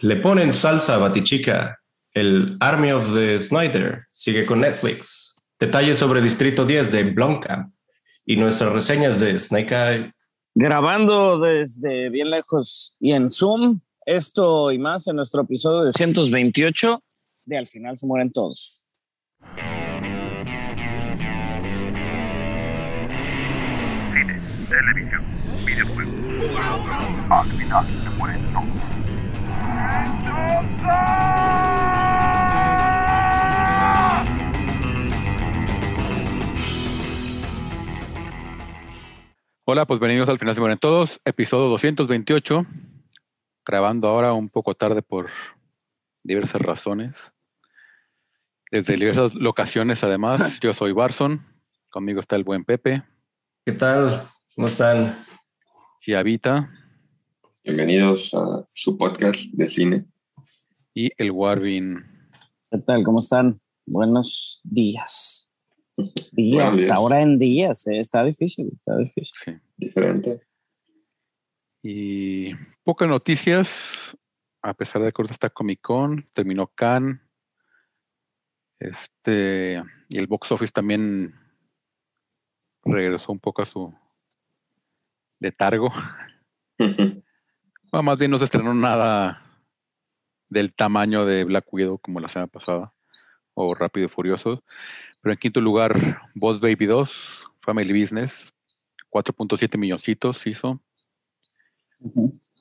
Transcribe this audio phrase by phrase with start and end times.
[0.00, 1.76] Le ponen salsa a Batichica.
[2.14, 5.50] El Army of the Snyder sigue con Netflix.
[5.58, 7.74] Detalles sobre Distrito 10 de Blomkamp.
[8.24, 10.12] Y nuestras reseñas de Snake Eye.
[10.54, 13.80] Grabando desde bien lejos y en Zoom.
[14.06, 17.00] Esto y más en nuestro episodio 228
[17.46, 18.80] de Al final se mueren todos.
[24.12, 25.24] Cine, televisión,
[25.66, 26.14] videojuegos.
[27.30, 28.77] Al final se mueren todos.
[39.64, 42.66] Hola, pues bienvenidos al final se mueren todos, episodio 228,
[43.64, 45.28] grabando ahora un poco tarde por
[46.24, 47.14] diversas razones,
[48.70, 50.58] desde diversas locaciones además.
[50.60, 51.46] Yo soy Barson,
[51.90, 53.04] conmigo está el buen Pepe,
[53.64, 54.22] ¿Qué tal?
[54.56, 55.18] ¿Cómo están?
[56.00, 56.70] Giavita
[57.62, 60.06] Bienvenidos a su podcast de cine.
[60.98, 62.04] Y el Warvin.
[62.72, 63.04] ¿Qué tal?
[63.04, 63.60] ¿Cómo están?
[63.86, 65.48] Buenos días.
[66.32, 66.90] Días, Buenos días.
[66.90, 67.86] ahora en días.
[67.86, 69.32] eh, Está difícil, está difícil.
[69.44, 69.52] Sí.
[69.76, 70.40] Diferente.
[71.84, 74.16] Y pocas noticias,
[74.60, 77.20] a pesar de que ahorita está Comic Con, terminó Cannes,
[78.80, 81.32] este, y el box office también
[82.84, 83.94] regresó un poco a su
[85.38, 85.92] letargo.
[87.90, 89.47] Bueno, más bien no se estrenó nada
[90.48, 92.92] del tamaño de Black Widow como la semana pasada,
[93.54, 94.62] o Rápido y Furioso.
[95.20, 98.52] Pero en quinto lugar, Boss Baby 2, Family Business,
[99.10, 100.80] 4.7 milloncitos hizo.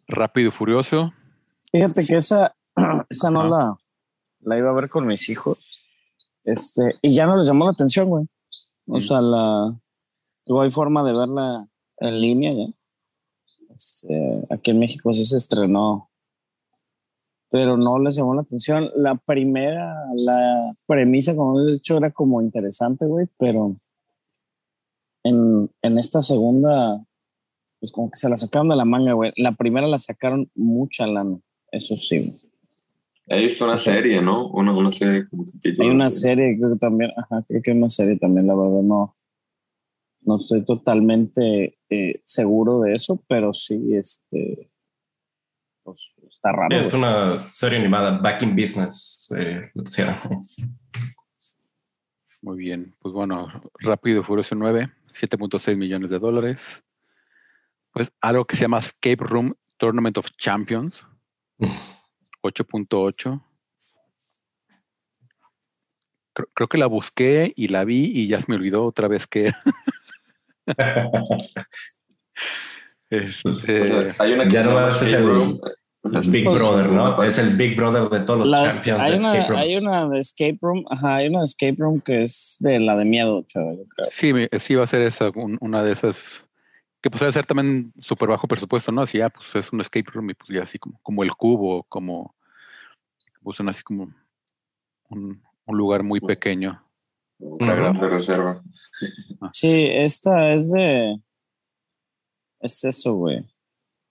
[0.08, 1.14] Rápido y Furioso,
[1.72, 2.56] Fíjate que esa,
[3.10, 3.76] esa no la,
[4.40, 5.78] la iba a ver con mis hijos.
[6.46, 8.26] Este, y ya no les llamó la atención, güey.
[8.88, 9.02] O Mm.
[9.02, 9.76] sea, la,
[10.46, 11.68] luego hay forma de verla
[12.00, 12.74] en línea ya.
[13.76, 16.10] Este, aquí en México sí se estrenó,
[17.50, 18.90] pero no les llamó la atención.
[18.96, 23.78] La primera, la premisa, como he dicho, era como interesante, güey, pero
[25.24, 27.04] en, en esta segunda,
[27.80, 29.32] pues como que se la sacaron de la manga, güey.
[29.38, 31.40] La primera la sacaron mucha lana,
[31.72, 32.40] eso sí.
[33.30, 34.48] Hay una serie, ¿no?
[34.48, 35.84] Una, una serie como capítulo.
[35.84, 38.82] Hay una serie, creo que también, ajá, creo que hay una serie también, la verdad,
[38.84, 39.18] no,
[40.22, 44.70] no estoy totalmente eh, seguro de eso, pero sí, este,
[45.84, 46.76] pues está raro.
[46.76, 47.02] Es güey.
[47.04, 49.32] una serie animada, Back in Business.
[49.38, 50.16] eh, lo pusieron.
[52.42, 52.96] muy bien.
[53.00, 53.48] Pues bueno,
[53.80, 56.84] Rápido y Furioso 9, 7.6 millones de dólares.
[57.92, 61.04] Pues algo que se llama Escape Room Tournament of Champions,
[62.44, 63.44] 8.8.
[66.34, 69.26] Creo, creo que la busqué y la vi y ya se me olvidó otra vez
[69.28, 69.52] que...
[73.10, 75.60] Este, O sea, hay una que Ya se llama nomás es Escape el-
[76.12, 76.32] Room.
[76.32, 77.24] Big Pues, Brother, ¿no?
[77.24, 79.62] Es el Big Brother de todos los champions hay, de una, escape rooms.
[79.62, 82.96] hay una de escape room, ajá, hay una de escape room que es de la
[82.96, 84.08] de miedo, chaval, yo creo.
[84.12, 86.44] sí, sí va a ser esa, un- una de esas
[87.02, 89.02] que pues debe ser también súper bajo presupuesto, ¿no?
[89.04, 91.84] Así ya, pues es un escape room y pues ya así como, como el cubo,
[91.84, 92.36] como
[93.44, 94.12] pues un así como
[95.10, 96.84] un, un lugar muy pequeño.
[97.40, 98.62] Una gran de reserva.
[99.54, 101.22] Sí, esta es de,
[102.60, 103.46] es eso, güey.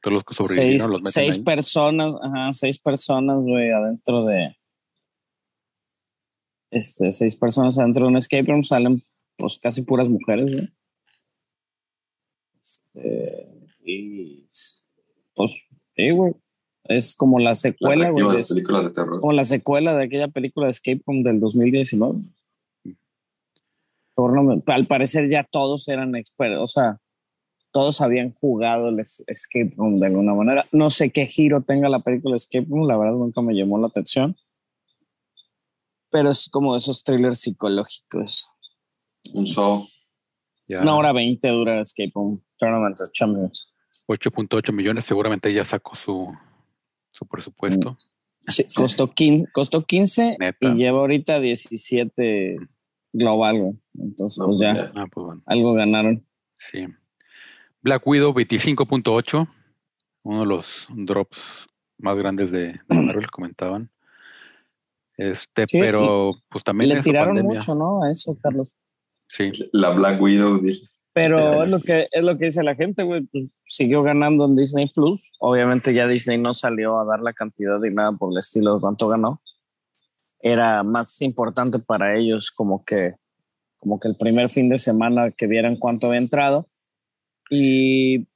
[0.06, 1.42] Todos los que seis, sobrevivieron los meten seis ahí.
[1.42, 4.56] personas, ajá, seis personas, güey, adentro de.
[6.70, 9.02] Este, seis personas adentro de un escape room salen,
[9.36, 10.68] pues casi puras mujeres, güey.
[12.60, 13.48] Este,
[13.84, 14.48] y.
[15.34, 15.52] Pues,
[15.96, 16.34] sí, güey.
[16.84, 18.24] Es como la La secuela, güey.
[18.24, 19.20] de Es las películas de terror.
[19.20, 22.20] como la secuela de aquella película de Escape Room del 2019.
[24.14, 24.68] Tournament.
[24.68, 27.00] Al parecer ya todos eran expertos, o sea,
[27.76, 30.64] todos habían jugado el es- Escape Room de alguna manera.
[30.72, 33.88] No sé qué giro tenga la película Escape Room, la verdad nunca me llamó la
[33.88, 34.34] atención.
[36.10, 38.48] Pero es como de esos thrillers psicológicos.
[39.34, 39.86] Un show.
[40.66, 43.74] Ya Una hora veinte dura Escape Room Tournament of Champions.
[44.06, 46.32] 8.8 millones, seguramente ya sacó su,
[47.10, 47.98] su presupuesto.
[48.46, 50.68] Sí, costó 15, costó 15 Neta.
[50.68, 52.56] y lleva ahorita 17
[53.12, 53.78] global.
[53.98, 54.92] Entonces, No, pues ya, ya.
[54.94, 56.24] Ah, pues bueno, algo ganaron.
[56.54, 56.86] sí.
[57.86, 59.48] Black Widow 25.8,
[60.24, 61.68] uno de los drops
[61.98, 63.92] más grandes de, de Marvel, comentaban.
[65.16, 67.60] Este, Sí, pero pues también Le tiraron pandemia.
[67.60, 68.02] mucho, ¿no?
[68.02, 68.70] A eso, Carlos.
[69.28, 70.60] Sí, La Black Widow.
[71.12, 73.22] Pero es lo que es lo que dice la gente, güey.
[73.22, 75.30] Pues, siguió ganando en Disney Plus.
[75.38, 78.80] Obviamente ya Disney no salió a dar la cantidad y nada por el estilo de
[78.80, 79.40] cuánto ganó.
[80.40, 83.12] Era más importante para ellos como que
[83.78, 86.66] como que el primer fin de semana que vieran cuánto había entrado.
[87.50, 88.26] Y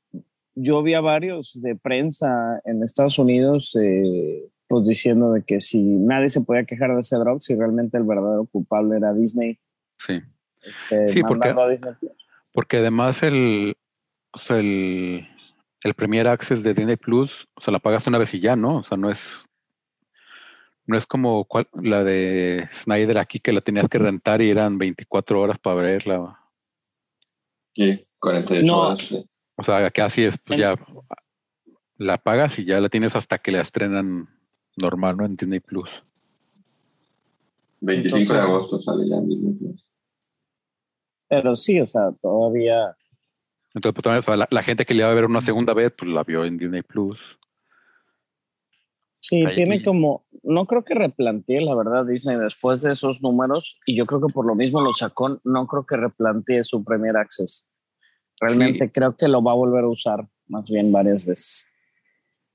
[0.55, 5.83] yo vi a varios de prensa en Estados Unidos eh, pues diciendo de que si
[5.83, 9.59] nadie se podía quejar de ese drop, si realmente el verdadero culpable era Disney.
[9.99, 10.21] Sí.
[10.63, 12.13] Este, Sí, porque- mandando a Disney Plus.
[12.53, 13.77] Porque además el,
[14.33, 15.27] o sea, el,
[15.85, 18.79] el Premier Access de Disney Plus, o sea, la pagaste una vez y ya, ¿no?
[18.79, 19.45] O sea, no es,
[20.87, 24.79] no es como cual- la de Snyder aquí que la tenías que rentar y eran
[24.79, 26.39] 24 horas para verla.
[27.75, 28.81] Sí, 48 No.
[28.81, 28.99] horas.
[29.01, 29.25] sí.
[29.57, 30.75] O sea, que así es, pues En- ya
[31.97, 34.29] la pagas y ya la tienes hasta que la estrenan
[34.77, 35.27] normal, ¿no?
[35.27, 35.89] En Disney Plus.
[37.81, 39.93] 25 de agosto sale ya en Disney Plus.
[41.29, 42.97] Pero sí, o sea, todavía.
[43.75, 45.75] Entonces, pues también, o sea, la, la gente que le iba a ver una segunda
[45.75, 47.19] vez, pues la vio en Disney Plus.
[49.23, 50.27] Sí, Ahí- tiene como.
[50.43, 53.79] No creo que replantee, la verdad, Disney después de esos números.
[53.87, 55.41] Y yo creo que por lo mismo lo sacó.
[55.45, 57.70] No creo que replantee su Premier Access.
[58.41, 58.91] Realmente Sí.
[58.93, 61.71] creo que lo va a volver a usar más bien varias veces.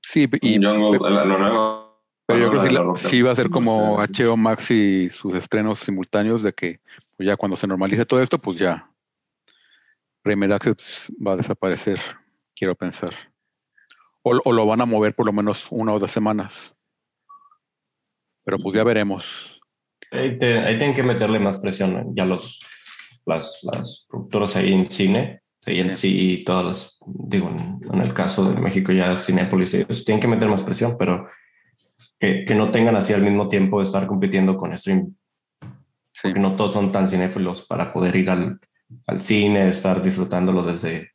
[0.02, 1.86] Sí, y, lo nuevo.
[2.26, 2.74] Pero yo creo que sí,
[3.20, 4.12] la va a ser no como sé.
[4.24, 6.80] HBO Max y sus estrenos simultáneos de que
[7.16, 8.90] pues ya cuando se normalice todo esto, pues ya
[10.22, 10.76] Premier Access
[11.24, 12.00] va a desaparecer,
[12.56, 13.14] quiero pensar.
[14.22, 16.74] O, o lo van a mover por lo menos una o dos semanas.
[18.44, 19.60] Pero pues ya veremos.
[20.10, 21.96] Ahí, te- ahí tienen que meterle más presión.
[21.96, 22.04] ¿eh?
[22.14, 22.60] Ya los
[23.24, 28.00] las, las productoras ahí en cine, ahí en sí y todas las, digo, en, en
[28.00, 31.28] el caso de México ya Cinépolis, y ellos tienen que meter más presión, pero
[32.18, 35.14] que, que no tengan así al mismo tiempo de estar compitiendo con stream,
[36.12, 36.20] Sí.
[36.22, 38.58] porque no todos son tan cinéfilos para poder ir al,
[39.06, 41.10] al cine, estar disfrutándolo desde,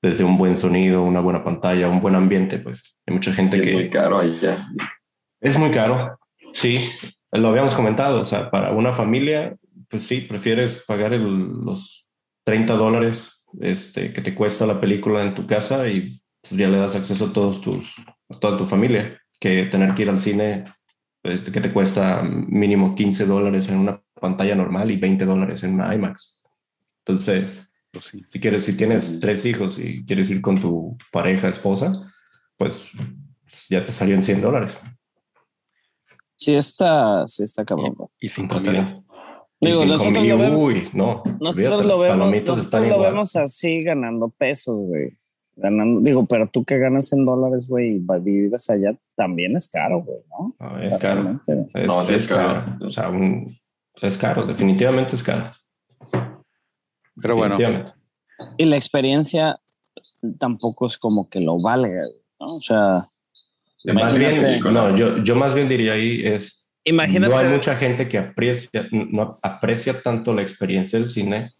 [0.00, 3.62] desde un buen sonido, una buena pantalla, un buen ambiente, pues hay mucha gente es
[3.64, 3.72] que...
[3.72, 4.68] muy caro ahí ya.
[5.40, 6.20] Es muy caro,
[6.52, 6.88] sí,
[7.32, 9.56] lo habíamos comentado, o sea, para una familia,
[9.90, 12.08] pues sí, prefieres pagar el- los
[12.44, 16.78] 30 dólares este, que te cuesta la película en tu casa y pues, ya le
[16.78, 17.94] das acceso a, todos tus,
[18.28, 20.64] a toda tu familia, que tener que ir al cine
[21.22, 25.74] este, que te cuesta mínimo 15 dólares en una pantalla normal y 20 dólares en
[25.74, 26.42] una IMAX.
[27.06, 28.24] Entonces, Pues sí.
[28.28, 31.92] si quieres, si tienes tres hijos y quieres ir con tu pareja, esposa,
[32.58, 32.90] pues
[33.70, 34.76] ya te salió en 100 dólares.
[36.36, 37.96] Sí está, sí está cabrón.
[38.20, 39.03] Y cinco mil.
[39.64, 39.70] Totalmente.
[39.70, 41.22] Y Digo, cinco nosotros mil, lo vemos- uy, no.
[41.40, 45.16] Nosotros olvídate, lo vemos, nosotros están lo vemos así ganando pesos, güey.
[45.56, 50.02] Ganando, digo, pero tú que ganas en dólares, güey, y vives allá, también es caro,
[50.02, 50.54] güey, ¿no?
[50.58, 51.40] No, es caro.
[51.46, 52.48] Es, No, sí es es caro.
[52.64, 52.76] caro.
[52.86, 53.56] O sea, un-
[54.02, 55.52] es caro, definitivamente es caro.
[57.20, 57.56] Pero bueno.
[58.56, 59.60] Y la experiencia
[60.38, 62.02] tampoco es como que lo valga,
[62.40, 62.56] ¿no?
[62.56, 63.08] O sea,
[63.92, 67.32] Más bien, no, yo, yo más bien diría ahí es, imagínate.
[67.32, 71.52] no hay mucha gente que aprecia, no aprecia tanto la experiencia del cine,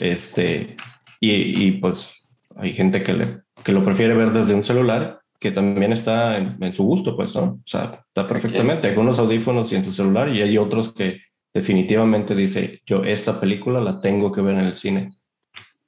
[0.00, 0.76] este,
[1.20, 1.30] y,
[1.66, 3.24] y, pues hay gente que, le,
[3.64, 7.34] que lo prefiere ver desde un celular, que también está en, en su gusto, pues,
[7.34, 7.42] ¿no?
[7.42, 11.20] O sea, está perfectamente, hay unos audífonos y en su celular, y hay otros que
[11.54, 15.10] definitivamente dice, yo esta película la tengo que ver en el cine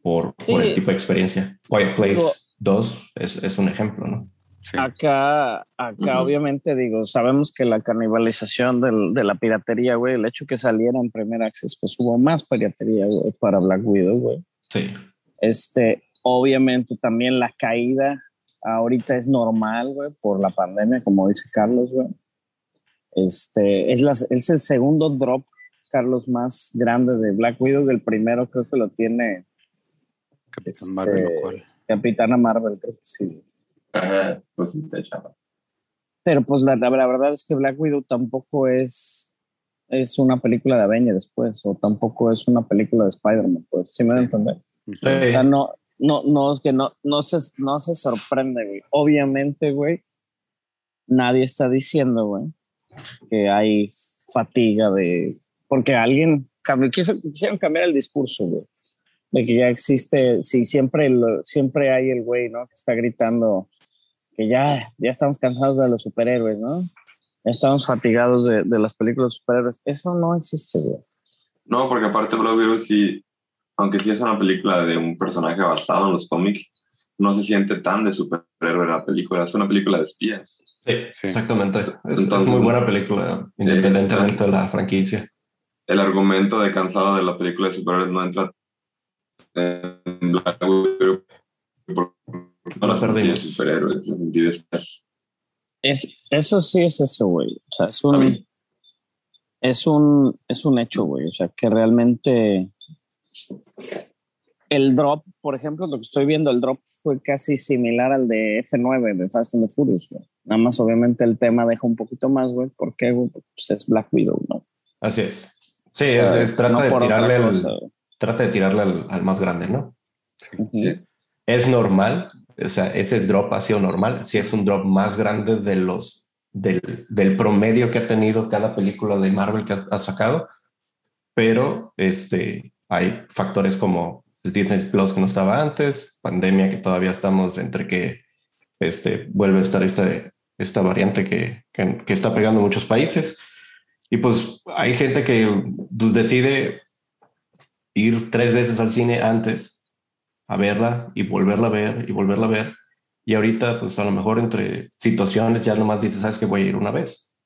[0.02, 0.52] por, Sí.
[0.52, 1.58] por el tipo de experiencia.
[1.68, 4.28] Quiet Place Digo- 2 es, es un ejemplo, ¿no?
[4.62, 4.76] Sí.
[4.78, 10.46] Acá, acá obviamente digo, sabemos que la canibalización del- de la piratería, güey, el hecho
[10.46, 14.44] que saliera en Premier Access, pues hubo más piratería, güey, para Black Widow, güey.
[14.70, 14.90] Sí.
[15.40, 18.22] Este, obviamente también la caída
[18.62, 22.08] ahorita es normal, güey, por la pandemia, como dice Carlos, güey.
[23.14, 25.44] Este, es, las, es el segundo drop,
[25.90, 27.90] Carlos, más grande de Black Widow.
[27.90, 29.44] El primero creo que lo tiene
[30.50, 31.64] Capitán este- Marvel, lo cual.
[31.86, 33.42] Capitana Marvel, creo que sí.
[33.92, 35.34] Ajá, pues sí, chava.
[36.24, 39.34] Pero pues la, la verdad es que Black Widow tampoco es,
[39.88, 44.04] es una película de Avengers, pues, o tampoco es una película de Spider-Man, pues, ¿sí
[44.04, 44.56] me da a entender?
[44.86, 44.94] O
[45.32, 48.80] sea, no, no, no, es que no, no se, no se sorprende, güey.
[48.90, 50.02] Obviamente, güey,
[51.06, 52.44] nadie está diciendo, güey,
[53.28, 53.88] que hay
[54.32, 58.64] fatiga de, porque alguien cambió, quiso- quisieron cambiar el discurso, güey,
[59.32, 62.66] de que ya existe, sí, siempre, lo- siempre hay el güey, ¿no?
[62.68, 63.68] Que está gritando
[64.42, 66.82] que ya, ya estamos cansados de los superhéroes, ¿no?
[67.44, 69.82] Ya estamos fatigados de, de las películas de superhéroes.
[69.84, 70.98] Eso no existe, güey.
[71.64, 73.24] No, porque aparte Black Widow sí,
[73.76, 76.70] aunque sí es una película de un personaje basado en los cómics,
[77.18, 80.62] no se siente tan de superhéroe la película, es una película de espías.
[80.84, 81.80] Sí, exactamente.
[81.80, 85.28] Es, es Entonces- muy buena película, independientemente de la franquicia.
[85.86, 88.50] El argumento de cansado de la película de superhéroes no entra
[89.54, 91.24] en Black Widow
[91.94, 93.40] porque no Lo sentí de perdimos.
[93.40, 94.66] superhéroes.
[95.82, 97.56] Es, eso sí es eso, güey.
[97.56, 98.46] O sea, es un,
[99.60, 101.26] es un, es un hecho, güey.
[101.26, 102.70] O sea, que realmente
[104.68, 108.64] el drop, por ejemplo, lo que estoy viendo, el drop fue casi similar al de
[108.64, 110.24] F9 de Fast and the Furious, güey.
[110.44, 112.70] Nada más, obviamente, el tema deja un poquito más, güey.
[112.76, 114.64] porque Pues es Black Widow, ¿no?
[115.00, 115.48] Así es.
[115.90, 117.38] Sí, es, trata, de tirarle
[118.18, 119.94] trata de tirarle al, más grande, ¿no?
[121.44, 124.26] Es normal, o sea, ese drop ha sido normal.
[124.26, 129.18] Si es un drop más grande de los del, promedio que ha tenido cada película
[129.18, 130.48] de Marvel que ha, sacado,
[131.34, 137.10] pero este, hay factores como el Disney Plus que no estaba antes, pandemia que todavía
[137.10, 138.22] estamos entre que
[138.80, 140.08] este, vuelve a estar esta,
[140.58, 143.38] esta variante que, que, que está pegando muchos países.
[144.10, 145.48] Y pues hay gente que
[145.96, 146.82] pues, decide
[147.94, 149.81] ir tres veces al cine antes
[150.52, 152.74] a verla y volverla a ver y volverla a ver.
[153.24, 156.64] Y ahorita, pues a lo mejor entre situaciones ya nomás dices, sabes que voy a
[156.66, 157.36] ir una vez.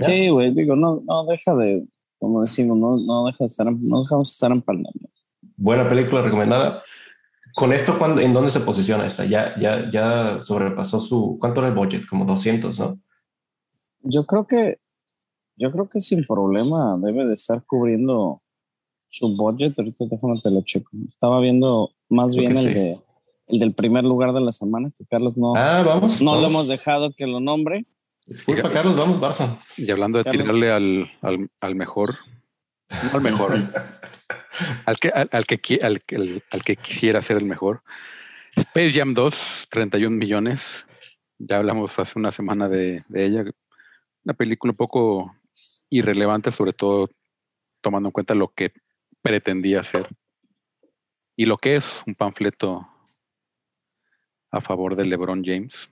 [0.00, 1.84] Sí, güey, digo, no, no deja de,
[2.18, 5.08] como decimos, no, no deja de estar, no dejamos de estar en pandemia.
[5.56, 6.82] Buena película recomendada.
[7.54, 9.24] Con esto, ¿en dónde se posiciona esta?
[9.26, 12.06] Ya, ya, ya sobrepasó su, ¿cuánto era el budget?
[12.08, 13.00] Como 200, ¿no?
[14.02, 14.78] Yo creo que
[15.60, 18.40] yo creo que sin problema debe de estar cubriendo
[19.10, 19.78] su budget.
[19.78, 20.90] Ahorita déjame te lo checo.
[21.08, 22.98] Estaba viendo más bien el, de,
[23.48, 26.68] el del primer lugar de la semana, que Carlos no, ah, vamos, no lo hemos
[26.68, 27.84] dejado que lo nombre.
[28.26, 29.58] Disculpa, Carlos, vamos, Barça.
[29.76, 32.18] Y hablando de tirarle al, al, al, mejor,
[32.88, 33.54] no al mejor,
[34.86, 36.00] al, que, al, al, que, al,
[36.50, 37.82] al, que quisiera ser el mejor.
[38.54, 39.34] Space Jam 2,
[39.70, 40.86] 31 millones.
[41.38, 43.44] Ya hablamos hace una semana de, de ella.
[44.24, 45.34] Una película un poco
[45.88, 47.10] irrelevante, sobre todo
[47.80, 48.72] tomando en cuenta lo que
[49.22, 50.08] pretendía ser
[51.40, 52.86] y lo que es un panfleto
[54.50, 55.90] a favor de LeBron James,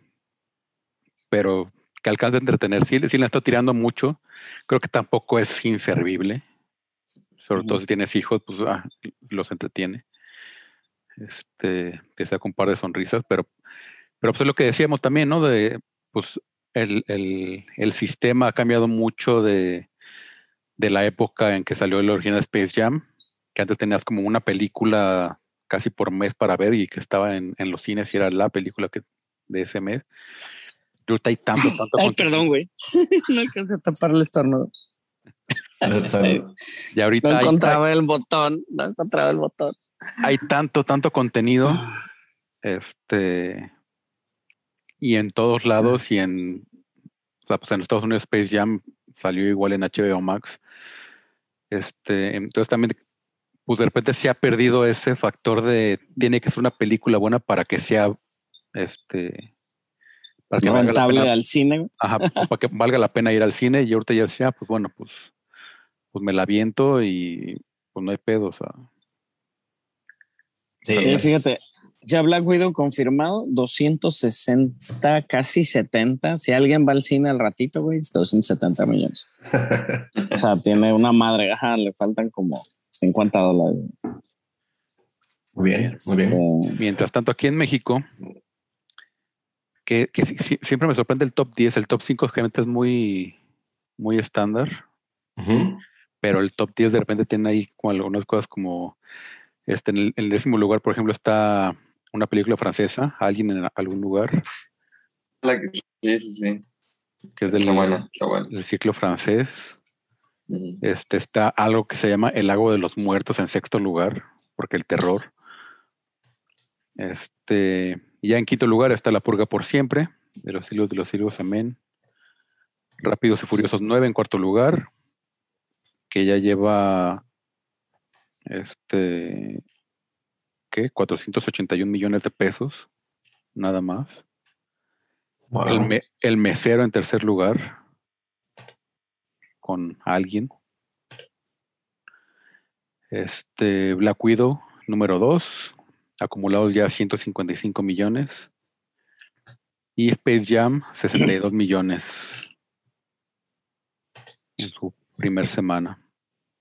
[1.31, 2.85] pero que alcanza a entretener.
[2.85, 4.21] Si, si le está tirando mucho,
[4.67, 6.43] creo que tampoco es inservible.
[7.39, 8.85] Sobre todo si tienes hijos, pues ah,
[9.31, 10.05] los entretiene.
[11.17, 13.49] Este, te saca un par de sonrisas, pero,
[14.19, 15.41] pero pues es lo que decíamos también, ¿no?
[15.41, 15.81] De,
[16.11, 16.39] pues
[16.75, 19.89] el, el, el sistema ha cambiado mucho de,
[20.77, 23.09] de la época en que salió el original Space Jam,
[23.59, 27.57] que antes tenías como una película casi por mes para ver y que estaba en,
[27.59, 29.03] los cines y era la película que,
[29.49, 30.05] de ese mes.
[31.05, 31.99] Y ahorita hay tanto, tanto.
[31.99, 32.71] Ay, perdón, güey.
[33.31, 34.71] no alcancé a tapar el estornudo.
[36.95, 39.75] y ahorita no encontraba el botón, no encontraba el botón.
[40.23, 41.77] Hay tanto, tanto contenido.
[42.63, 43.73] Este.
[45.01, 46.69] Y en todos lados y en.
[47.43, 48.83] O sea, pues en Estados Unidos Space Jam
[49.17, 50.61] salió igual en HBO Max.
[51.71, 52.93] Este, entonces también,
[53.69, 57.39] pues de repente se ha perdido ese factor de tiene que ser una película buena
[57.39, 58.19] para que sea
[58.73, 59.53] este
[60.49, 61.87] para que valga la pena, al cine.
[61.99, 64.67] Ajá, pues, para que valga la pena ir al cine y ahorita ya decía, pues
[64.71, 65.11] bueno, pues,
[66.11, 67.61] pues me la viento y
[67.93, 68.73] pues no hay pedo, o sea.
[70.81, 71.59] Sí, fíjate,
[72.01, 76.39] ya Black Widow confirmado, 260, casi 70.
[76.39, 79.29] Si alguien va al cine al ratito, güey, 270 millones.
[80.35, 82.65] o sea, tiene una madre, ajá, le faltan como
[82.99, 83.81] 50 dólares.
[85.53, 86.33] Muy bien, muy bien.
[86.63, 88.03] Este, Mientras tanto, aquí en México,
[89.85, 90.11] que,
[90.63, 93.37] siempre me sorprende el top 10, el top 5 generalmente es muy,
[93.97, 94.87] muy estándar,
[96.21, 98.99] pero el top 10 de repente tiene ahí como algunas cosas como,
[99.67, 101.77] este, en el décimo lugar, por ejemplo, está
[102.13, 104.43] una película francesa, alguien en algún lugar.
[105.43, 106.63] Sí, sí, sí.
[107.35, 109.78] Que es del, ciclo francés.
[110.81, 114.25] Este está algo que se llama El lago de los muertos en sexto lugar,
[114.57, 115.33] porque el terror.
[116.97, 121.09] Este, ya en quinto lugar está La purga por siempre, de los siglos de los
[121.09, 121.79] siglos, amén.
[122.99, 124.89] Rápidos y Furiosos 9 en cuarto lugar,
[126.09, 127.25] que ya lleva
[128.45, 129.63] este
[130.71, 130.91] ¿qué?
[130.91, 132.89] 481 millones de pesos,
[133.55, 134.25] nada más.
[136.21, 137.79] El, mesero en tercer lugar,
[139.69, 140.49] con alguien.
[143.11, 145.75] Este, Black Widow, número 2,
[146.21, 148.51] acumulados ya 155 millones.
[149.95, 152.03] Y Space Jam, 62 millones
[154.57, 156.03] en su primer semana.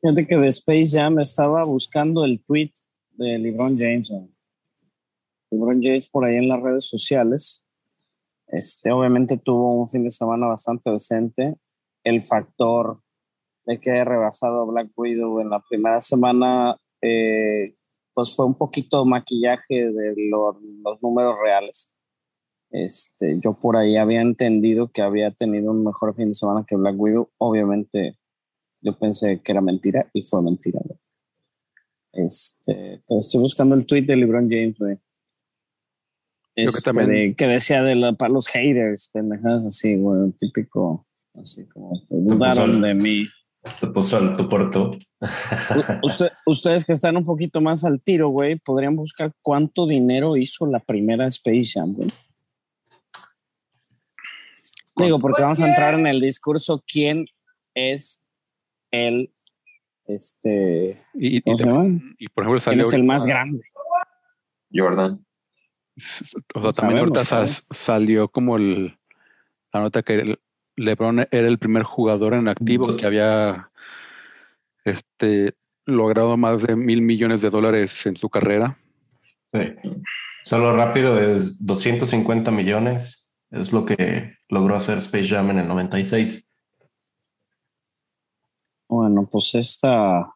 [0.01, 2.73] Fíjate que de Space Jam estaba buscando el tweet
[3.11, 4.11] de LeBron James.
[5.49, 7.65] LeBron James por ahí en las redes sociales.
[8.47, 11.55] Este, obviamente tuvo un fin de semana bastante decente.
[12.07, 13.01] El factor
[13.65, 17.75] de que haya rebasado a Black Widow en la primera semana, eh,
[18.13, 21.91] pues fue un poquito maquillaje de los números reales.
[22.69, 26.75] Este, yo por ahí había entendido que había tenido un mejor fin de semana que
[26.75, 27.29] Black Widow.
[27.37, 28.17] Obviamente,
[28.81, 30.79] yo pensé que era mentira y fue mentira.
[32.13, 34.97] Este, estoy buscando el tweet de LeBron James, Yo que
[36.55, 41.05] este, también- de- que decía de la- para los haters, pendejadas así, güey, típico,
[41.41, 43.27] así como dudaron de mí.
[43.79, 44.47] Se puso al tu
[46.03, 50.65] usted- ustedes que están un poquito más al tiro, güey, podrían buscar cuánto dinero hizo
[50.67, 52.09] la primera Space Jam, güey.
[54.95, 57.25] Digo, porque vamos a entrar en el discurso quién
[57.75, 58.23] es
[58.91, 59.31] el,
[60.05, 63.61] este, Y, por ejemplo, ¿Quién salió es el más grande?
[64.73, 65.23] Jordan.
[66.55, 67.63] O sea, también sabemos, ahorita ¿sabes?
[67.71, 68.97] salió como el,
[69.73, 70.39] la nota que el-
[70.77, 73.69] LeBron era el primer jugador en activo que había
[74.85, 75.55] este,
[75.85, 78.77] logrado más de mil millones de dólares en su carrera.
[79.51, 79.73] Sí.
[80.43, 83.33] Solo rápido es 250 millones.
[83.49, 86.49] Es lo que logró hacer Space Jam en el 96.
[88.89, 90.33] Bueno, pues esta,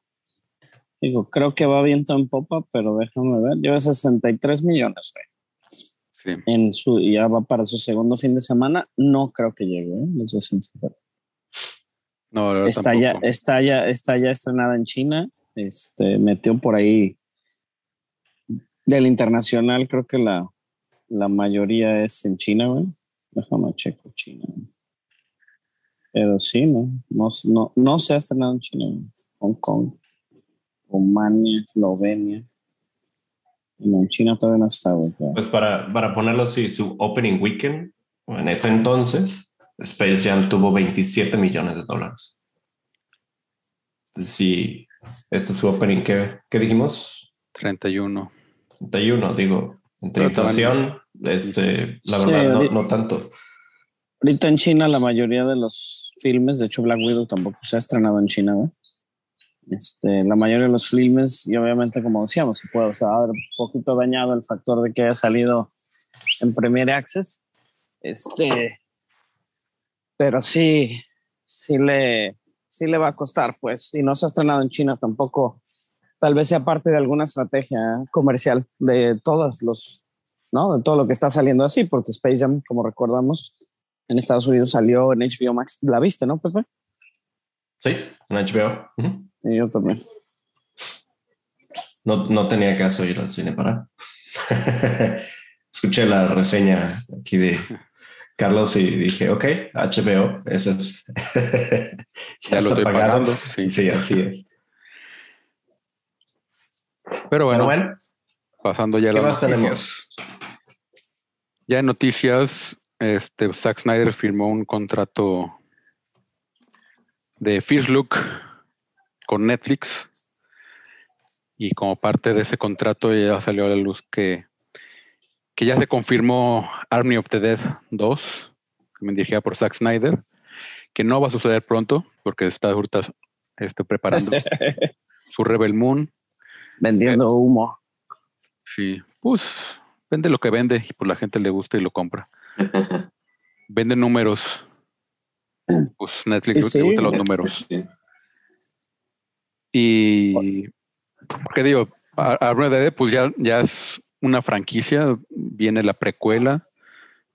[0.99, 5.30] digo, creo que va viento en popa, pero déjame ver, lleva 63 millones, güey.
[6.23, 6.31] Sí.
[6.45, 8.87] En su, y ya va para su segundo fin de semana.
[8.97, 10.07] No creo que llegue, ¿eh?
[10.13, 10.95] Los 250.
[12.31, 15.29] No, está ya, está ya, está ya estrenada en China.
[15.55, 17.17] Este metió por ahí
[18.85, 20.49] del internacional, creo que la,
[21.07, 22.85] la mayoría es en China, güey.
[23.31, 24.45] Déjame checo China.
[26.13, 29.05] Pero sí, no, no, no, no se ha estrenado en China, güey.
[29.39, 29.93] Hong Kong,
[30.89, 32.45] Rumania, Eslovenia.
[33.83, 35.11] No, en China todavía no está, güey.
[35.33, 37.91] Pues para, para ponerlo así, su opening weekend,
[38.27, 42.37] en ese entonces, Space Jam tuvo 27 millones de dólares.
[44.21, 44.87] Sí,
[45.29, 47.33] este es su opening, ¿qué, qué dijimos?
[47.53, 48.31] 31.
[48.79, 53.31] 31, digo, entre Pero también- inflación, este, la Sí, verdad, no, no tanto.
[54.21, 57.79] Ahorita en China la mayoría de los filmes, de hecho Black Widow tampoco se ha
[57.79, 58.69] estrenado en China, güey.
[59.69, 63.29] Este, la mayoría de los filmes, y obviamente como decíamos, se puede, o sea, haber
[63.29, 65.71] un poquito dañado el factor de que haya salido
[66.39, 67.45] en Premier Access.
[68.01, 68.79] Este,
[70.17, 70.99] pero sí,
[71.45, 72.37] sí le,
[72.67, 75.61] sí le va a costar, pues, y no se ha estrenado en China tampoco.
[76.19, 80.05] Tal vez sea parte de alguna estrategia comercial de todos los,
[80.51, 80.77] ¿no?
[80.77, 83.57] De todo lo que está saliendo así, porque Space Jam, como recordamos,
[84.07, 85.77] en Estados Unidos salió en HBO Max.
[85.81, 86.63] ¿La viste, no, Pepe?
[87.79, 87.95] Sí,
[88.29, 88.91] en HBO.
[88.97, 89.30] Ujú.
[89.43, 90.01] Y yo también.
[92.03, 93.87] No, no tenía caso ir al cine para.
[95.73, 97.59] Escuché la reseña aquí de
[98.35, 101.05] Carlos y dije, ok, HBO, ese es.
[102.49, 103.25] Ya, lo está estoy pagado.
[103.25, 103.35] pagando.
[103.55, 103.69] Sí.
[103.69, 104.45] Sí, así es.
[107.29, 107.97] Pero bueno, Bueno, bueno,
[108.63, 109.59] pasando ya a ¿qué las más noticias.
[109.59, 110.09] tenemos?
[111.67, 115.57] Ya en noticias, este, Zack Snyder firmó un contrato
[117.37, 118.15] de First Look
[119.31, 120.09] con Netflix.
[121.57, 124.43] Y como parte de ese contrato ya salió a la luz que,
[125.55, 127.59] que ya se confirmó Army of the Dead
[127.91, 128.53] 2,
[128.99, 130.21] también dirigida por Zack Snyder,
[130.91, 132.99] que no va a suceder pronto porque está ahorita
[133.55, 134.31] este, preparando
[135.31, 136.11] su Rebel Moon.
[136.81, 137.79] Vendiendo humo.
[138.65, 139.41] Sí, pues
[140.09, 142.27] vende lo que vende y pues la gente le gusta y lo compra.
[143.69, 144.41] Vende números.
[145.95, 146.81] Pues Netflix Sí, sí.
[146.81, 147.65] gustan los números.
[147.69, 147.85] Sí.
[149.71, 150.69] Y
[151.43, 155.17] porque digo, a- Army of the Dead, pues ya, ya es una franquicia.
[155.29, 156.67] Viene la precuela,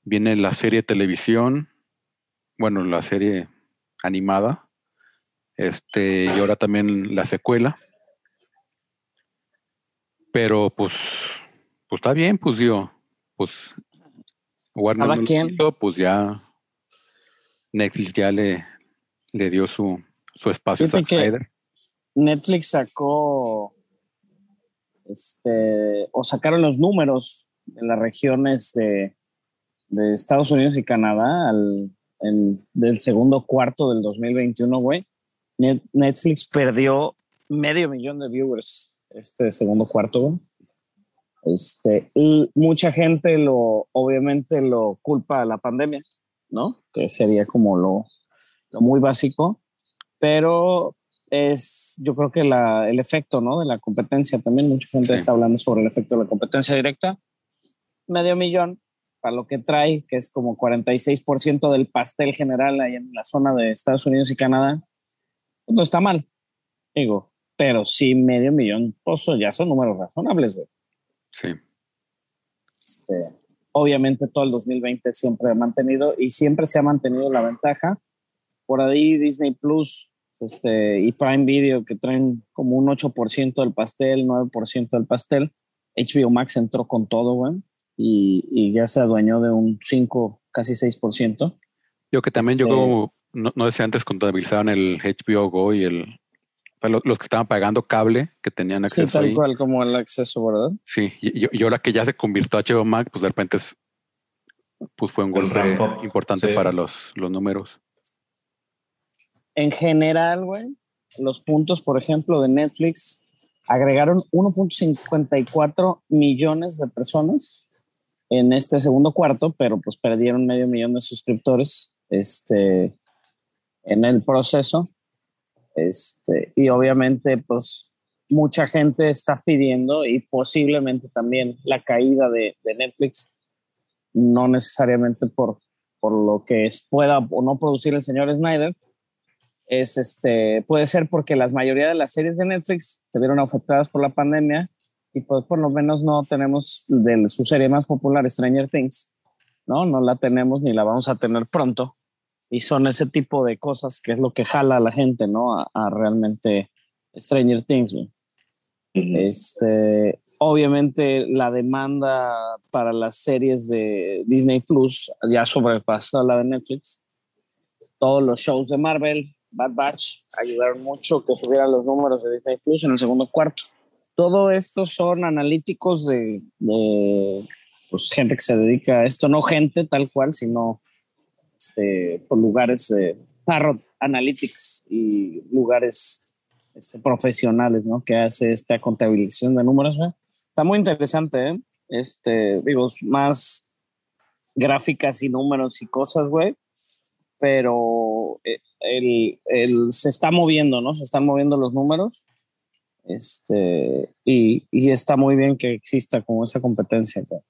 [0.04, 1.68] viene la serie de televisión,
[2.58, 3.48] bueno, la serie
[4.02, 4.68] animada.
[5.56, 7.78] Este, y ahora también la secuela.
[10.32, 10.92] Pero pues,
[11.88, 12.92] pues está bien, pues digo,
[13.36, 13.52] pues
[14.74, 15.48] Warner no lo quien.
[15.48, 16.42] quiso, pues ya
[17.72, 18.66] Netflix ya le,
[19.32, 20.02] le dio su,
[20.34, 21.50] su espacio a Snyder.
[22.16, 23.74] Netflix sacó,
[25.04, 29.14] este, o sacaron los números de las regiones de,
[29.88, 35.06] de Estados Unidos y Canadá al, en- del segundo cuarto del 2021, güey.
[35.58, 37.14] Net- Netflix perdió
[37.48, 40.40] medio millón de viewers este segundo cuarto.
[41.44, 46.02] Este, y mucha gente lo, obviamente lo culpa a la pandemia,
[46.50, 46.82] ¿no?
[46.92, 48.04] Que sería como lo,
[48.72, 49.60] lo muy básico,
[50.18, 50.95] pero
[51.30, 53.60] es, yo creo que la, el efecto, ¿no?
[53.60, 55.14] De la competencia también, mucha gente Sí.
[55.14, 57.18] está hablando sobre el efecto de la competencia directa.
[58.06, 58.80] Medio millón
[59.20, 63.54] para lo que trae, que es como 46% del pastel general ahí en la zona
[63.54, 64.80] de Estados Unidos y Canadá,
[65.66, 66.28] no está mal,
[66.94, 70.66] digo, pero sí medio millón, pues ya son números razonables, güey.
[71.32, 71.48] Sí.
[72.78, 73.32] Este,
[73.72, 77.98] obviamente todo el 2020 siempre ha mantenido y siempre se ha mantenido la ventaja.
[78.64, 84.26] Por ahí Disney Plus este, y Prime Video que traen como un 8% del pastel,
[84.26, 85.52] 9% del pastel.
[85.96, 87.54] HBO Max entró con todo, güey.
[87.98, 91.58] y, y ya se adueñó de un 5, casi 6%.
[92.12, 95.84] Yo que también yo Este- como, no, no decía antes contabilizaban el HBO Go y
[95.84, 99.34] el o sea, lo- los que estaban pagando cable que tenían Sí, acceso tal ahí.
[99.34, 100.72] cual como el acceso, ¿verdad?
[100.84, 103.56] Sí, y, y- y ahora que ya se convirtió a HBO Max, pues de repente
[103.56, 103.74] es-
[104.94, 106.54] pues fue un golpe importante sí.
[106.54, 107.80] para los, los números.
[109.56, 110.76] En general, güey,
[111.18, 113.26] los puntos, por ejemplo, de Netflix
[113.66, 117.66] agregaron 1.54 millones de personas
[118.30, 122.92] en este segundo cuarto, pero pues perdieron medio millón de suscriptores este,
[123.84, 124.88] en el proceso.
[125.74, 127.94] Este, y obviamente, pues
[128.28, 133.32] mucha gente está pidiendo y posiblemente también la caída de, de Netflix,
[134.12, 135.58] no necesariamente por,
[136.00, 138.74] por lo que es- pueda o no producir el señor Snyder,
[139.66, 143.88] es este, puede ser porque la mayoría de las series de Netflix se vieron afectadas
[143.88, 144.70] por la pandemia
[145.12, 149.14] y pues por lo menos no tenemos de su serie más popular, Stranger Things,
[149.66, 149.86] ¿no?
[149.86, 151.96] No la tenemos ni la vamos a tener pronto.
[152.50, 155.58] Y son ese tipo de cosas que es lo que jala a la gente, ¿no?
[155.58, 156.70] A, a realmente
[157.14, 158.10] Stranger Things, güey.
[158.92, 162.34] Este, obviamente la demanda
[162.70, 167.02] para las series de Disney Plus ya sobrepasó la de Netflix.
[167.98, 172.56] Todos los shows de Marvel, Bad Batch, ayudaron mucho que subieran los números de Disney
[172.58, 173.64] Plus en el segundo cuarto.
[174.14, 177.48] Todo esto son analíticos de, de,
[177.90, 180.80] pues, gente que se dedica a esto, no gente tal cual, sino
[181.58, 186.42] este, por lugares de Parrot Analytics y lugares
[186.74, 188.04] este, profesionales, ¿no?
[188.04, 189.96] Que hace esta contabilización de números.
[189.96, 190.12] ¿eh?
[190.48, 191.60] Está muy interesante, ¿eh?
[191.88, 193.66] Este, digo, más
[194.54, 196.54] gráficas y números y cosas, güey.
[197.38, 198.58] Pero eh,
[198.90, 200.94] el, el- se está moviendo, ¿no?
[200.94, 202.26] Se están moviendo los números.
[203.04, 207.22] Este, y, y está muy bien que exista como esa competencia.
[207.28, 207.40] güey.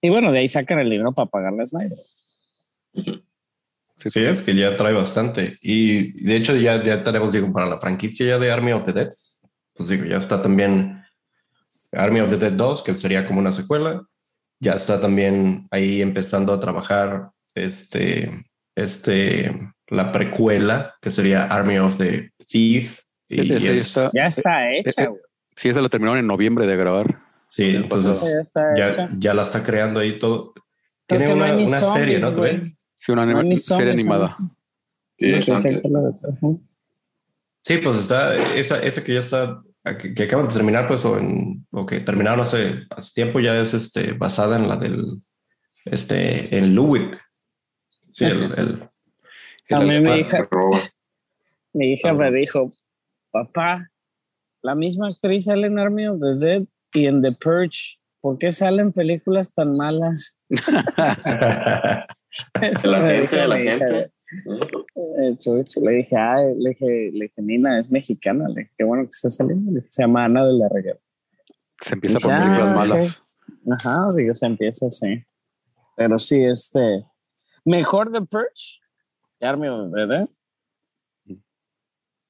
[0.00, 1.98] Y bueno, de ahí sacan el dinero para pagarle a Snyder.
[4.04, 5.58] Sí, es que ya trae bastante.
[5.62, 8.92] Y de hecho ya, ya tenemos, digo, para la franquicia ya de Army of the
[8.92, 9.10] Dead,
[9.74, 11.00] pues digo, ya está también
[11.92, 14.02] Army of the Dead 2, que sería como una secuela.
[14.58, 18.28] Ya está también ahí empezando a trabajar este,
[18.74, 23.00] este, la precuela, que sería Army of the Thief.
[23.28, 25.20] Y Ese es- está- Ya está eh, hecha, eh, güey.
[25.56, 27.20] Sí, esa la terminaron en noviembre de grabar.
[27.50, 28.22] sí, entonces.
[28.76, 30.52] Ya ya, la está creando ahí todo.
[31.06, 32.32] Creo Tiene no una, una serie, ¿no?
[32.32, 32.76] güey.
[32.96, 34.36] Sí, una anima- serie zombies, animada.
[37.64, 39.62] Sí, pues está esa, esa que ya está,
[40.00, 43.58] que, que acaban de terminar, pues, o, en, o que terminaron hace, hace tiempo, ya
[43.60, 45.22] es este, basada en la del,
[45.84, 47.16] este, en Lewitt.
[48.12, 48.88] Sí, el, el-
[49.70, 50.78] A mí mi hija, Roba.
[51.72, 52.70] mi hija me dijo,
[53.30, 53.88] papá,
[54.62, 56.62] la misma actriz sale en Army of the Dead
[56.94, 57.98] y en The Purge.
[58.20, 60.36] ¿Por qué salen películas tan malas?
[62.60, 64.10] De la gente, de la hija, gente.
[64.96, 65.36] eh,
[65.82, 68.48] le dije, ay, le dije, le dije, Nina, es mexicana.
[68.48, 69.70] Le dije, qué bueno que está saliendo.
[69.70, 70.98] Le dije, se llama Ana de la Reguera.
[71.82, 73.22] Se empieza por Ya, películas malas.
[73.70, 75.22] Ajá, digo, se empieza así.
[75.96, 77.04] Pero sí, este.
[77.64, 78.80] Mejor The Purge
[79.38, 80.28] que Army of Dead.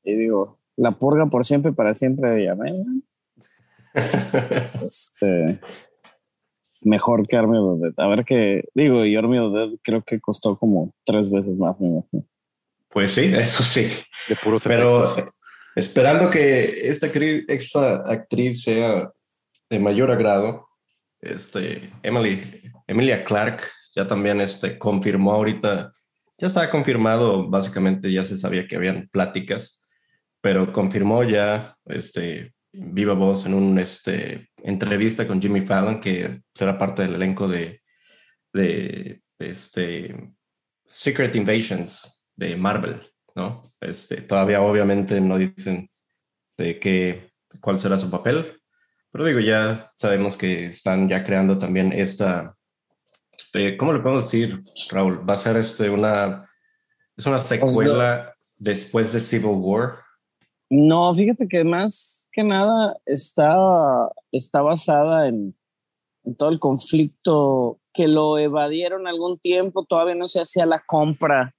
[0.05, 3.03] Y digo, la purga por siempre y para siempre de Yamel.
[4.87, 5.61] Este.
[6.81, 7.95] Mejor que Army of the Dead.
[7.99, 8.64] A ver qué.
[8.75, 12.25] Digo, y Army of the Dead creo que costó como tres veces más, me imagino.
[12.88, 13.88] Pues sí, eso sí.
[14.29, 15.25] De puros Pero efectos.
[15.25, 15.31] eh,
[15.77, 19.11] esperando que esta, esta actriz sea
[19.71, 20.68] de mayor agrado,
[21.21, 23.62] este, Emily, Emilia Clark
[23.95, 25.93] ya también este, confirmó ahorita,
[26.39, 29.83] ya estaba confirmado, básicamente ya se sabía que habían pláticas,
[30.41, 36.79] pero confirmó ya este, viva voz en una este, entrevista con Jimmy Fallon que será
[36.79, 37.83] parte del elenco de,
[38.53, 40.15] de este,
[40.87, 43.01] Secret Invasions de Marvel,
[43.35, 43.73] ¿no?
[43.81, 45.91] Este, todavía obviamente no dicen
[46.57, 48.61] de qué, cuál será su papel,
[49.11, 52.57] pero digo, ya sabemos que están ya creando también esta,
[53.55, 55.29] eh, ¿cómo le podemos decir, Raúl?
[55.29, 56.49] Va a ser este una,
[57.16, 59.97] es una secuela después de Civil War.
[60.71, 63.55] No, fíjate que más que nada está,
[64.31, 65.55] está basada en,
[66.25, 71.55] en todo el conflicto que lo evadieron algún tiempo, todavía no se hacía la compra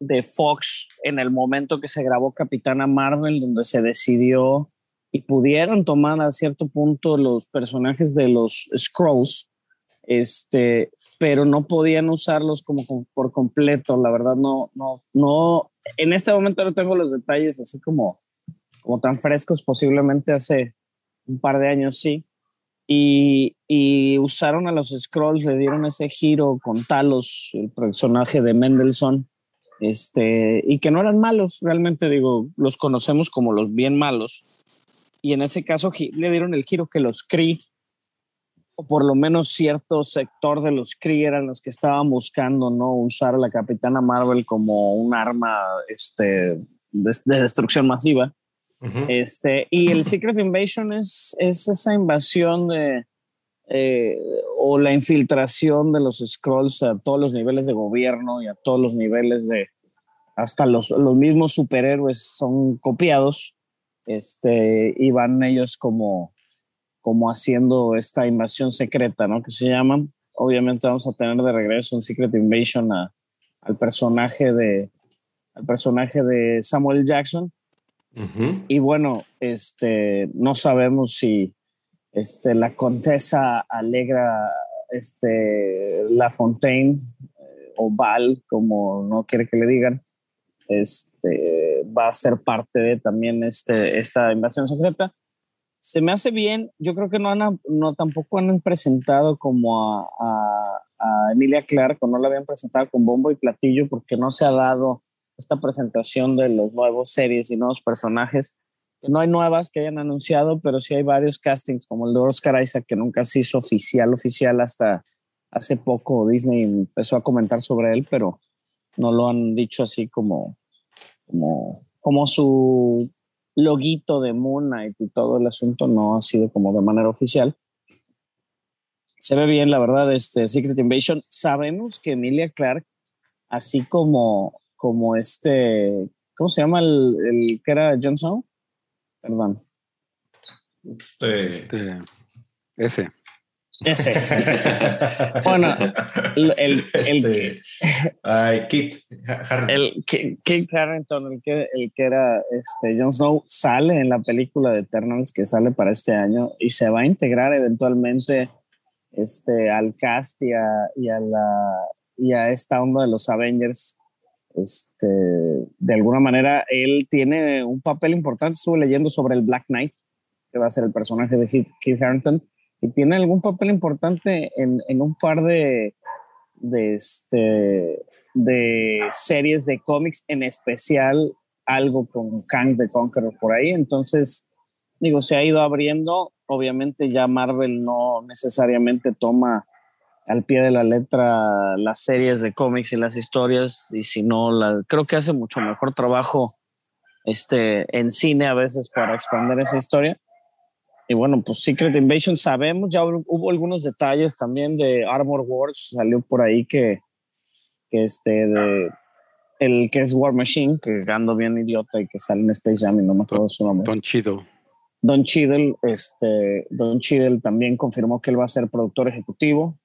[0.00, 4.70] de Fox en el momento que se grabó Capitana Marvel, donde se decidió
[5.10, 9.50] y pudieron tomar a cierto punto los personajes de los Scrolls,
[10.02, 16.32] este, pero no podían usarlos como por completo, la verdad no, no, no, en este
[16.32, 18.20] momento no tengo los detalles así como,
[18.82, 20.74] como tan frescos, posiblemente hace
[21.26, 22.24] un par de años sí,
[22.86, 28.54] Y, y usaron a los Scrolls, le dieron ese giro con Talos, el personaje de
[28.54, 29.28] Mendelssohn,
[29.80, 34.44] este, y que no eran malos, realmente digo, los conocemos como los bien malos.
[35.20, 37.58] Y en ese caso le dieron el giro que los Kree,
[38.80, 42.94] o por lo menos cierto sector de los Kree eran los que estaban buscando no
[42.94, 46.24] usar a la Capitana Marvel como un arma este,
[46.92, 48.32] de, de destrucción masiva.
[48.80, 49.06] Ujú.
[49.08, 53.04] Este, y el Secret Invasion es, es esa invasión de,
[53.68, 54.16] eh,
[54.56, 58.78] o la infiltración de los Scrolls a todos los niveles de gobierno y a todos
[58.78, 59.70] los niveles de,
[60.36, 63.56] hasta los, los mismos superhéroes son copiados,
[64.06, 66.32] este, y van ellos como,
[67.08, 69.42] como haciendo esta invasión secreta, ¿no?
[69.42, 70.12] Que se llaman.
[70.34, 73.10] Obviamente vamos a tener de regreso un Secret Invasion a-
[73.62, 74.90] al personaje de
[75.54, 77.50] al personaje de Samuel Jackson,
[78.14, 78.62] Ujú.
[78.68, 81.54] y bueno, este, no sabemos si
[82.12, 84.50] este, la contesa alegra
[84.90, 87.00] este, La Fontaine
[87.40, 90.02] eh, o Val, como no quiere que le digan,
[90.68, 95.12] este, va a ser parte de también este, esta invasión secreta.
[95.80, 100.08] Se me hace bien, yo creo que no, han, no tampoco han presentado como a,
[100.20, 104.44] a- Emilia Clarke, o no la habían presentado con bombo y platillo, porque no se
[104.44, 105.02] ha dado
[105.36, 108.58] esta presentación de los nuevos series y nuevos personajes.
[109.02, 112.60] No hay nuevas que hayan anunciado, pero sí hay varios castings, como el de Oscar
[112.60, 115.04] Isaac, que nunca se hizo oficial, oficial hasta
[115.52, 116.26] hace poco.
[116.26, 118.40] Disney empezó a comentar sobre él, pero
[118.96, 120.56] no lo han dicho así como,
[121.26, 123.08] como, como su
[123.58, 127.56] loguito de Moon Knight y todo el asunto no ha sido como de manera oficial.
[129.18, 131.22] Se ve bien, la verdad, este Secret Invasion.
[131.28, 132.86] Sabemos que Emilia Clark,
[133.48, 138.44] así como, como este, ¿cómo se llama el, el que era Jon Snow?
[139.20, 139.60] Perdón.
[140.84, 141.98] Este- Este,
[142.76, 143.08] ese.
[143.84, 144.12] Ese.
[145.44, 145.68] bueno,
[146.36, 147.60] el, el, Este,
[148.22, 148.96] ay, Kit
[149.28, 149.70] Harington.
[149.70, 154.18] el Ki- Kit Harington, el que, el que era este, Jon Snow, sale en la
[154.18, 158.50] película de Eternals que sale para este año y se va a integrar eventualmente
[159.12, 160.64] este, al cast y a,
[160.96, 161.86] y a, la,
[162.16, 163.96] y a esta onda de los Avengers.
[164.54, 168.54] Este, de alguna manera, él tiene un papel importante.
[168.54, 169.92] Estuve leyendo sobre el Black Knight,
[170.52, 172.42] que va a ser el personaje de Kit, Kit Harington,
[172.80, 175.94] y tiene algún papel importante en, en un par de,
[176.54, 181.32] de, este, de series de cómics, en especial
[181.66, 183.70] algo con Kang the Conqueror por ahí.
[183.70, 184.46] Entonces,
[185.00, 186.32] digo, se ha ido abriendo.
[186.46, 189.66] Obviamente ya Marvel no necesariamente toma
[190.26, 194.52] al pie de la letra las series de cómics y las historias, y si no,
[194.52, 196.50] la, creo que hace mucho mejor trabajo
[197.24, 200.20] este, en cine a veces para expandir esa historia.
[201.08, 206.20] Y bueno, pues Secret Invasion sabemos, ya hubo, algunos detalles también de Armor Wars, salió
[206.20, 207.00] por ahí que,
[207.90, 208.90] que este, de
[209.58, 213.00] el que es War Machine, que ando bien idiota y que sale en Space Jam
[213.00, 213.84] y no me acuerdo su nombre.
[213.86, 214.44] Don Chido.
[215.00, 219.78] Don Cheadle, este, Don Cheadle también confirmó que él va a ser productor ejecutivo.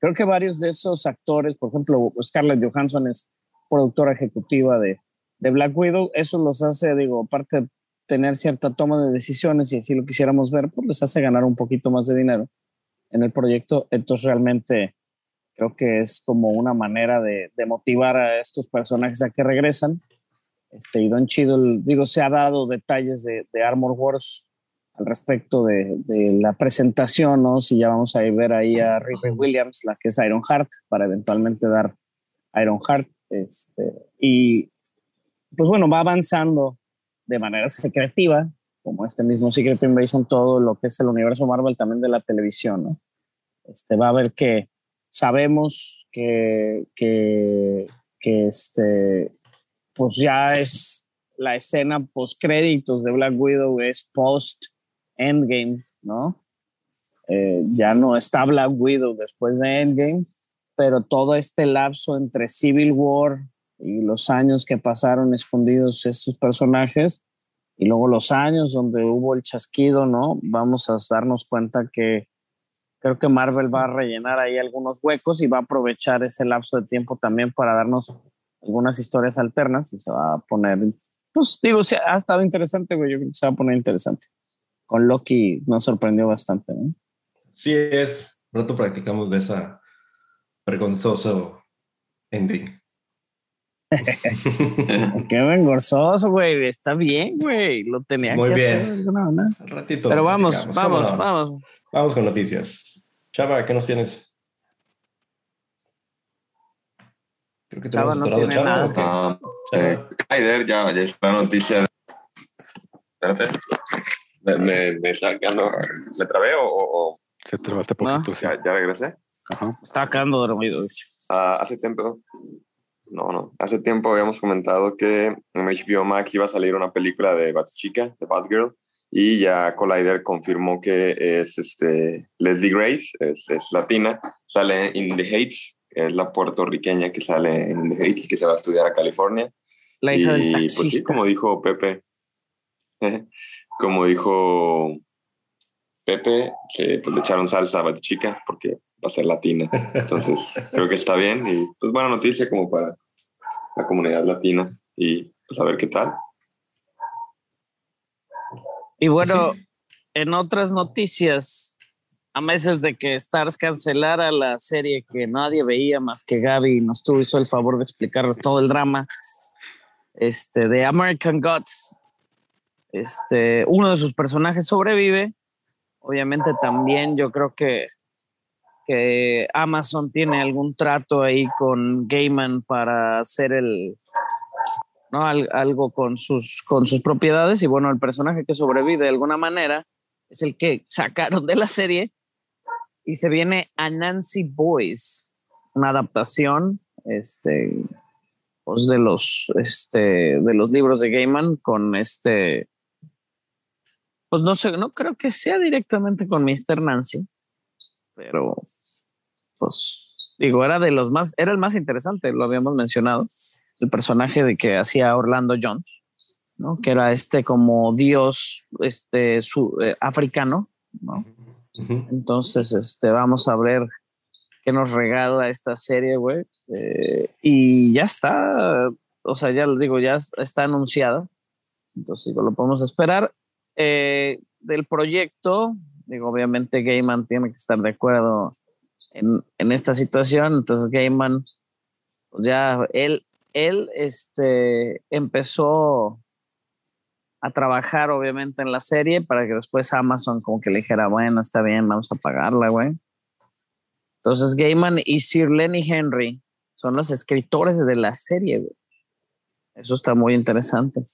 [0.00, 3.28] Creo que varios de esos actores, por ejemplo, Scarlett Johansson es
[3.70, 4.98] productora ejecutiva de,
[5.38, 6.10] de Black Widow.
[6.12, 7.68] Eso los hace, digo, aparte
[8.06, 11.56] tener cierta toma de decisiones y así lo quisiéramos ver, pues les hace ganar un
[11.56, 12.48] poquito más de dinero
[13.10, 13.86] en el proyecto.
[13.90, 14.94] Entonces realmente
[15.54, 19.98] creo que es como una manera de, de motivar a estos personajes a que regresan.
[20.70, 24.44] Este, y Don Cheadle, digo, se ha dado detalles de, de Armor Wars
[24.94, 27.60] al respecto de, de, la presentación, ¿no?
[27.60, 31.04] Si ya vamos a ver ahí a Riri Williams, la que es Iron Heart, para
[31.04, 31.94] eventualmente dar
[32.54, 33.08] Iron Heart.
[33.28, 34.70] Este, y
[35.56, 36.78] pues bueno, va avanzando
[37.26, 38.48] de manera secretiva,
[38.82, 42.20] como este mismo Secret Invasion, todo lo que es el universo Marvel también de la
[42.20, 42.98] televisión.
[43.64, 44.68] Este, va a ver que
[45.10, 47.86] sabemos que, que,
[48.20, 49.32] que este,
[49.92, 54.66] pues ya es la escena post créditos de Black Widow es post
[55.16, 56.40] Endgame, ¿no?
[57.28, 60.26] Eh, ya no está Black Widow después de Endgame,
[60.76, 63.40] pero todo este lapso entre Civil War
[63.78, 67.24] y los años que pasaron escondidos estos personajes
[67.76, 70.38] y luego los años donde hubo el chasquido, ¿no?
[70.42, 72.28] Vamos a darnos cuenta que
[73.00, 76.80] creo que Marvel va a rellenar ahí algunos huecos y va a aprovechar ese lapso
[76.80, 78.16] de tiempo también para darnos
[78.62, 80.78] algunas historias alternas y se va a poner,
[81.32, 84.26] pues digo, sí, ha estado interesante, güey, yo creo que se va a poner interesante.
[84.86, 86.94] Con Loki nos sorprendió bastante, ¿no?
[87.50, 89.80] Sí es, pronto practicamos de esa
[90.64, 91.62] vergonzoso
[92.30, 92.80] ending.
[95.28, 96.66] Qué engorzoso, güey.
[96.66, 97.84] Está bien, güey.
[97.84, 98.76] Lo tenía Muy que bien.
[99.00, 99.44] hacer manera.
[99.60, 100.08] Al ratito.
[100.08, 101.18] Pero vamos, platicamos, ¿cómo vamos, no?
[101.18, 101.62] vamos.
[101.92, 103.02] Vamos con noticias.
[103.32, 104.36] Chava, ¿qué nos tienes?
[107.68, 108.64] Creo que Chava tenemos no tiene Chava.
[108.64, 108.92] nada.
[108.96, 109.38] Ah,
[109.72, 109.88] Chava.
[109.90, 111.84] eh, Kyler, ya, ya está la noticia.
[113.12, 113.44] Espérate.
[114.42, 115.70] Me, me, me está quedando.
[116.18, 118.42] ¿Me trabé o, o- Se trabaste poquito, sí.
[118.42, 119.16] ya, ya regresé?
[119.52, 119.70] Ajá.
[119.82, 120.86] Estaba quedando dormido.
[121.28, 122.20] Ah, hace tiempo.
[123.08, 123.52] No, no.
[123.58, 128.14] Hace tiempo habíamos comentado que en HBO Max iba a salir una película de Batchica,
[128.18, 128.74] de Batgirl,
[129.10, 135.16] y ya Collider confirmó que es este, Leslie Grace, es, es latina, sale en In
[135.16, 138.56] the Heights, es la puertorriqueña que sale en In the Heights, que se va a
[138.56, 139.52] estudiar a California.
[140.00, 142.02] La hija del y pues sí, como dijo Pepe,
[143.78, 144.98] como dijo
[146.04, 149.70] Pepe, que pues le echaron salsa a Batichica porque va a ser latina.
[149.94, 152.96] Entonces, creo que está bien y pues buena noticia como para
[153.76, 154.66] la comunidad latina
[154.96, 156.12] y pues a ver qué tal.
[158.98, 159.66] Y bueno, Sí.
[160.14, 161.76] en otras noticias,
[162.32, 167.02] a meses de que Stars cancelara la serie que nadie veía más que Gaby, nos
[167.02, 169.06] tuvo hizo el favor de explicarnos todo el drama
[170.14, 171.98] este, de American Gods.
[172.92, 175.34] Este, uno de sus personajes sobrevive.
[176.00, 177.88] Obviamente también yo creo que,
[178.86, 183.94] que Amazon tiene algún trato ahí con Gaiman para hacer el,
[185.10, 185.26] ¿no?
[185.26, 189.36] Al- algo con sus, con sus propiedades y bueno, el personaje que sobrevive de alguna
[189.36, 189.86] manera
[190.28, 192.12] es el que sacaron de la serie
[193.04, 195.30] y se viene a Nancy Boys,
[195.74, 197.72] una adaptación este,
[198.64, 202.68] pues de, los, este, de los libros de Gaiman con este,
[204.28, 206.82] pues no sé, no creo que sea directamente con Mr.
[206.82, 207.28] Nancy,
[208.16, 208.56] pero
[209.58, 213.26] pues digo, era de los más, era el más interesante, lo habíamos mencionado
[213.80, 216.02] el personaje de que hacía Orlando Jones,
[216.56, 216.78] ¿no?
[216.82, 220.68] Que era este como dios este su, eh, africano,
[221.00, 221.24] ¿no?
[221.78, 222.06] Ujú.
[222.10, 223.86] Entonces, este, vamos a ver
[224.64, 226.44] qué nos regala esta serie, güey.
[226.68, 228.88] Eh, y ya está,
[229.22, 231.28] o sea, ya lo digo, ya está anunciada.
[231.94, 233.32] Entonces, digo, lo podemos esperar.
[233.76, 235.76] Eh, del proyecto,
[236.06, 238.56] digo, obviamente Gaiman tiene que estar de acuerdo
[239.12, 240.54] en, en esta situación.
[240.54, 241.44] Entonces, Gaiman,
[242.30, 246.20] pues ya él, él este, empezó
[247.40, 251.40] a trabajar obviamente en la serie para que después Amazon como que le dijera, bueno,
[251.40, 252.96] está bien, vamos a pagarla, güey.
[254.18, 256.42] Entonces Gaiman y Sir Lenny Henry
[256.74, 258.66] son los escritores de la serie.
[259.74, 261.04] Eso está muy interesante.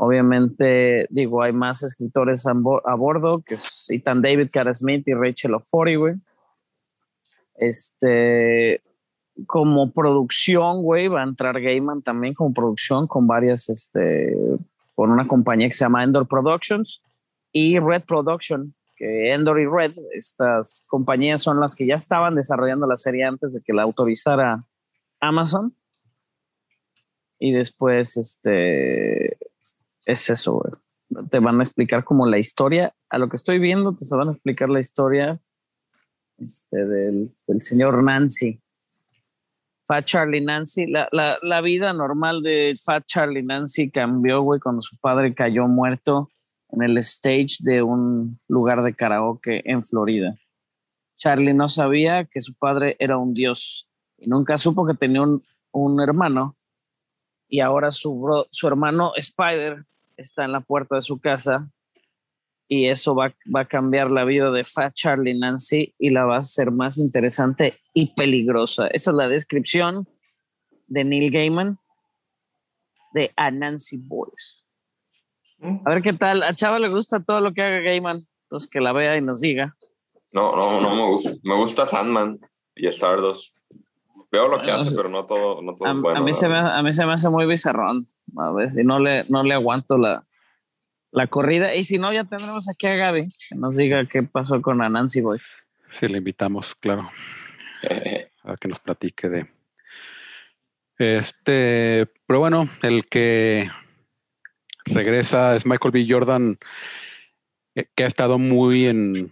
[0.00, 5.02] Obviamente, digo, hay más escritores a, bo- a bordo, que es Ethan David, Cara Smith
[5.08, 6.14] y Rachel O'Forey, güey.
[7.56, 8.80] Este,
[9.46, 14.36] como producción, güey, va a entrar Gaiman también como producción con varias, este,
[14.94, 17.02] con una compañía que se llama Endor Productions
[17.50, 22.86] y Red Production, que Endor y Red, estas compañías son las que ya estaban desarrollando
[22.86, 24.64] la serie antes de que la autorizara
[25.18, 25.74] Amazon.
[27.40, 29.37] Y después, este,
[30.08, 30.72] es eso, güey.
[31.30, 34.32] Te van a explicar como la historia, a lo que estoy viendo, te van a
[34.32, 35.40] explicar la historia
[36.38, 38.60] este, del, del señor Nancy.
[39.86, 44.82] Fat Charlie Nancy, la, la, la vida normal de Fat Charlie Nancy cambió, güey, cuando
[44.82, 46.30] su padre cayó muerto
[46.70, 50.34] en el stage de un lugar de karaoke en Florida.
[51.16, 55.42] Charlie no sabía que su padre era un dios y nunca supo que tenía un,
[55.72, 56.54] un hermano.
[57.48, 59.86] Y ahora su, bro- su hermano Spider
[60.18, 61.70] está en la puerta de su casa
[62.68, 66.36] y eso va, va a cambiar la vida de Fat Charlie Nancy y la va
[66.36, 68.88] a hacer más interesante y peligrosa.
[68.88, 70.06] Esa es la descripción
[70.86, 71.78] de Neil Gaiman
[73.14, 74.64] de A Nancy Boys.
[75.84, 76.42] A ver qué tal.
[76.42, 78.26] A Chava le gusta todo lo que haga Gaiman.
[78.44, 79.76] Entonces que la vea y nos diga.
[80.30, 81.30] No, no, no me gusta.
[81.42, 82.38] Me gusta Sandman
[82.74, 83.57] y Stardust.
[84.30, 86.20] Veo lo que Ah, hace, pero no todo, no todo A, es bueno.
[86.20, 88.08] a mí se me, a mí se me hace muy bizarrón.
[88.36, 90.26] A ver si no le, no le aguanto la,
[91.10, 91.74] la corrida.
[91.74, 94.88] Y si no, ya tendremos aquí a Gaby que nos diga qué pasó con a
[94.88, 95.40] Nancy Boy.
[95.90, 97.10] Sí, le invitamos, claro,
[98.44, 99.46] a que nos platique de.
[100.98, 103.70] Este, pero bueno, el que
[104.84, 106.06] regresa es Michael B.
[106.08, 106.58] Jordan,
[107.74, 109.30] eh, que ha estado muy en,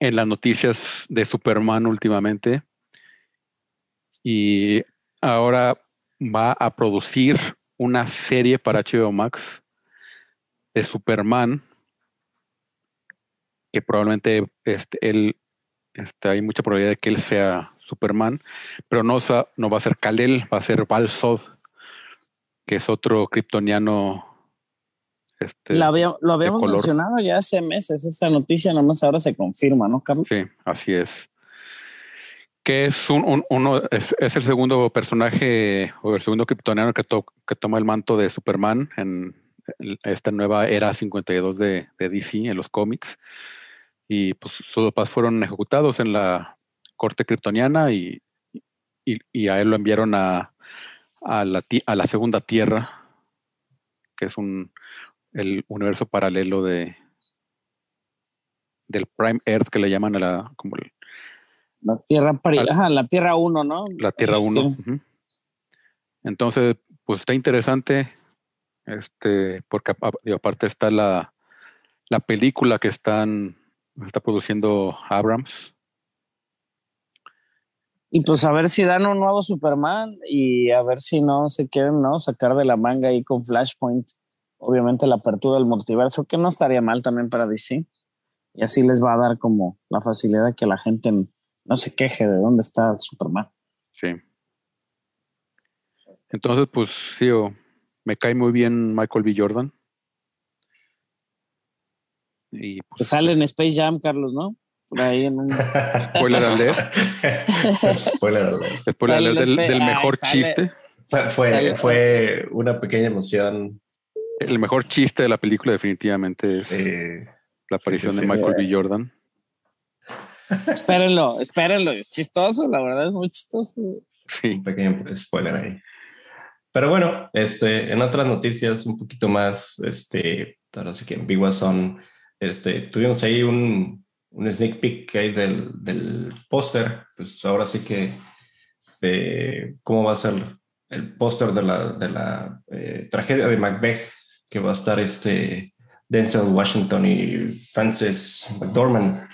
[0.00, 2.62] en las noticias de Superman últimamente.
[4.24, 4.82] Y
[5.20, 5.78] ahora
[6.20, 7.38] va a producir
[7.76, 9.62] una serie para HBO Max
[10.74, 11.62] de Superman
[13.72, 15.36] que probablemente este, él,
[15.94, 18.40] este, hay mucha probabilidad de que él sea Superman,
[18.88, 19.18] pero no,
[19.56, 21.40] no va a ser Kal-El, va a ser Val-Zod,
[22.66, 24.24] que es otro kryptoniano.
[25.40, 29.88] Este, La había- lo habíamos mencionado ya hace meses, esta noticia nomás ahora se confirma,
[29.88, 30.28] ¿no, Carlos?
[30.28, 31.28] Sí, así es.
[32.64, 37.04] Que es un, un- uno, es, es el segundo personaje o el segundo kryptoniano que,
[37.04, 39.36] to- que toma el manto de Superman en
[40.02, 43.18] esta nueva era 52 de, de DC en los cómics.
[44.08, 46.58] Y pues sus papás fueron ejecutados en la
[46.96, 48.22] corte kryptoniana y,
[49.04, 50.54] y, y a él lo enviaron a,
[51.20, 53.08] a, la, a la segunda tierra,
[54.16, 54.72] que es un
[55.32, 56.96] el universo paralelo de
[58.88, 60.92] del Prime Earth que le llaman a la como el-
[61.84, 63.84] La Tierra, Al- ajá, la Tierra 1, ¿no?
[63.98, 64.58] la Tierra Sí.
[64.58, 65.00] 1.
[66.24, 68.08] Entonces, pues está interesante,
[68.86, 69.92] este, porque
[70.24, 71.32] digo, aparte está la,
[72.08, 73.56] la película que están
[74.04, 75.74] está produciendo Abrams.
[78.10, 81.68] Y pues a ver si dan un nuevo Superman y a ver si no se
[81.68, 82.18] quieren ¿no?
[82.20, 84.08] sacar de la manga ahí con Flashpoint.
[84.58, 87.84] Obviamente la apertura del multiverso, que no estaría mal también para DC.
[88.54, 91.12] Y así les va a dar como la facilidad que la gente
[91.64, 93.48] no se queje de dónde está Superman.
[93.92, 94.08] Sí.
[96.30, 97.26] Entonces, pues sí,
[98.04, 99.34] me cae muy bien Michael B.
[99.36, 99.72] Jordan.
[102.50, 104.56] Y Que pues, sale en Space Jam, Carlos, ¿no?
[104.88, 105.50] Por ahí en un...
[106.16, 106.94] Spoiler alert.
[107.96, 108.90] Spoiler alert.
[108.90, 110.70] spoiler alert del, el- del mejor chiste,
[111.30, 113.80] Fue, fue, una pequeña emoción.
[114.40, 116.70] el mejor chiste de la película definitivamente es
[117.70, 118.30] la aparición sí, de sí.
[118.32, 118.68] Michael B.
[118.72, 119.12] Jordan.
[120.66, 121.92] Espérenlo, espérenlo.
[121.92, 123.74] Es chistoso, la verdad es muy chistoso.
[124.40, 124.52] Sí.
[124.54, 125.80] un pequeño spoiler ahí.
[126.72, 132.00] Pero bueno, este, en otras noticias un poquito más, este, ahora sí que ambiguas son,
[132.40, 138.12] este, tuvimos ahí un, un sneak peek ahí del, del póster, pues ahora sí que,
[139.02, 140.34] eh, ¿cómo va a ser
[140.88, 144.10] el póster de la, de la eh, tragedia de Macbeth?
[144.48, 145.74] Que va a estar este
[146.08, 149.28] Denzel Washington y Frances McDormand.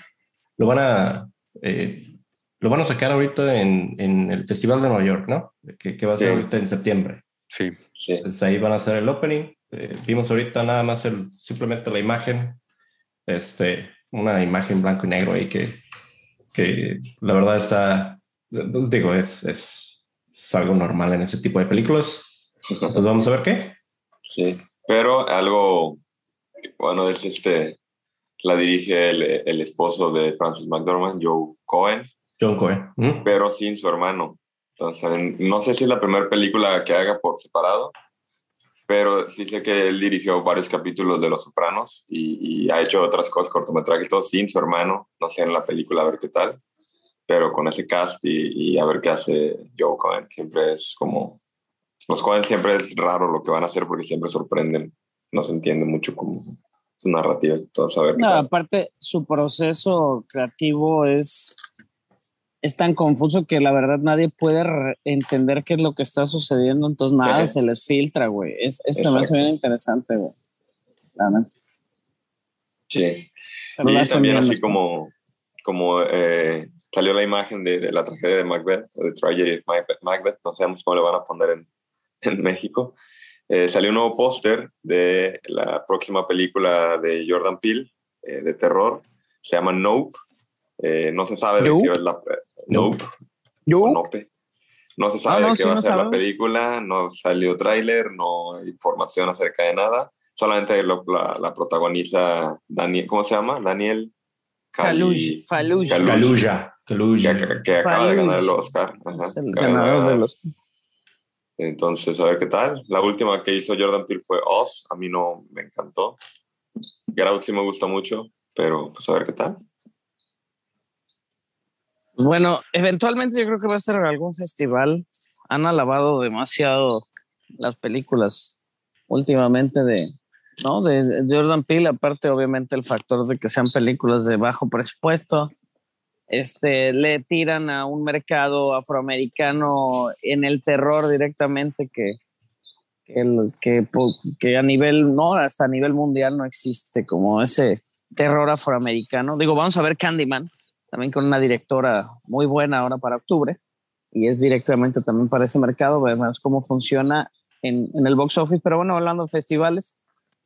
[0.61, 1.27] Lo van a,
[1.63, 2.19] eh,
[2.59, 5.55] lo van a sacar ahorita en, en el Festival de Nueva York, ¿no?
[5.79, 6.33] Que, que va a ser Sí.
[6.35, 7.23] ahorita en septiembre.
[7.47, 8.13] Sí, Sí.
[8.13, 9.51] Entonces ahí van a hacer el opening.
[9.71, 12.59] Eh, vimos ahorita nada más el, simplemente la imagen,
[13.25, 15.81] este, una imagen blanco y negro ahí que,
[16.53, 18.19] que la verdad está,
[18.51, 22.23] pues digo, es, es, es algo normal en ese tipo de películas.
[22.69, 23.73] Entonces vamos a ver qué.
[24.29, 25.97] Sí, pero algo,
[26.77, 27.79] bueno, es este,
[28.43, 32.03] la dirige el, el esposo de Francis McDormand, Joe Cohen,
[32.39, 32.89] John Cohen.
[32.95, 33.23] ¿Mm?
[33.23, 34.37] pero sin su hermano.
[34.77, 37.91] Entonces, no sé si es la primera película que haga por separado,
[38.87, 43.01] pero sí sé que él dirigió varios capítulos de Los Sopranos y, y ha hecho
[43.01, 45.09] otras cosas, cortometrajes, todo sin su hermano.
[45.19, 46.59] No sé en la película a ver qué tal,
[47.25, 50.27] pero con ese cast y, y a ver qué hace Joe Cohen.
[50.29, 51.39] Siempre es como.
[52.07, 54.91] Los Cohen siempre es raro lo que van a hacer porque siempre sorprenden.
[55.31, 56.57] No se entiende mucho como
[57.01, 57.55] su narrativa.
[57.55, 61.55] A ver qué No, aparte, su proceso creativo es,
[62.61, 64.63] es tan confuso que la verdad nadie puede
[65.03, 67.47] entender qué es lo que está sucediendo, entonces nada Ajá.
[67.47, 68.53] se les filtra, güey.
[68.59, 70.33] Es, eso me hace bien interesante, güey.
[72.87, 73.31] Sí.
[73.77, 75.11] Pero y también así como,
[75.63, 79.97] como eh, salió la imagen de, de la tragedia de Macbeth, de Tragedy of Macbeth,
[80.03, 81.67] Macbeth, no sabemos cómo le van a poner en,
[82.21, 82.93] en México.
[83.53, 87.91] Eh, salió un nuevo póster de la próxima película de Jordan Peele,
[88.21, 89.01] eh, de terror,
[89.41, 90.17] se llama Nope.
[90.77, 91.83] Eh, no se sabe de Nope.
[91.85, 92.17] qué es la...
[92.67, 93.03] Nope.
[93.65, 94.29] Yo, o Nope.
[94.95, 97.09] No se sabe Ah, no, de qué sí, va no a ser la película, no
[97.11, 100.11] salió tráiler, no hay información acerca de nada.
[100.33, 103.59] Solamente lo- la, la protagoniza Daniel, ¿cómo se llama?
[103.59, 104.13] Daniel
[104.71, 105.89] Cali- Falush.
[105.89, 106.73] Caluya.
[106.85, 107.37] Caluya.
[107.37, 108.49] que, que acaba de ganar el.
[108.49, 108.93] Oscar.
[109.05, 109.25] Ajá.
[109.35, 110.09] El de ganador ganar.
[110.11, 110.41] de los.
[111.63, 112.81] Entonces, a ver qué tal.
[112.87, 114.87] La última que hizo Jordan Peele fue Oz.
[114.89, 116.17] A mí no me encantó.
[117.41, 119.57] Sí me gusta mucho, pero pues a ver qué tal.
[122.15, 125.05] Bueno, eventualmente yo creo que va a ser algún festival.
[125.49, 127.03] Han alabado demasiado
[127.59, 128.57] las películas
[129.05, 130.07] últimamente de,
[130.63, 130.81] ¿no?
[130.81, 135.51] De Jordan Peele, aparte obviamente el factor de que sean películas de bajo presupuesto.
[136.33, 142.13] Este, le tiran a un mercado afroamericano en el terror directamente que,
[143.59, 143.85] que,
[144.39, 147.81] que a nivel, no, hasta a nivel mundial no existe como ese
[148.15, 149.35] terror afroamericano.
[149.35, 150.49] Digo, vamos a ver Candyman,
[150.89, 153.57] también con una directora muy buena ahora para octubre,
[154.13, 157.29] y es directamente también para ese mercado, veremos cómo funciona
[157.61, 158.61] en, en el box office.
[158.63, 159.97] Pero bueno, hablando de festivales,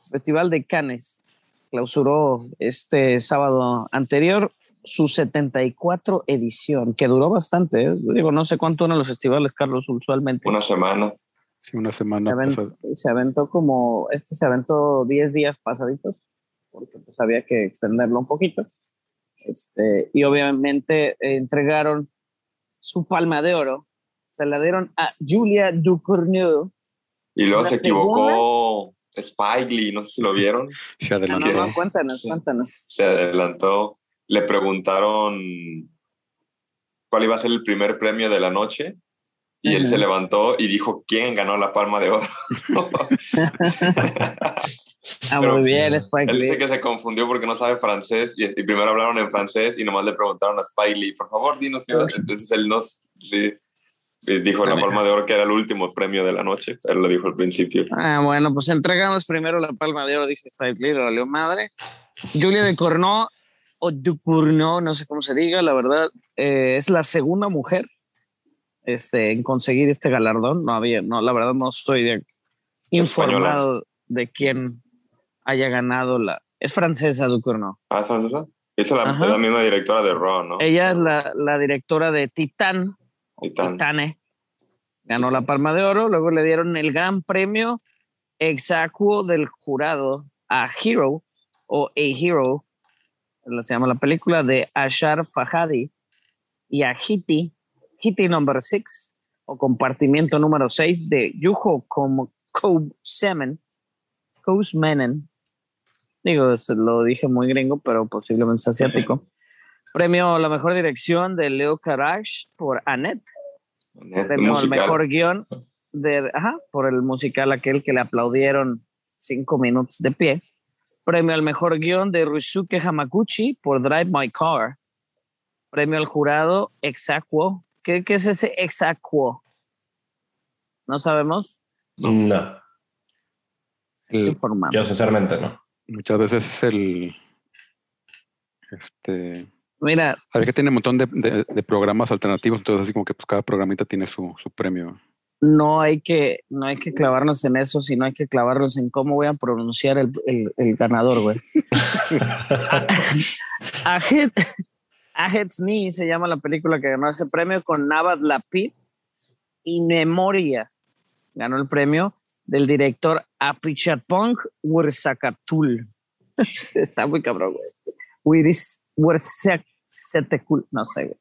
[0.09, 1.23] Festival de Cannes
[1.69, 4.51] clausuró este sábado anterior
[4.85, 7.83] su 74 edición, que duró bastante.
[7.83, 7.95] ¿eh?
[7.97, 10.47] Digo, no sé cuánto eran los festivales, Carlos, usualmente.
[10.47, 11.13] Una semana.
[11.57, 12.95] Sí, una se, semana aventó, pasada.
[12.95, 16.15] se aventó como, este se aventó 10 días pasaditos,
[16.69, 18.67] porque pues había que extenderlo un poquito.
[19.37, 22.09] Este, y obviamente eh, entregaron
[22.79, 23.87] su palma de oro,
[24.29, 26.71] se la dieron a Julia Ducournau.
[27.35, 30.69] Y luego se equivocó Spike Lee, no sé si lo vieron.
[30.99, 31.53] Se Ah, no, adelantó.
[31.67, 32.83] no, cuéntanos, cuéntanos.
[32.87, 33.97] Se adelantó.
[34.27, 35.39] Le preguntaron
[37.09, 38.95] cuál iba a ser el primer premio de la noche.
[39.61, 39.91] Y él Ujú.
[39.91, 42.27] se levantó y dijo quién ganó la palma de oro.
[45.29, 48.45] Ah, Pero muy bien, Spike Él dice que se confundió porque no sabe francés y,
[48.45, 51.83] y primero hablaron en francés y nomás le preguntaron a Spike Lee, por favor, dinos
[51.85, 52.07] qué va-".
[52.15, 53.53] Entonces él nos sí,
[54.39, 56.79] dijo la palma de oro que era el último premio de la noche.
[56.83, 57.85] Él lo dijo al principio.
[57.91, 61.71] Ah, bueno, pues entregamos primero la palma de oro, dije Spike Lee, le valió madre.
[62.33, 63.27] Julia de Cornó,
[63.79, 67.87] o Ducournau, no sé cómo se diga, la verdad, eh, es la segunda mujer
[68.83, 70.63] este, en conseguir este galardón.
[70.65, 72.25] No había, no, la verdad no estoy de-
[72.91, 74.81] informado de quién
[75.43, 76.41] haya ganado la...
[76.59, 77.77] Es francesa Ducournau.
[77.89, 78.45] Ah, ¿es francesa?
[78.77, 80.57] Esa es la, es la misma directora de Raw, ¿no?
[80.59, 82.95] Ella es la, la directora de Titán,
[83.41, 83.73] Titán.
[83.73, 84.19] Titane.
[85.03, 87.81] Ganó la Palma de Oro, luego le dieron el gran premio
[88.39, 91.23] exacuo del jurado a Hero
[91.67, 92.64] o A Hero,
[93.61, 95.91] se llama la película de Ashar Fahadi
[96.69, 97.53] y a Hiti,
[98.27, 103.59] number 6 o compartimiento número 6 de Yuho como Kousemen,
[104.43, 105.29] Kousmenen.
[106.23, 109.27] Digo, se lo dije muy gringo, pero posiblemente es asiático.
[109.93, 113.23] Premio a la mejor dirección de Leo Carash por Annette.
[113.93, 115.47] El Premio al mejor guion
[115.93, 118.85] de, ajá, por el musical aquel que le aplaudieron
[119.19, 120.43] cinco minutos de pie.
[121.05, 124.77] Premio al mejor guion de Ryusuke Hamaguchi por Drive My Car.
[125.69, 127.63] Premio al jurado Exacuo.
[127.83, 129.43] ¿Qué, qué es ese Exacuo?
[130.87, 131.59] No sabemos.
[131.97, 132.59] No,
[134.07, 134.33] El-
[134.71, 135.59] yo sinceramente no.
[135.87, 137.15] muchas veces es el.
[138.71, 139.47] Este.
[139.79, 143.13] Mira, Sabes que tiene un montón de, de- de programas alternativos, entonces así como que
[143.13, 144.99] pues, cada programita tiene su, su premio.
[145.41, 149.15] No hay que no hay que clavarnos en eso, sino hay que clavarnos en cómo
[149.15, 151.39] voy a pronunciar el, el- el ganador, güey.
[155.13, 158.71] Ahed's Knee se llama la película que ganó ese premio con Navad Lapid
[159.63, 160.71] y Memoria.
[161.33, 162.13] Ganó el premio
[162.45, 165.87] del director Apichatpong Wursakatul.
[166.73, 167.69] Está muy cabrón, güey.
[168.23, 171.17] Wiris- Wursaketekul, no sé, güey.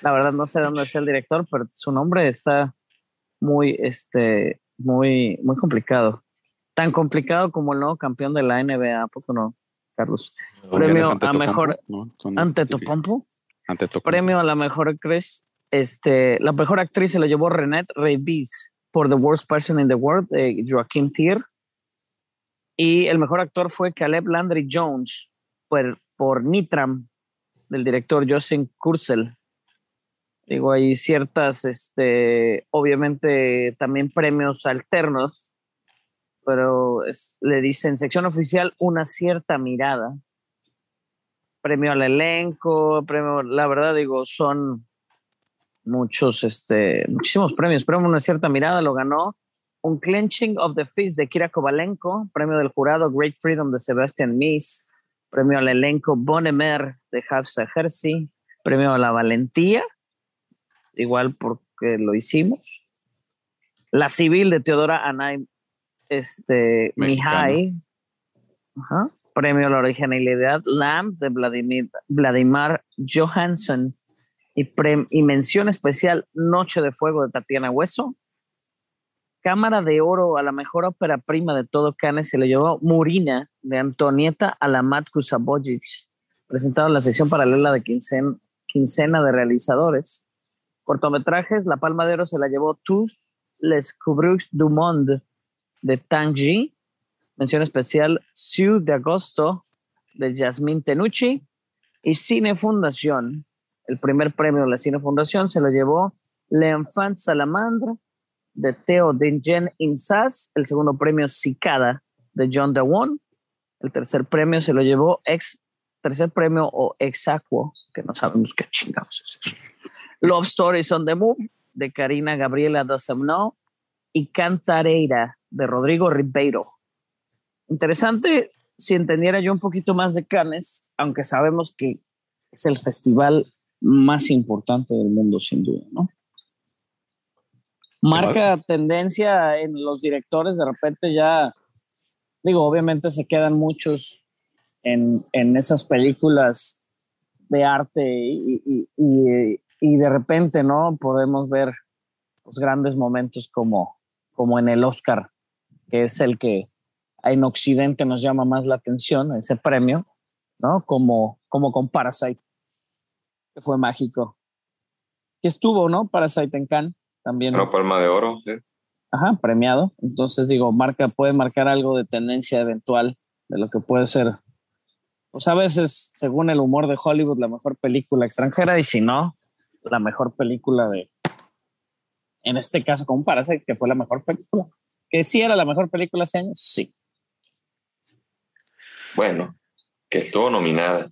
[0.00, 2.74] La verdad no sé dónde es el director, pero su nombre está
[3.44, 6.24] muy, este, muy, muy complicado.
[6.74, 9.54] Tan complicado como el nuevo campeón de la NBA, ¿a poco no,
[9.96, 10.34] Carlos?
[10.70, 11.78] Premio ¿Quién es a mejor-
[12.36, 12.68] Ante difíciles.
[12.70, 13.26] Topompo.
[14.02, 15.46] Premio a la mejor actriz.
[15.70, 19.94] Este, la mejor actriz se lo llevó Renette Revis por The Worst Person in the
[19.94, 21.44] World, de Joaquín Tier.
[22.76, 25.28] Y el mejor actor fue Caleb Landry Jones
[25.68, 27.08] por, por Nitram,
[27.68, 29.36] del director Justin Kurzel.
[30.46, 35.50] Digo, hay ciertas, este, obviamente también premios alternos,
[36.44, 40.14] pero es- le dicen sección oficial una cierta mirada
[41.62, 44.86] premio al elenco, premio, la verdad digo, son
[45.82, 47.86] muchos, este, muchísimos premios.
[47.86, 49.34] Premio una cierta mirada lo ganó
[49.80, 54.36] un Clenching of the Fist de Kira Kovalenko, premio del jurado Great Freedom de Sebastian
[54.36, 54.90] Mies,
[55.30, 58.28] premio al elenco Bon Emer de Hafsa Herzi,
[58.62, 59.82] premio a la valentía,
[60.96, 62.82] igual porque lo hicimos.
[63.90, 65.46] La civil de Teodora Anay
[66.08, 67.46] este, Mexicana.
[67.48, 67.74] Mihai,
[68.76, 69.10] Ajá.
[69.34, 73.96] Premio a la originalidad Lambs de Vladimir, Vladimir Johansson
[74.54, 78.14] y, prem- y mención especial Noche de Fuego de Tatiana Hueso.
[79.42, 83.50] Cámara de Oro a la mejor ópera prima de todo Cannes se le llevó Murina
[83.62, 85.82] de Antonieta Alamat Kusabojic,
[86.46, 90.23] presentado en la sección paralela de quincen- quincena de realizadores.
[90.84, 95.22] Cortometrajes, la Palma de Oro se la llevó Tous les Coubrux du Monde
[95.82, 96.74] de Tangi,
[97.36, 99.64] mención especial Sue de Agosto
[100.14, 101.42] de Yasmín Tenucci
[102.02, 103.46] y Cine Fundación.
[103.86, 106.14] El primer premio de la Cine Fundación se lo llevó
[106.50, 107.94] L'Enfant Salamandre
[108.52, 112.02] de Theo Dingen Insas, el segundo premio Cicada
[112.34, 113.20] de John DeWon,
[113.80, 115.60] el tercer premio se lo llevó ex
[116.00, 119.56] tercer premio o Exacuo, que no sabemos qué chingados es eso.
[120.24, 123.58] Love Stories on the Move de Karina Gabriela Dosamno
[124.10, 126.66] y Cantareira de Rodrigo Ribeiro.
[127.68, 132.00] Interesante si entendiera yo un poquito más de Cannes, aunque sabemos que
[132.50, 133.46] es el festival
[133.82, 136.08] más importante del mundo, sin duda, ¿no?
[138.00, 141.54] Marca tendencia en los directores, de repente ya,
[142.42, 144.24] digo, obviamente se quedan muchos
[144.82, 146.80] en, en esas películas
[147.50, 150.96] de arte y, y, y, y, de repente, ¿no?
[151.00, 151.74] Podemos ver
[152.44, 153.98] los grandes momentos como,
[154.32, 155.30] como en el Oscar,
[155.90, 156.68] que es el que
[157.22, 160.06] en Occidente nos llama más la atención, ese premio,
[160.58, 160.84] ¿no?
[160.86, 162.40] Como, como con Parasite,
[163.54, 164.36] que fue mágico.
[165.42, 166.08] Que estuvo, ¿no?
[166.08, 167.54] Parasite en Cannes también.
[167.54, 168.52] Una palma de oro, sí.
[169.10, 169.92] Ajá, premiado.
[169.98, 173.16] Entonces digo, marca, puede marcar algo de tendencia eventual
[173.48, 174.38] de lo que puede ser.
[175.30, 179.34] Pues a veces, según el humor de Hollywood, la mejor película extranjera, y si no,
[179.84, 181.10] la mejor película de.
[182.42, 184.66] En este caso, como Parasite, que fue la mejor película.
[185.08, 186.94] Que sí era la mejor película hace años, sí.
[189.14, 189.56] Bueno,
[190.10, 191.08] que estuvo nominada.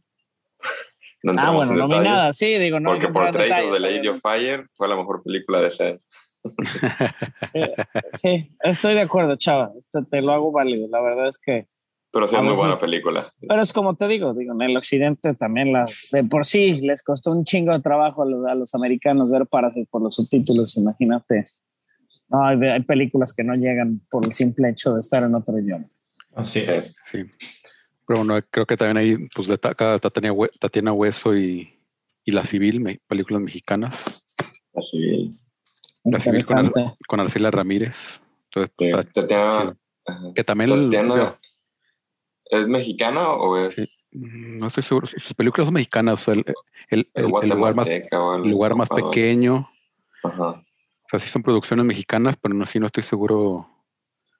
[1.22, 2.90] No ah, bueno, nominada, sí, digo, no.
[2.90, 6.00] Porque por Trade of the Lady of Fire fue la mejor película de ese
[7.52, 7.60] sí,
[8.14, 9.72] sí, estoy de acuerdo, chava.
[9.92, 10.88] Te, te, lo hago válido.
[10.90, 11.68] La verdad es que.
[12.12, 13.32] Pero sí, es muy buena película.
[13.40, 17.02] Pero es como te digo, digo, en el occidente también la, de por sí les
[17.02, 20.76] costó un chingo de trabajo a los, a los americanos ver Parasite por los subtítulos,
[20.76, 21.48] imagínate.
[22.28, 25.58] No, hay, hay, películas que no llegan por el simple hecho de estar en otro
[25.58, 25.86] idioma.
[26.34, 26.94] Así es.
[27.10, 27.24] Sí.
[28.06, 31.78] Pero bueno, creo que también hay, pues, destaca Tatiana, Tatiana Hueso y,
[32.24, 34.22] y La Civil, películas mexicanas.
[34.74, 35.38] La Civil.
[36.04, 36.72] La Civil con,
[37.06, 38.22] con Arcela Ramírez.
[38.50, 38.90] Entonces, sí.
[39.12, 39.76] Tatiana,
[40.34, 41.38] que también Tatiana,
[42.52, 43.74] ¿Es mexicana o es...?
[43.74, 45.06] Sí, no estoy seguro.
[45.06, 46.20] Sus películas son mexicanas.
[46.20, 46.44] O sea, el,
[46.90, 49.70] el, el, el lugar más, el lugar más pequeño.
[50.22, 50.48] Ajá.
[50.50, 53.68] O sea, sí son producciones mexicanas, pero no, sí no estoy seguro.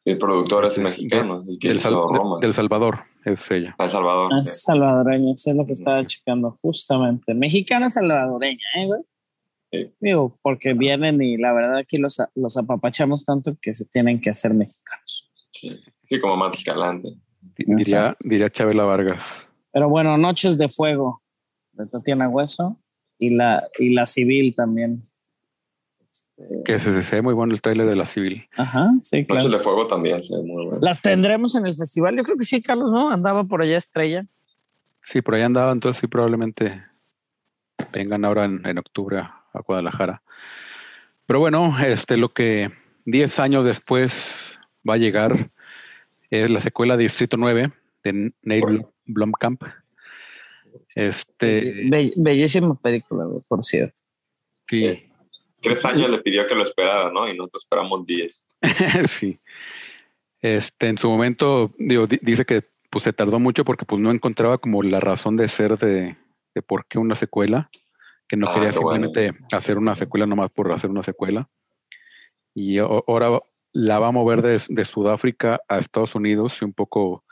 [0.04, 1.40] El productor es mexicano.
[1.40, 2.38] De, del, Sal, Roma.
[2.40, 3.74] del Salvador es ella.
[3.78, 4.30] El Salvador.
[4.42, 6.06] Es salvadoreña, eso es lo que estaba sí.
[6.06, 7.32] checando justamente.
[7.32, 9.00] Mexicana salvadoreña, ¿eh, güey?
[9.70, 9.94] Sí.
[10.00, 14.28] Digo, porque vienen y la verdad aquí los, los apapachamos tanto que se tienen que
[14.28, 15.32] hacer mexicanos.
[15.50, 17.08] Sí, sí como Matt Escalante.
[17.56, 19.48] Diría, diría Chabela Vargas.
[19.72, 21.22] Pero bueno, Noches de Fuego
[21.72, 22.78] de Tatiana Hueso
[23.18, 25.08] y la, y la Civil también.
[26.64, 28.48] Que se, se ve muy bueno el tráiler de la Civil.
[28.56, 29.44] Ajá, sí, claro.
[29.44, 30.80] Noches de Fuego también se ve muy bueno.
[30.80, 32.16] Las tendremos en el festival.
[32.16, 33.10] Yo creo que sí, Carlos, ¿no?
[33.10, 34.26] Andaba por allá Estrella.
[35.02, 36.82] Sí, por allá andaba, entonces sí, probablemente
[37.92, 40.22] vengan ahora en, en octubre a, a Guadalajara.
[41.26, 42.70] Pero bueno, este, lo que
[43.04, 45.50] 10 años después va a llegar
[46.32, 47.70] es la secuela de Distrito 9
[48.02, 49.62] de Neil Blomkamp.
[50.94, 53.94] Este, Be bellísima película, por cierto.
[54.66, 54.86] Sí.
[54.86, 55.10] Eh,
[55.60, 57.28] tres años le pidió que lo esperara, ¿no?
[57.28, 58.46] Y nosotros esperamos diez.
[59.08, 59.38] sí.
[60.40, 64.56] Este, en su momento, digo, dice que pues se tardó mucho porque pues no encontraba
[64.58, 66.16] como la razón de ser de,
[66.54, 67.68] de por qué una secuela,
[68.26, 69.46] que no Ah, quería simplemente bueno.
[69.52, 71.48] hacer una secuela nomás por hacer una secuela.
[72.54, 73.38] Y ahora
[73.72, 77.24] la va a mover de, de Sudáfrica a Estados Unidos y un poco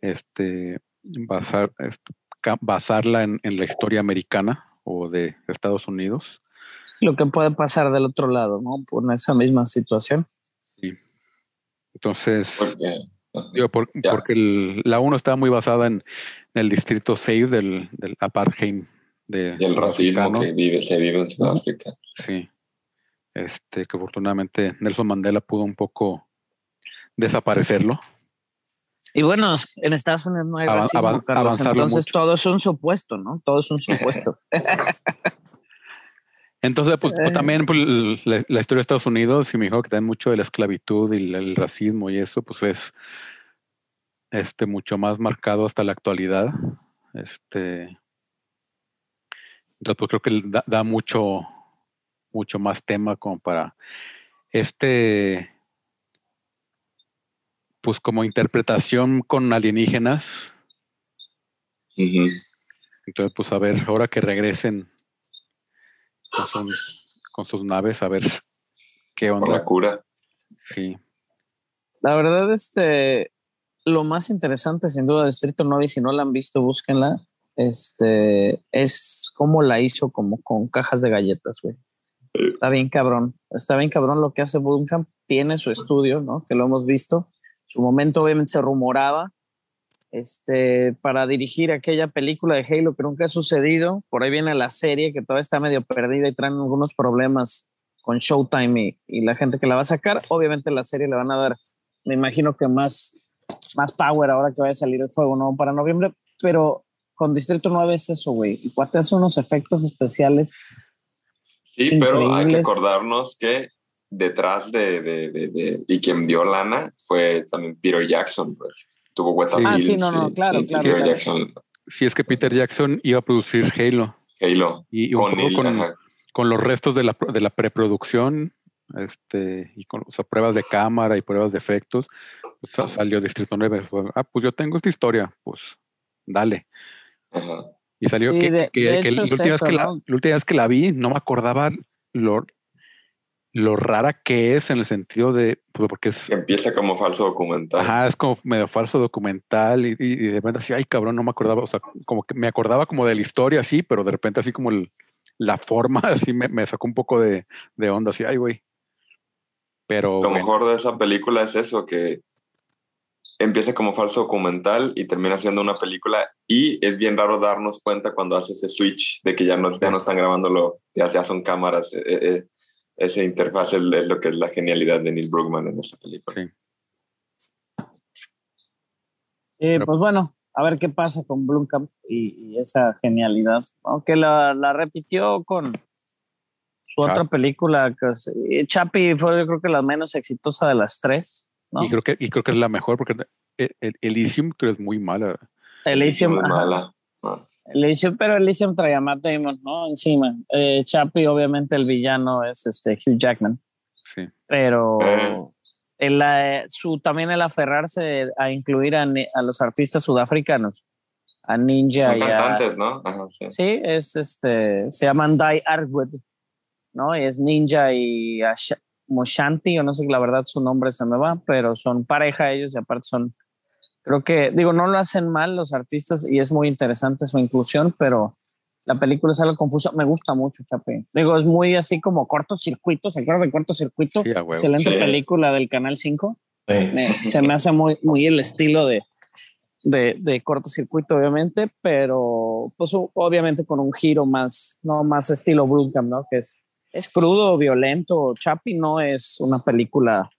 [0.00, 2.12] este, basar, este,
[2.60, 6.40] basarla en, en la historia americana o de Estados Unidos.
[7.00, 8.84] Lo que puede pasar del otro lado, ¿no?
[8.88, 10.26] Por esa misma situación.
[11.94, 12.86] Entonces, Porque,
[13.34, 13.50] ajá.
[13.54, 14.10] digo, por- Ya.
[14.10, 16.02] porque el- la 1 estaba muy basada en, en
[16.60, 18.84] el distrito 6 del, del apartheid
[19.26, 21.90] de y el racismo que vive, se vive en Sudáfrica.
[22.24, 22.48] Sí.
[23.36, 26.26] Este, que afortunadamente Nelson Mandela pudo un poco
[27.16, 28.00] desaparecerlo.
[29.12, 32.12] Y bueno, en Estados Unidos no hay racismo, Carlos, entonces mucho.
[32.12, 33.42] todo es un supuesto, ¿no?
[33.44, 34.40] Todo es un supuesto.
[36.62, 37.32] Entonces, pues, pues, Eh.
[37.32, 37.78] también pues,
[38.24, 41.12] la, la historia de Estados Unidos, y me dijo que también mucho de la esclavitud
[41.12, 42.94] y el racismo y eso, pues es
[44.30, 46.48] este, mucho más marcado hasta la actualidad.
[47.12, 47.98] Este,
[49.78, 51.42] entonces, pues creo que da, da mucho,
[52.36, 53.74] mucho más tema como para
[54.50, 55.50] este,
[57.80, 60.52] pues como interpretación con alienígenas.
[61.96, 64.90] Entonces, pues a ver, ahora que regresen
[66.30, 68.22] con sus, con sus naves, a ver
[69.14, 69.56] qué Por onda.
[69.58, 70.04] la cura.
[70.74, 70.96] Sí,
[72.00, 73.32] La verdad, este,
[73.84, 77.10] lo más interesante, sin duda, de Distrito 9, y si no la han visto, búsquenla,
[77.56, 81.76] este, es cómo la hizo como con cajas de galletas, güey.
[82.48, 86.44] Está bien cabrón, está bien cabrón lo que hace Blumkamp, tiene su estudio, ¿no?
[86.48, 87.28] Que lo hemos visto.
[87.64, 89.32] Su momento obviamente se rumoraba
[90.12, 94.02] este, para dirigir aquella película de Halo que nunca ha sucedido.
[94.08, 97.68] Por ahí viene la serie que todavía está medio perdida y traen algunos problemas
[98.02, 100.22] con Showtime y, y la gente que la va a sacar.
[100.28, 101.56] Obviamente la serie le van a dar,
[102.04, 103.20] me imagino que más,
[103.76, 105.54] más power ahora que vaya a salir el juego, ¿no?
[105.56, 106.84] Para noviembre, pero
[107.14, 108.60] con Distrito 9 es eso, güey.
[108.62, 110.54] Y cuate hace unos efectos especiales.
[111.76, 113.68] Sí, pero hay que acordarnos que
[114.08, 118.88] detrás de, de, de, de- y quien dio lana fue también Peter Jackson, pues.
[119.14, 121.10] Tuvo Weta Ah, sí, no, no, claro, y claro, Peter claro.
[121.12, 121.54] Jackson,
[121.86, 125.62] Si es que Peter Jackson iba a producir Halo Halo, y, y un con poco
[125.68, 125.94] él,
[126.32, 128.54] con, los restos de la, pro- de la preproducción
[128.98, 132.06] este, y con o sea, pruebas de cámara y pruebas de efectos,
[132.60, 133.82] pues, sa- salió Distrito 9.
[133.82, 135.60] Fue, ah, pues yo tengo esta historia, pues
[136.26, 136.66] dale.
[137.32, 137.64] ajá.
[138.06, 140.02] Y salió Sí, que, de- que- de que la, última eso, que la, ¿no?
[140.06, 141.70] la última vez que la vi no me acordaba
[142.12, 142.46] lo,
[143.52, 147.80] lo rara que es en el sentido de, pues porque es, empieza como falso documental.
[147.80, 151.22] ajá, es como medio falso documental y, y- y de repente así, ay cabrón, no
[151.22, 154.10] me acordaba, o sea, como que me acordaba como de la historia así, pero de
[154.10, 154.90] repente así como el-
[155.38, 157.46] la forma así me, me sacó un poco de,
[157.76, 158.62] de onda, así, ay güey.
[159.86, 162.20] Pero Lo bueno, mejor de esa película es eso, que
[163.38, 168.14] empieza como falso documental y termina siendo una película y es bien raro darnos cuenta
[168.14, 171.42] cuando hace ese switch de que ya no, ya no están grabándolo, ya, ya son
[171.42, 171.92] cámaras.
[171.92, 172.44] eh, eh,
[172.96, 176.34] esa interfaz es, es lo que es la genialidad de Neil Brugman en esa película.
[176.34, 176.50] Sí.
[179.58, 183.62] Pero- pues bueno, a ver qué pasa con Blumkamp y, y esa genialidad.
[183.84, 185.72] Aunque la, la repitió con
[186.86, 187.10] su Chap.
[187.10, 188.06] otra película, que
[188.48, 191.84] y Chappie fue yo creo que la menos exitosa de las tres, ¿no?
[191.84, 193.14] y creo que y creo que es la mejor porque
[193.58, 195.36] el, el Elysium creo es muy mala.
[195.84, 196.48] Elysium, ajá.
[196.48, 196.92] mala.
[197.22, 199.88] Ah, Elysium, pero Elysium traía a Matt Damon, ¿no?
[199.88, 200.34] Encima.
[200.50, 203.58] Eh, Chappie, obviamente, el villano es este Hugh Jackman,
[204.14, 204.28] Sí.
[204.46, 205.44] pero Eh.
[205.98, 206.22] el,
[206.68, 209.02] su, también el aferrarse a incluir a,
[209.34, 210.84] a los artistas sudafricanos,
[211.42, 213.02] a Ninja Son y a, cantantes, ¿no?
[213.04, 213.46] Ajá, sí.
[213.50, 216.14] Sí, es este, se llaman Dai Arwood,
[216.92, 217.16] ¿no?
[217.16, 218.42] Y es Ninja y
[219.08, 222.74] Moshanti, o no sé, la verdad su nombre se me va, pero son pareja ellos
[222.74, 223.34] y aparte son,
[224.02, 227.94] creo que, digo, no lo hacen mal los artistas y es muy interesante su inclusión,
[227.96, 228.34] pero
[228.84, 229.90] la película es algo confusa.
[229.96, 231.06] Me gusta mucho, Chape.
[231.12, 234.22] Digo, es muy así como cortocircuito, ¿se acuerdan de cortocircuito?
[234.22, 234.30] Sí.
[234.30, 234.98] Excelente Sí.
[234.98, 236.36] película del Canal 5
[236.68, 236.74] Sí.
[236.74, 239.02] me- se me hace muy, muy el estilo de,
[239.84, 246.08] de, de cortocircuito, obviamente, pero pues obviamente con un giro más, no más estilo Blumkamp,
[246.08, 246.26] ¿no?
[246.30, 246.56] Que es,
[246.98, 248.34] es crudo, violento.
[248.38, 250.30] Chappie no es una película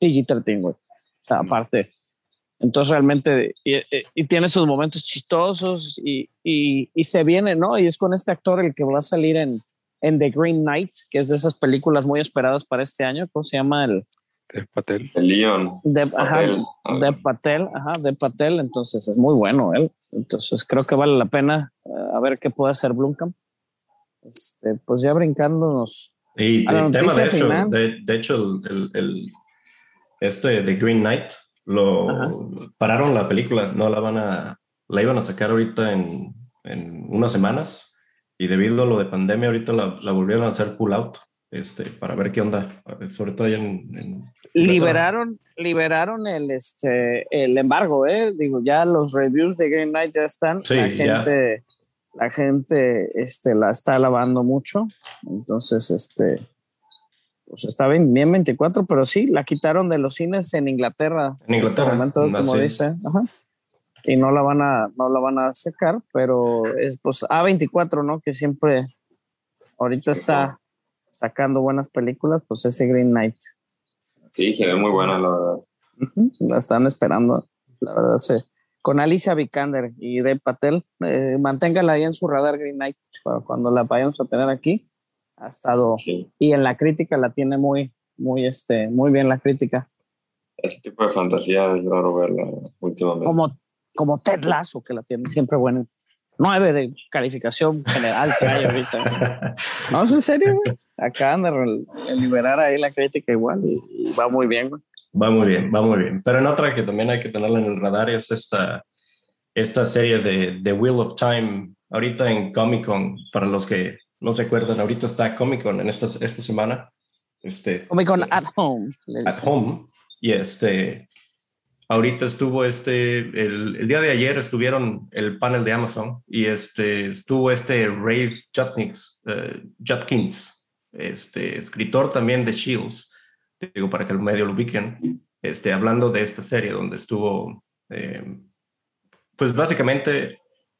[0.00, 0.74] PG-13, güey.
[0.74, 0.78] O
[1.20, 1.42] sea, No.
[1.44, 1.92] aparte.
[2.60, 3.82] Entonces realmente, y, y-
[4.14, 7.76] y tiene sus momentos chistosos y, y, y se viene, ¿no?
[7.78, 9.60] Y es con este actor el que va a salir en,
[10.00, 13.24] en The Green Knight, que es de esas películas muy esperadas para este año.
[13.32, 14.04] ¿Cómo se llama el?
[14.52, 15.10] Dev Patel.
[15.14, 15.80] El Leon.
[15.82, 16.64] De, ajá, Patel.
[17.00, 19.90] de Patel, ajá, de Patel, entonces es muy bueno él.
[20.12, 23.34] Entonces creo que vale la pena eh, a ver qué puede hacer Blumkamp.
[24.22, 26.14] Este, pues ya brincándonos.
[26.36, 29.26] Y A la el tema de hecho, de, de hecho, el, el- el-
[30.20, 31.32] este de Green Knight
[31.66, 32.30] lo Ajá.
[32.78, 34.58] pararon la película, no la van a,
[34.88, 36.32] la iban a sacar ahorita en,
[36.64, 37.96] en unas semanas
[38.38, 41.18] y debido a lo de pandemia ahorita la, la volvieron a hacer pull out,
[41.50, 47.56] este, para ver qué onda, sobre todo allá en, en- Liberaron, liberaron el este el
[47.56, 48.32] embargo, eh.
[48.36, 50.62] Digo, ya los reviews de Green Knight ya están.
[50.62, 51.24] Sí, la ya.
[52.14, 54.86] La gente este, la está alabando mucho.
[55.26, 56.36] Entonces, este
[57.52, 61.36] pues está bien, bien 24, pero sí, la quitaron de los cines en Inglaterra.
[61.46, 62.62] En Inglaterra, este momento, como así es.
[62.62, 62.84] dice.
[63.06, 63.24] Ajá.
[64.04, 68.20] Y no la van a, no la van a sacar, pero es pues A24, ¿no?
[68.20, 68.86] Que siempre
[69.78, 70.60] ahorita está
[71.10, 73.36] sacando buenas películas, pues ese Green Knight.
[74.30, 75.56] Sí, se ve muy buena, la verdad.
[76.40, 77.46] La están esperando,
[77.80, 78.34] la verdad, sí.
[78.82, 83.40] Con Alicia Vikander y Dev Patel, eh, manténgala ahí en su radar Green Knight para
[83.40, 84.88] cuando la vayamos a tener aquí.
[85.36, 86.30] Ha estado, Sí.
[86.38, 89.86] y en la crítica la tiene muy, muy, este, muy bien la crítica.
[90.56, 92.44] Este tipo de fantasía es raro verla
[92.80, 93.24] últimamente.
[93.26, 93.56] Como,
[93.94, 95.84] como Ted Lasso, que la tiene siempre buena.
[96.38, 99.54] Nueve de calificación general que hay ahorita.
[99.92, 100.76] No, es en serio, güey.
[100.96, 101.84] Acaban de
[102.16, 104.82] liberar ahí la crítica igual y, y va muy bien, güey.
[105.20, 106.22] Va muy bien, va muy bien.
[106.22, 108.84] Pero en otra que también hay que tenerla en el radar es esta,
[109.54, 114.32] esta serie de The Wheel of Time, ahorita en Comic Con, para los que no
[114.32, 116.90] se acuerdan, ahorita está Comic Con en esta, esta semana.
[117.42, 118.90] Este, Comic Con at home.
[119.26, 119.86] at home.
[120.20, 121.08] Y este,
[121.88, 127.08] ahorita estuvo este, el, el día de ayer estuvieron el panel de Amazon y este,
[127.08, 133.11] estuvo este Rave Judkins, eh, Judkins, este, escritor también de Shields,
[133.74, 138.38] digo, para que el medio lo ubiquen, este, hablando de esta serie donde estuvo, eh,
[139.36, 140.38] pues básicamente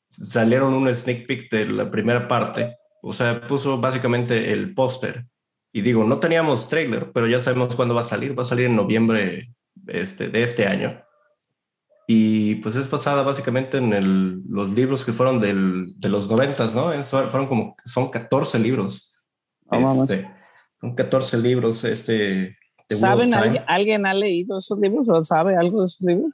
[0.09, 5.27] salieron un sneak peek de la primera parte, o sea, puso básicamente el póster
[5.73, 8.39] y digo, no teníamos trailer, pero ya sabemos cuándo va a salir.
[8.39, 9.55] Va a salir en noviembre
[9.87, 11.03] este, de este año.
[12.07, 16.75] y pues es basada básicamente en el, los libros que fueron del, de los noventas,
[16.75, 16.93] ¿no?
[16.93, 19.15] Es- fueron como, son 14 libros.
[19.71, 20.11] Mames.
[20.11, 20.31] Este,
[20.81, 22.59] son 14 libros, este...
[23.01, 23.65] The Wheel of ¿Saben, Time.
[23.67, 26.33] alguien, ha leído esos libros o sabe algo de esos libros?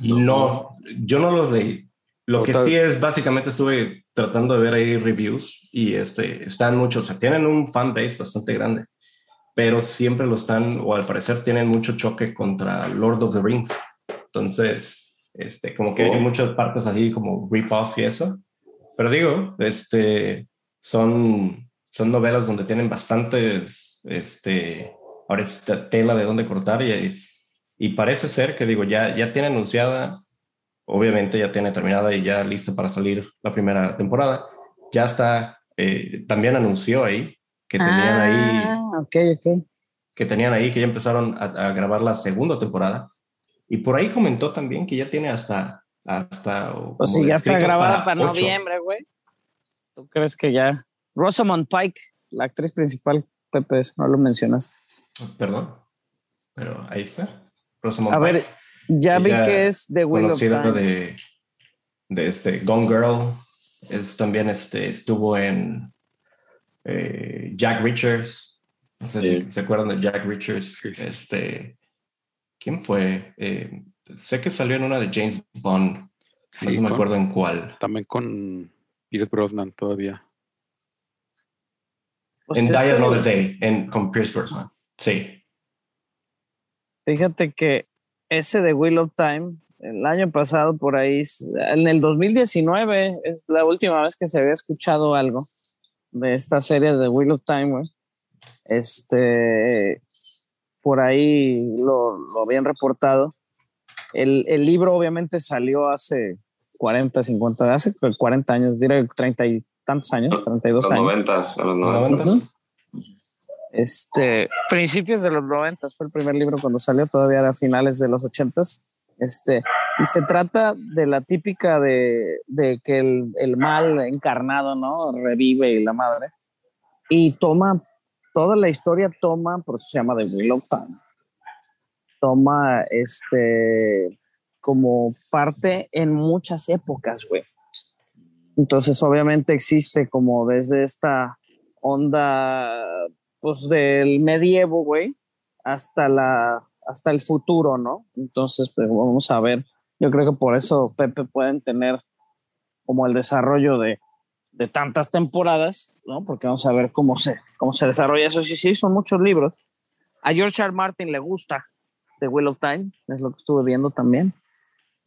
[0.00, 1.88] No, yo no los leí.
[2.26, 7.02] Lo que sí es, básicamente estuve tratando de ver ahí reviews y este, están muchos,
[7.02, 8.84] o sea, tienen un fan base bastante grande,
[9.54, 13.76] pero siempre lo están, o al parecer tienen mucho choque contra Lord of the Rings.
[14.26, 16.14] Entonces, este, como que Oh.
[16.14, 18.38] hay muchas partes así como rip-off y eso.
[18.96, 20.46] Pero digo, este,
[20.80, 24.92] son, son novelas donde tienen bastantes, este,
[25.32, 27.18] ahora es te- tela de dónde cortar y,
[27.78, 30.22] y parece ser que digo, ya, ya tiene anunciada,
[30.84, 34.44] obviamente ya tiene terminada y ya lista para salir la primera temporada.
[34.92, 37.34] Ya está, eh, también anunció ahí
[37.66, 39.64] que tenían ahí Ah, ok, ok.
[40.14, 43.10] que tenían ahí, que ya empezaron a, a grabar la segunda temporada.
[43.68, 45.82] Y por ahí comentó también que ya tiene hasta...
[46.04, 48.32] hasta o Pues si ya está grabada para, ocho.
[48.32, 49.06] noviembre, güey.
[49.94, 50.84] ¿Tú crees que ya?
[51.14, 54.76] Rosamund Pike, la actriz principal, Pepe, no lo mencionaste.
[55.38, 55.74] Perdón.
[56.54, 57.42] Pero ahí está.
[57.82, 58.44] Rosamund A ver,
[58.88, 60.74] ya vi que es The Wheel of conocida Time.
[60.80, 61.16] de,
[62.08, 63.32] de este Gone Girl.
[63.88, 65.92] Es también este, estuvo en
[66.84, 68.62] eh, Jack Richards.
[69.00, 69.42] No sé Sí.
[69.42, 70.84] si se acuerdan de Jack Richards.
[70.84, 71.76] Este,
[72.60, 73.34] ¿Quién fue?
[73.36, 73.82] Eh,
[74.14, 76.08] sé que salió en una de James Bond.
[76.52, 77.76] Sí, no me acuerdo en cuál.
[77.80, 78.70] También con
[79.08, 80.22] Pierce Brosnan todavía.
[82.46, 84.70] Pues en Die Another Day, en, con Pierce Brosnan.
[85.02, 85.42] Sí.
[87.04, 87.86] Fíjate que
[88.28, 91.22] ese de Wheel of Time, el año pasado por ahí,
[91.72, 95.40] en el 2019, es la última vez que se había escuchado algo
[96.12, 97.90] de esta serie de Wheel of Time, güey.
[98.64, 100.00] Este,
[100.80, 103.34] por ahí lo, lo habían reportado.
[104.12, 106.38] El, el libro obviamente salió hace
[106.78, 111.04] 40, 50, hace 40 años, diré 30 y tantos años, 32 Los años.
[111.04, 112.20] noventas, a los ¿No noventas.
[112.20, 112.48] aguantas?
[113.72, 118.06] Este, principios de los 90 fue el primer libro cuando salió, todavía era finales de
[118.06, 118.60] los 80
[119.18, 119.62] Este,
[119.98, 125.12] y se trata de la típica de, de que el, el mal encarnado, ¿no?
[125.12, 126.28] Revive y la madre.
[127.08, 127.82] Y toma,
[128.34, 130.98] toda la historia toma, por eso se llama The Wheel of Time.
[132.20, 134.18] Toma, este,
[134.60, 137.42] como parte en muchas épocas, güey.
[138.56, 141.38] Entonces, obviamente existe como desde esta
[141.80, 142.86] onda
[143.42, 145.16] pues del medievo, güey,
[145.64, 148.06] hasta la hasta el futuro, ¿no?
[148.16, 149.64] Entonces, pues vamos a ver.
[149.98, 152.00] Yo creo que por eso Pepe pueden tener
[152.86, 154.00] como el desarrollo de,
[154.52, 156.24] de tantas temporadas, ¿no?
[156.24, 158.42] Porque vamos a ver cómo se cómo se desarrolla eso.
[158.42, 159.64] Sí, sí, son muchos libros.
[160.22, 160.72] A George R.
[160.72, 161.66] Martin le gusta
[162.20, 164.34] The Wheel of Time, es lo que estuve viendo también.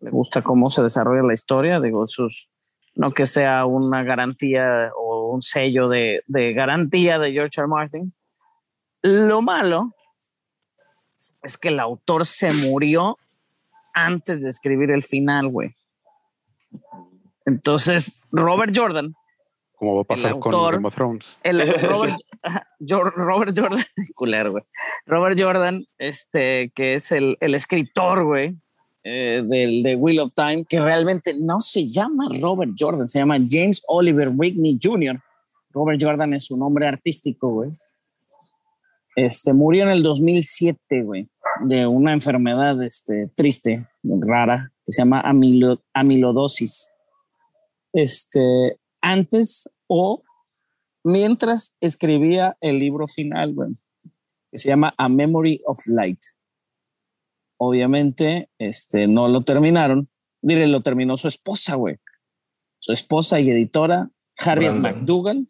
[0.02, 2.50] Le gusta cómo se desarrolla la historia, digo, sus
[2.96, 7.62] no que sea una garantía o un sello de, de garantía de George.
[7.62, 7.68] R.
[7.68, 8.14] Martin.
[9.08, 9.94] Lo malo
[11.44, 13.18] es que el autor se murió
[13.94, 15.70] antes de escribir el final, güey.
[17.46, 19.14] Entonces, Robert Jordan,
[19.76, 21.26] Como va a pasar con autor- Game of Thrones.
[21.44, 21.60] el
[23.16, 23.84] Robert Jordan,
[24.16, 24.64] culero, güey.
[25.06, 28.52] Robert Jordan, este, que es el, el escritor, güey,
[29.04, 33.38] eh, del de Wheel of Time, que realmente no se llama Robert Jordan, se llama
[33.48, 35.22] James Oliver Whitney Jr.
[35.70, 37.70] Robert Jordan es su nombre artístico, güey.
[39.16, 41.30] Este, murió en el 2007, güey,
[41.62, 46.92] de una enfermedad este, triste, rara, que se llama amilo- amilodosis.
[47.94, 50.22] Este, antes o
[51.04, 53.70] mientras escribía el libro final, güey,
[54.52, 56.20] que se llama A Memory of Light.
[57.58, 60.10] Obviamente, este, no lo terminaron.
[60.42, 61.98] Diré, lo terminó su esposa, güey.
[62.80, 65.00] Su esposa y editora, Harriet Brandon.
[65.00, 65.48] McDougall.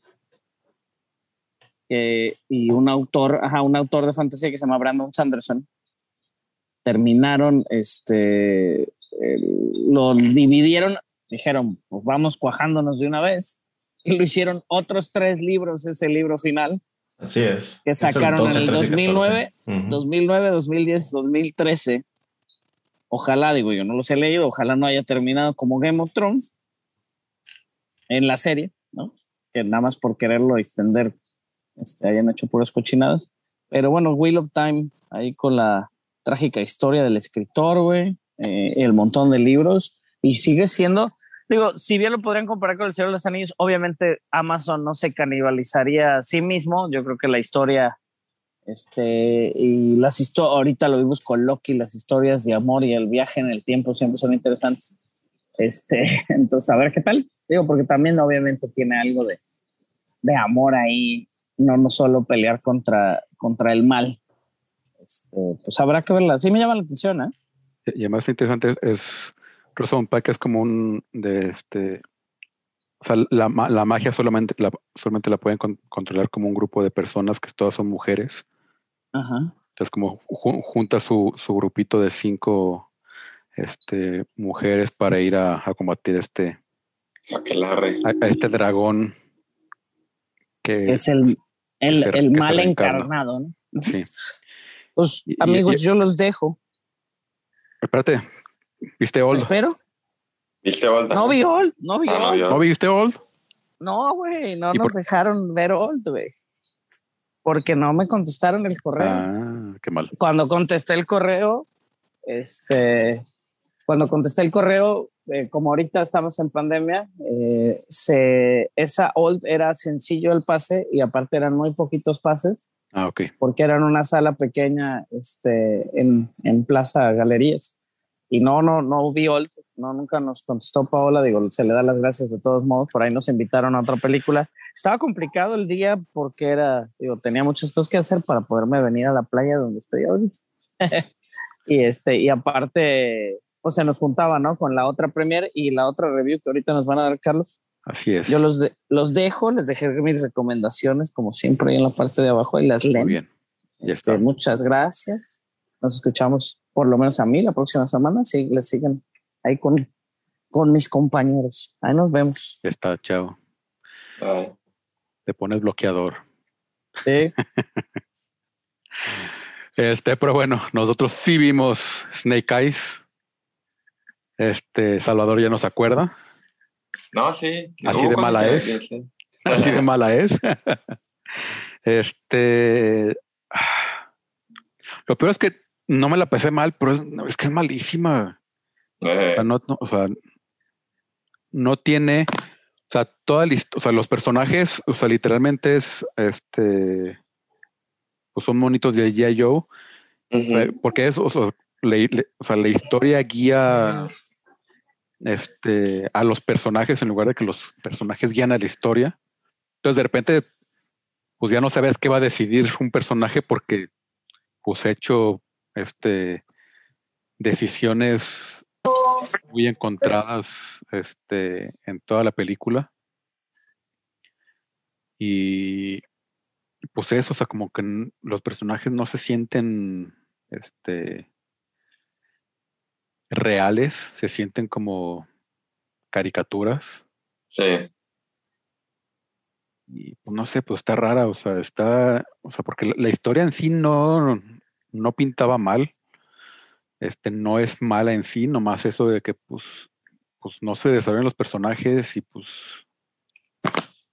[1.90, 5.68] Eh, y un autor, ajá, un autor de fantasía que se llama Brandon Sanderson.
[6.84, 8.84] Terminaron, este,
[9.20, 10.98] el- lo dividieron,
[11.30, 13.60] dijeron, pues vamos cuajándonos de una vez.
[14.04, 16.82] Y lo hicieron otros tres libros, ese libro final,
[17.18, 17.80] Así es.
[17.86, 19.80] Que Es el sacaron en el 13 y 2009, 14.
[19.80, 19.90] Ujú.
[19.90, 22.04] 2009, 2010, 2013.
[23.08, 26.54] Ojalá, digo yo, no los he leído, ojalá no haya terminado como Game of Thrones
[28.10, 29.14] en la serie, ¿no?
[29.54, 31.14] Que nada más por quererlo extender
[31.78, 33.32] este, hayan hecho puras cochinadas.
[33.70, 35.90] Pero bueno, Wheel of Time, ahí con la
[36.24, 41.14] trágica historia del escritor, güey, eh, el montón de libros, y sigue siendo,
[41.48, 44.94] digo, si bien lo podrían comparar con El Señor de los Anillos, obviamente Amazon no
[44.94, 47.98] se canibalizaría a sí mismo, yo creo que la historia
[48.66, 53.08] Este, y las historias, ahorita lo vimos con Loki, las historias de amor y el
[53.08, 54.98] viaje en el tiempo siempre son interesantes.
[55.58, 57.30] Este, entonces, a ver qué tal.
[57.48, 59.38] Digo, porque también obviamente tiene algo de,
[60.24, 64.20] de amor ahí, no, no solo pelear contra, contra el mal.
[65.06, 66.38] Este, pues habrá que verla.
[66.38, 67.30] Sí me llama la atención, ¿eh?
[67.88, 69.36] Y además interesante es, es
[69.76, 72.02] Rosamund Pike es como un de este
[72.98, 76.82] o sea, la, la magia solamente la, solamente la pueden con- controlar como un grupo
[76.82, 78.46] de personas que todas son mujeres.
[79.12, 79.54] Ajá.
[79.70, 82.92] Entonces, como ju- junta su, su grupito de cinco
[83.56, 86.58] este, mujeres para ir a, a combatir este,
[87.32, 89.14] a, a este dragón
[90.64, 91.38] que Es el,
[91.80, 93.82] el, se- el mal encarnado, ¿no?
[93.82, 94.04] sí.
[94.96, 96.58] Pues, Y- amigos, y- yo los dejo.
[97.82, 98.22] Espérate,
[98.98, 99.42] ¿viste Old?
[99.42, 99.78] Espero.
[100.64, 101.14] ¿Viste, Volta?
[101.14, 102.42] No vi Old, no vi Ah, no Old.
[102.42, 103.16] ¿No viste Old?
[103.82, 106.34] No, güey, no ¿Y nos por- dejaron ver Old, güey.
[107.44, 109.10] Porque no me contestaron el correo.
[109.10, 110.10] Ah, qué mal.
[110.18, 111.68] Cuando contesté el correo,
[112.24, 113.26] este,
[113.86, 119.74] cuando contesté el correo, eh, como ahorita estamos en pandemia, eh, se, esa Old era
[119.74, 122.66] sencillo el pase y aparte eran muy poquitos pases
[122.96, 123.22] Ah, ok.
[123.40, 127.78] porque era en una sala pequeña este, en, en Plaza Galerías.
[128.30, 131.84] Y no, no, no vi Old, no, nunca nos contestó Paola, digo, se le da
[131.84, 134.50] las gracias de todos modos, por ahí nos invitaron a otra película.
[134.74, 139.08] Estaba complicado el día porque era, digo, tenía muchas cosas que hacer para poderme venir
[139.08, 140.40] a la playa donde estoy ahorita.
[141.68, 144.58] y este, y aparte, o sea, nos juntaba, ¿no?
[144.58, 147.62] Con la otra premier y la otra review que ahorita nos van a dar, Carlos.
[147.84, 148.28] Así es.
[148.28, 152.22] Yo los, de- los dejo, les dejé mis recomendaciones, como siempre, ahí en la parte
[152.22, 153.08] de abajo y las Muy leen.
[153.08, 153.30] bien.
[153.80, 154.18] Ya Este, está.
[154.24, 155.42] muchas gracias.
[155.82, 158.24] Nos escuchamos por lo menos a mí la próxima semana.
[158.24, 159.04] Si les siguen
[159.44, 159.88] ahí con,
[160.50, 161.76] con mis compañeros.
[161.82, 162.60] Ahí nos vemos.
[162.64, 163.38] Ya está, chao.
[164.22, 164.52] Ay.
[165.26, 166.14] Te pones bloqueador.
[167.04, 167.34] Sí.
[169.76, 173.04] Este, pero bueno, nosotros sí vimos Snake Eyes.
[174.38, 176.18] Este, Salvador ya no se acuerda.
[177.14, 177.74] No, sí.
[177.86, 178.64] Así de mala es.
[178.88, 179.10] sí.
[179.44, 180.38] Así de mala es.
[181.84, 183.16] Este.
[185.08, 185.52] Lo peor es que
[185.88, 186.92] no me la pasé mal, pero
[187.28, 188.42] es, que es malísima.
[189.00, 190.06] O Eh, sea, no, no, o sea,
[191.52, 192.26] no tiene.
[192.32, 197.20] O sea, toda la o sea, los personajes, o sea, literalmente es este.
[198.34, 199.42] Pues son monitos de G.I.
[199.42, 200.72] Joe.
[200.82, 201.50] porque es, o sea,
[201.82, 204.08] le- le- o sea, la historia guía
[205.26, 209.20] este, a los personajes en lugar de que los personajes guían a la historia.
[209.78, 210.44] Entonces, de repente,
[211.38, 213.88] pues ya no sabes qué va a decidir un personaje porque,
[214.62, 215.42] pues, ha hecho
[215.74, 216.46] este,
[217.40, 218.24] decisiones
[219.52, 222.92] muy encontradas este, en toda la película.
[225.18, 226.02] Y
[226.94, 230.14] pues eso, o sea, como que los personajes no se sienten
[230.50, 231.32] este
[233.36, 235.28] reales, se sienten como
[236.10, 237.06] caricaturas.
[237.50, 237.90] Sí.
[239.88, 243.10] Y pues no sé, pues está rara, o sea, está, o sea, porque la, la
[243.10, 244.42] historia en sí no,
[244.92, 245.94] no pintaba mal.
[247.00, 249.64] Este no es mala en sí, nomás eso de que pues,
[250.40, 252.48] pues no se desarrollan los personajes y pues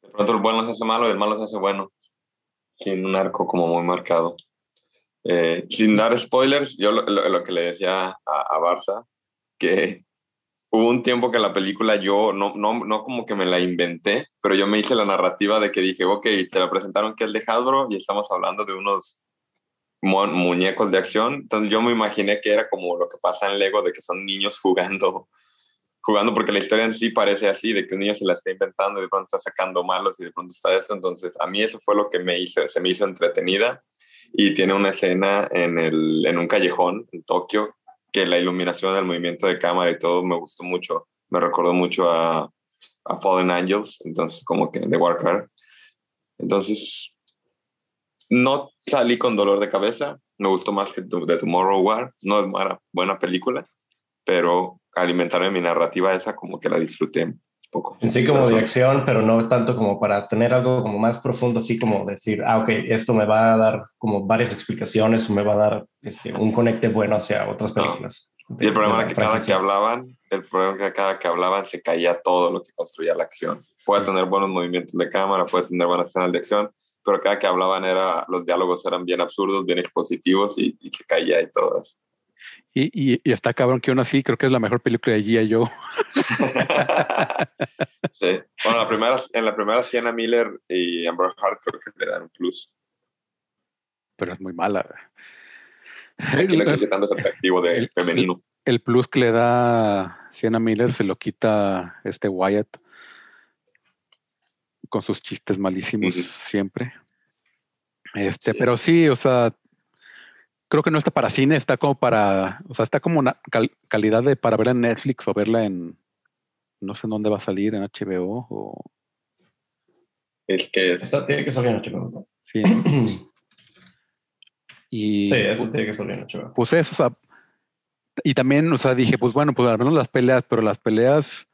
[0.02, 1.90] De pronto el bueno se hace malo y el malo se hace bueno.
[2.76, 4.36] Sin un arco como muy marcado.
[5.24, 9.06] Eh, sin dar spoilers, yo lo, lo- lo que le decía a, a Barça,
[9.62, 10.04] que
[10.70, 14.26] hubo un tiempo que la película yo no, no, no como que me la inventé,
[14.42, 17.32] pero yo me hice la narrativa de que dije, ok, te la presentaron que es
[17.32, 19.18] de Hasbro y estamos hablando de unos
[20.02, 21.34] mon- muñecos de acción.
[21.34, 24.26] Entonces yo me imaginé que era como lo que pasa en Lego, de que son
[24.26, 25.28] niños jugando
[26.04, 28.50] jugando porque la historia en sí parece así, de que un niño se la está
[28.50, 30.94] inventando y de pronto está sacando malos y de pronto está esto.
[30.94, 33.84] Entonces, a mí eso fue lo que me hizo, se me hizo entretenida
[34.32, 37.76] y tiene una escena en, el, en un callejón en Tokio
[38.12, 41.08] que la iluminación, el movimiento de cámara y todo me gustó mucho.
[41.30, 42.50] Me recordó mucho a,
[43.04, 45.50] a Fallen Angels, entonces como que de Warcraft.
[46.38, 47.14] Entonces,
[48.28, 50.18] no salí con dolor de cabeza.
[50.38, 52.12] Me gustó más que The Tomorrow War.
[52.22, 52.46] No es
[52.92, 53.66] buena película,
[54.24, 57.34] pero alimentarme mi narrativa esa como que la disfruté
[57.72, 57.96] poco.
[58.00, 60.98] En sí como Pero de son- acción, pero no tanto como para tener algo como
[60.98, 65.28] más profundo, así como decir, ah, ok, esto me va a dar como varias explicaciones
[65.28, 67.82] o me va a dar este, un conecte bueno hacia otras No.
[67.82, 68.28] películas.
[68.60, 71.64] Y el problema era que cada que hablaban, el problema era que cada que hablaban
[71.66, 73.64] se caía todo lo que construía la acción.
[73.86, 76.70] Puede tener buenos movimientos de cámara, puede tener buenas escenas de acción,
[77.04, 81.04] pero cada que hablaban era, los diálogos eran bien absurdos, bien expositivos y, y se
[81.04, 81.96] caía y todo eso.
[82.74, 85.22] Y, y- y está cabrón que aún así creo que es la mejor película de
[85.24, 85.52] G.I.
[85.52, 85.70] Joe.
[88.12, 88.40] sí.
[88.64, 92.22] Bueno, la primera, en la primera Sienna Miller y Amber Hart creo que le dan
[92.22, 92.72] un plus.
[94.16, 94.86] pero es muy mala.
[96.18, 98.42] Aquí existe tanto ese atractivo de el- femenino.
[98.64, 102.68] El plus que le da Sienna Miller se lo quita este Wyatt
[104.88, 106.14] con sus chistes malísimos
[106.46, 106.92] siempre.
[108.14, 108.58] Este, Sí.
[108.58, 109.52] pero sí, o sea,
[110.72, 113.72] creo que no está para cine, está como para, o sea, está como una cal-
[113.88, 115.98] calidad de para verla en Netflix o verla en,
[116.80, 118.82] no sé en dónde va a salir, en HBO o
[120.48, 121.10] Es que es.
[121.26, 122.10] Tiene que salir en HBO.
[122.10, 122.26] ¿no?
[122.42, 122.62] sí.
[122.62, 122.82] ¿no?
[124.88, 126.52] Y Sí, esa tiene que salir en HBO.
[126.54, 127.16] pues eso, o sea,
[128.24, 131.46] y también, o sea, dije, pues bueno, pues al menos las peleas, pero las peleas,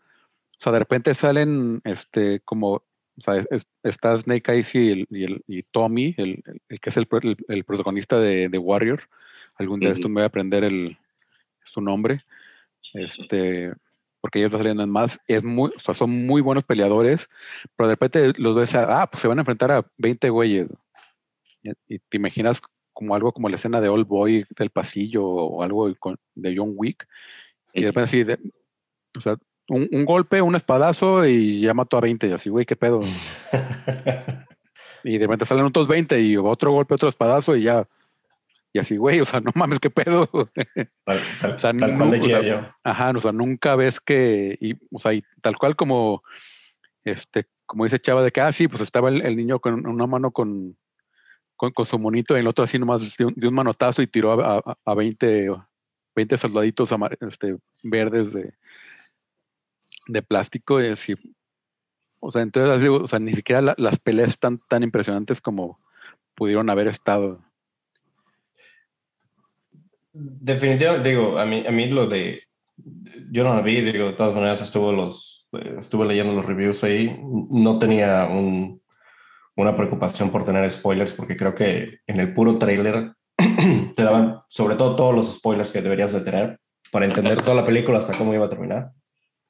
[0.58, 2.82] o sea, de repente salen, este, como,
[3.18, 6.90] o sea, es- está Snake Eyes y, el, y, el- y Tommy, el, el- que
[6.90, 9.02] es el, pro- el- el protagonista de, de Warrior.
[9.56, 9.94] Algún día Ujú.
[9.96, 10.96] esto me voy a aprender el,
[11.64, 12.20] su nombre,
[12.94, 13.72] este,
[14.20, 15.18] porque ya está saliendo en más.
[15.26, 17.28] Es muy, o sea, son muy buenos peleadores,
[17.76, 20.68] pero de repente los ves, a- ah, pues se van a enfrentar a 20 güeyes.
[21.62, 22.60] Y, y te imaginas
[22.92, 26.72] como algo como la escena de Old Boy del pasillo o algo con- de John
[26.76, 27.06] Wick.
[27.72, 28.38] Y de repente así, de-
[29.16, 29.36] o sea,
[29.68, 32.28] un, un golpe, un espadazo y ya mató a 20.
[32.28, 33.00] Y así, güey, qué pedo.
[35.04, 37.86] Y de repente salen otros 20 y otro golpe, otro espadazo y ya.
[38.72, 40.26] Y así, güey, o sea, no mames, qué pedo.
[41.04, 42.50] Tal, tal, O sea, tal no, cual de o sea, G.I.
[42.50, 42.72] Joe.
[42.84, 46.22] Ajá, o sea, nunca ves que, y, o sea, y tal cual como,
[47.04, 50.06] este, como dice Chava, de que, ah, sí, pues estaba el, el niño con una
[50.06, 50.76] mano con,
[51.56, 54.06] con, con su monito y el otro así nomás de un, de un manotazo y
[54.06, 55.50] tiró a, a, a 20,
[56.14, 56.90] 20 soldaditos
[57.20, 58.52] este, verdes de,
[60.08, 61.14] de plástico y así.
[62.20, 65.78] O sea, entonces, así, o sea, ni siquiera la- las peleas están tan impresionantes como
[66.34, 67.40] pudieron haber estado.
[70.12, 72.42] Definitivamente, digo, a mí, a mí lo de.
[73.30, 76.82] Yo no la vi, digo, de todas maneras estuve, los, eh, estuve leyendo los reviews
[76.84, 77.20] ahí.
[77.50, 78.80] No tenía un,
[79.56, 83.12] una preocupación por tener spoilers, porque creo que en el puro trailer
[83.96, 87.64] te daban, sobre todo, todos los spoilers que deberías de tener para entender toda la
[87.64, 88.92] película hasta cómo iba a terminar.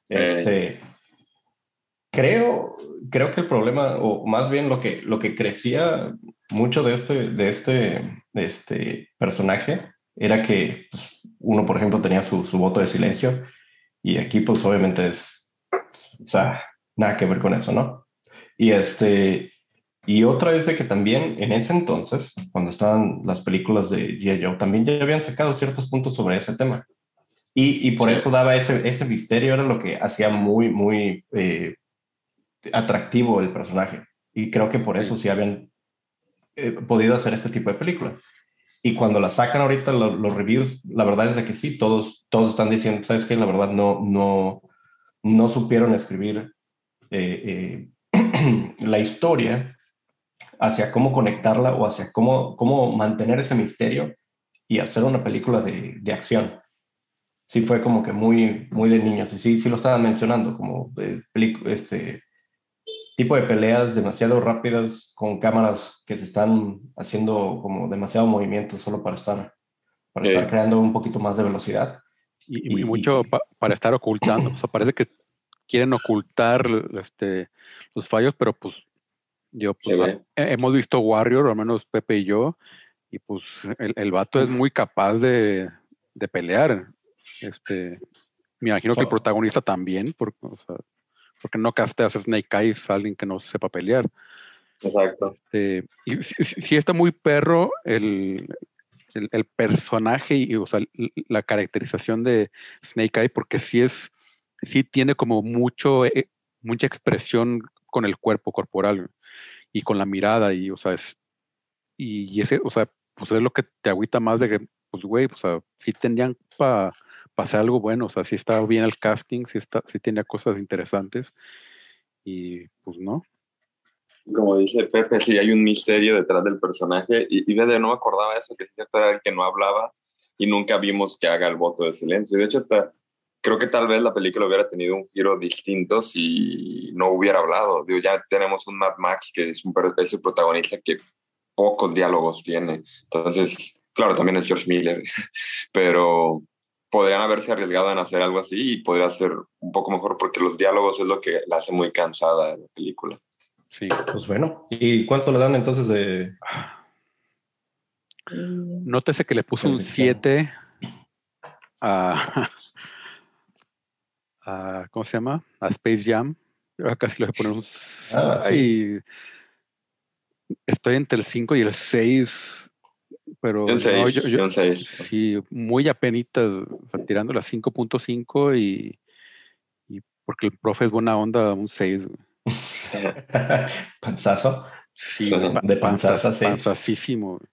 [0.09, 0.79] Este,
[2.11, 2.75] creo,
[3.11, 6.13] creo que el problema, o más bien lo que, lo que crecía
[6.49, 7.73] mucho de este, de este,
[8.33, 13.43] de este personaje, era que pues, uno, por ejemplo, tenía su, su voto de silencio
[14.03, 16.63] y aquí pues obviamente es, o sea,
[16.95, 18.07] nada que ver con eso, ¿no?
[18.57, 19.53] Y este,
[20.05, 24.43] y otra es de que también en ese entonces, cuando estaban las películas de G.I.
[24.43, 26.85] Joe, también ya habían sacado ciertos puntos sobre ese tema.
[27.61, 28.15] Y, y por Sí.
[28.15, 31.75] eso daba ese, ese misterio, era lo que hacía muy, muy eh,
[32.71, 34.03] atractivo el personaje.
[34.33, 35.69] Y creo que por eso sí habían
[36.55, 38.17] eh, podido hacer este tipo de película.
[38.81, 42.27] Y cuando la sacan ahorita lo- los reviews, la verdad es de que sí, todos,
[42.29, 43.35] todos están diciendo, ¿sabes qué?
[43.35, 44.61] La verdad no, no,
[45.23, 46.53] no supieron escribir
[47.11, 49.75] eh, eh, la historia
[50.61, 54.13] hacia cómo conectarla o hacia cómo, cómo mantener ese misterio
[54.67, 56.58] y hacer una película de, de acción.
[57.49, 59.33] Sí fue como que muy, muy de niños.
[59.33, 62.21] Y sí, sí lo estaban mencionando, como pelic- este
[63.17, 69.01] tipo de peleas demasiado rápidas con cámaras que se están haciendo como demasiado movimiento solo
[69.01, 69.51] para estar,
[70.13, 70.31] para Sí.
[70.31, 71.97] estar creando un poquito más de velocidad.
[72.45, 74.51] Y, y Y- mucho y- pa- para estar ocultando.
[74.53, 75.07] O sea, parece que
[75.67, 76.67] quieren ocultar
[77.01, 77.49] este,
[77.95, 78.75] los fallos, pero pues
[79.51, 80.21] yo pues, ve.
[80.35, 82.59] he- hemos visto Warrior, al menos Pepe y yo,
[83.09, 83.41] y pues
[83.79, 85.67] el, el vato es muy capaz de,
[86.13, 86.89] de pelear.
[87.41, 87.99] Este,
[88.59, 90.75] me imagino que el protagonista también, porque, o sea,
[91.41, 94.05] porque no casteas a Snake Eyes a alguien que no sepa pelear.
[94.81, 95.35] Exacto.
[95.51, 98.47] Este, y sí está muy perro el,
[99.15, 100.79] el, el personaje y o sea,
[101.27, 102.51] la caracterización de
[102.85, 104.11] Snake Eye, porque sí es,
[104.61, 106.29] sí tiene como mucho, eh,
[106.61, 109.09] mucha expresión con el cuerpo corporal
[109.71, 111.17] y con la mirada, y o sea, es,
[111.97, 115.25] y, ese, o sea, pues es lo que te agüita más de que, pues güey,
[115.25, 116.93] o sea, sí tenían para
[117.45, 120.57] hacer algo bueno, o sea, sí estaba bien el casting, sí, está, sí tenía cosas
[120.57, 121.33] interesantes,
[122.23, 123.23] y pues no.
[124.33, 127.25] Como dice Pepe, sí hay un misterio detrás del personaje.
[127.29, 129.91] Y, y de no me acordaba eso, que cierto era el que no hablaba
[130.37, 132.37] y nunca vimos que haga el voto de silencio.
[132.37, 132.65] De hecho,
[133.41, 137.83] creo que tal vez la película hubiera tenido un giro distinto si no hubiera hablado.
[137.85, 140.97] Digo, ya tenemos un Mad Max que es, un, es el protagonista que
[141.55, 142.83] pocos diálogos tiene.
[143.03, 145.03] Entonces, claro, también es George Miller,
[145.73, 146.43] pero
[146.89, 150.57] podrían haberse arriesgado en hacer algo así y podría ser un poco mejor porque los
[150.57, 153.19] diálogos es lo que la hace muy cansada de la película.
[153.69, 153.87] Sí.
[154.11, 156.35] Pues bueno, ¿y cuánto le dan entonces de...
[158.31, 160.19] Nótese que le puso un Calificación.
[160.21, 160.53] 7
[161.81, 162.47] a,
[164.45, 165.43] a- ¿Cómo se llama?
[165.59, 166.35] A Space Jam.
[166.77, 167.65] Yo casi le voy a poner un.
[168.13, 168.99] Ah, sí.
[170.65, 172.68] Estoy entre el 5 y el 6.
[173.41, 174.87] Pero Yo un no, 6, yo- yo- 6.
[175.09, 178.99] sí, muy apenitas, o sea, tirando las 5.5 y,
[179.87, 182.05] y porque el profe es buena onda, un 6.
[184.01, 184.65] Panzazo.
[184.93, 186.43] Sí, Sí, güey, de panza- panzaza, sí.
[186.45, 187.47] panzacísimo, güey.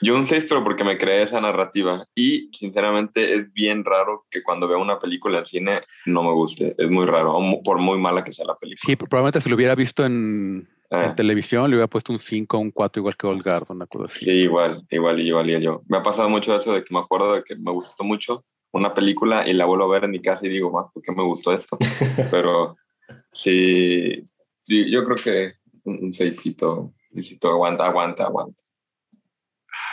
[0.00, 2.04] Yo un 6, pero porque me creé esa narrativa.
[2.14, 5.72] Y sinceramente es bien raro que cuando veo una película en cine
[6.06, 6.74] no me guste.
[6.76, 8.82] Es muy raro, por muy mala que sea la película.
[8.84, 12.56] Sí, probablemente si lo hubiera visto en, Ah, en televisión, le hubiera puesto un 5
[12.56, 14.24] o un 4, igual que Old Guard, una cosa así.
[14.26, 15.82] sí, igual, igual, igual y yo.
[15.88, 18.92] Me ha pasado mucho eso de que me acuerdo de que me gustó mucho una
[18.94, 21.22] película y la vuelvo a ver en mi casa y digo, más, ¿por qué me
[21.24, 21.78] gustó esto?
[22.30, 22.76] Pero
[23.32, 24.22] sí,
[24.64, 25.54] sí yo creo que
[25.84, 28.62] un un seisito, seisito aguanta, aguanta, aguanta.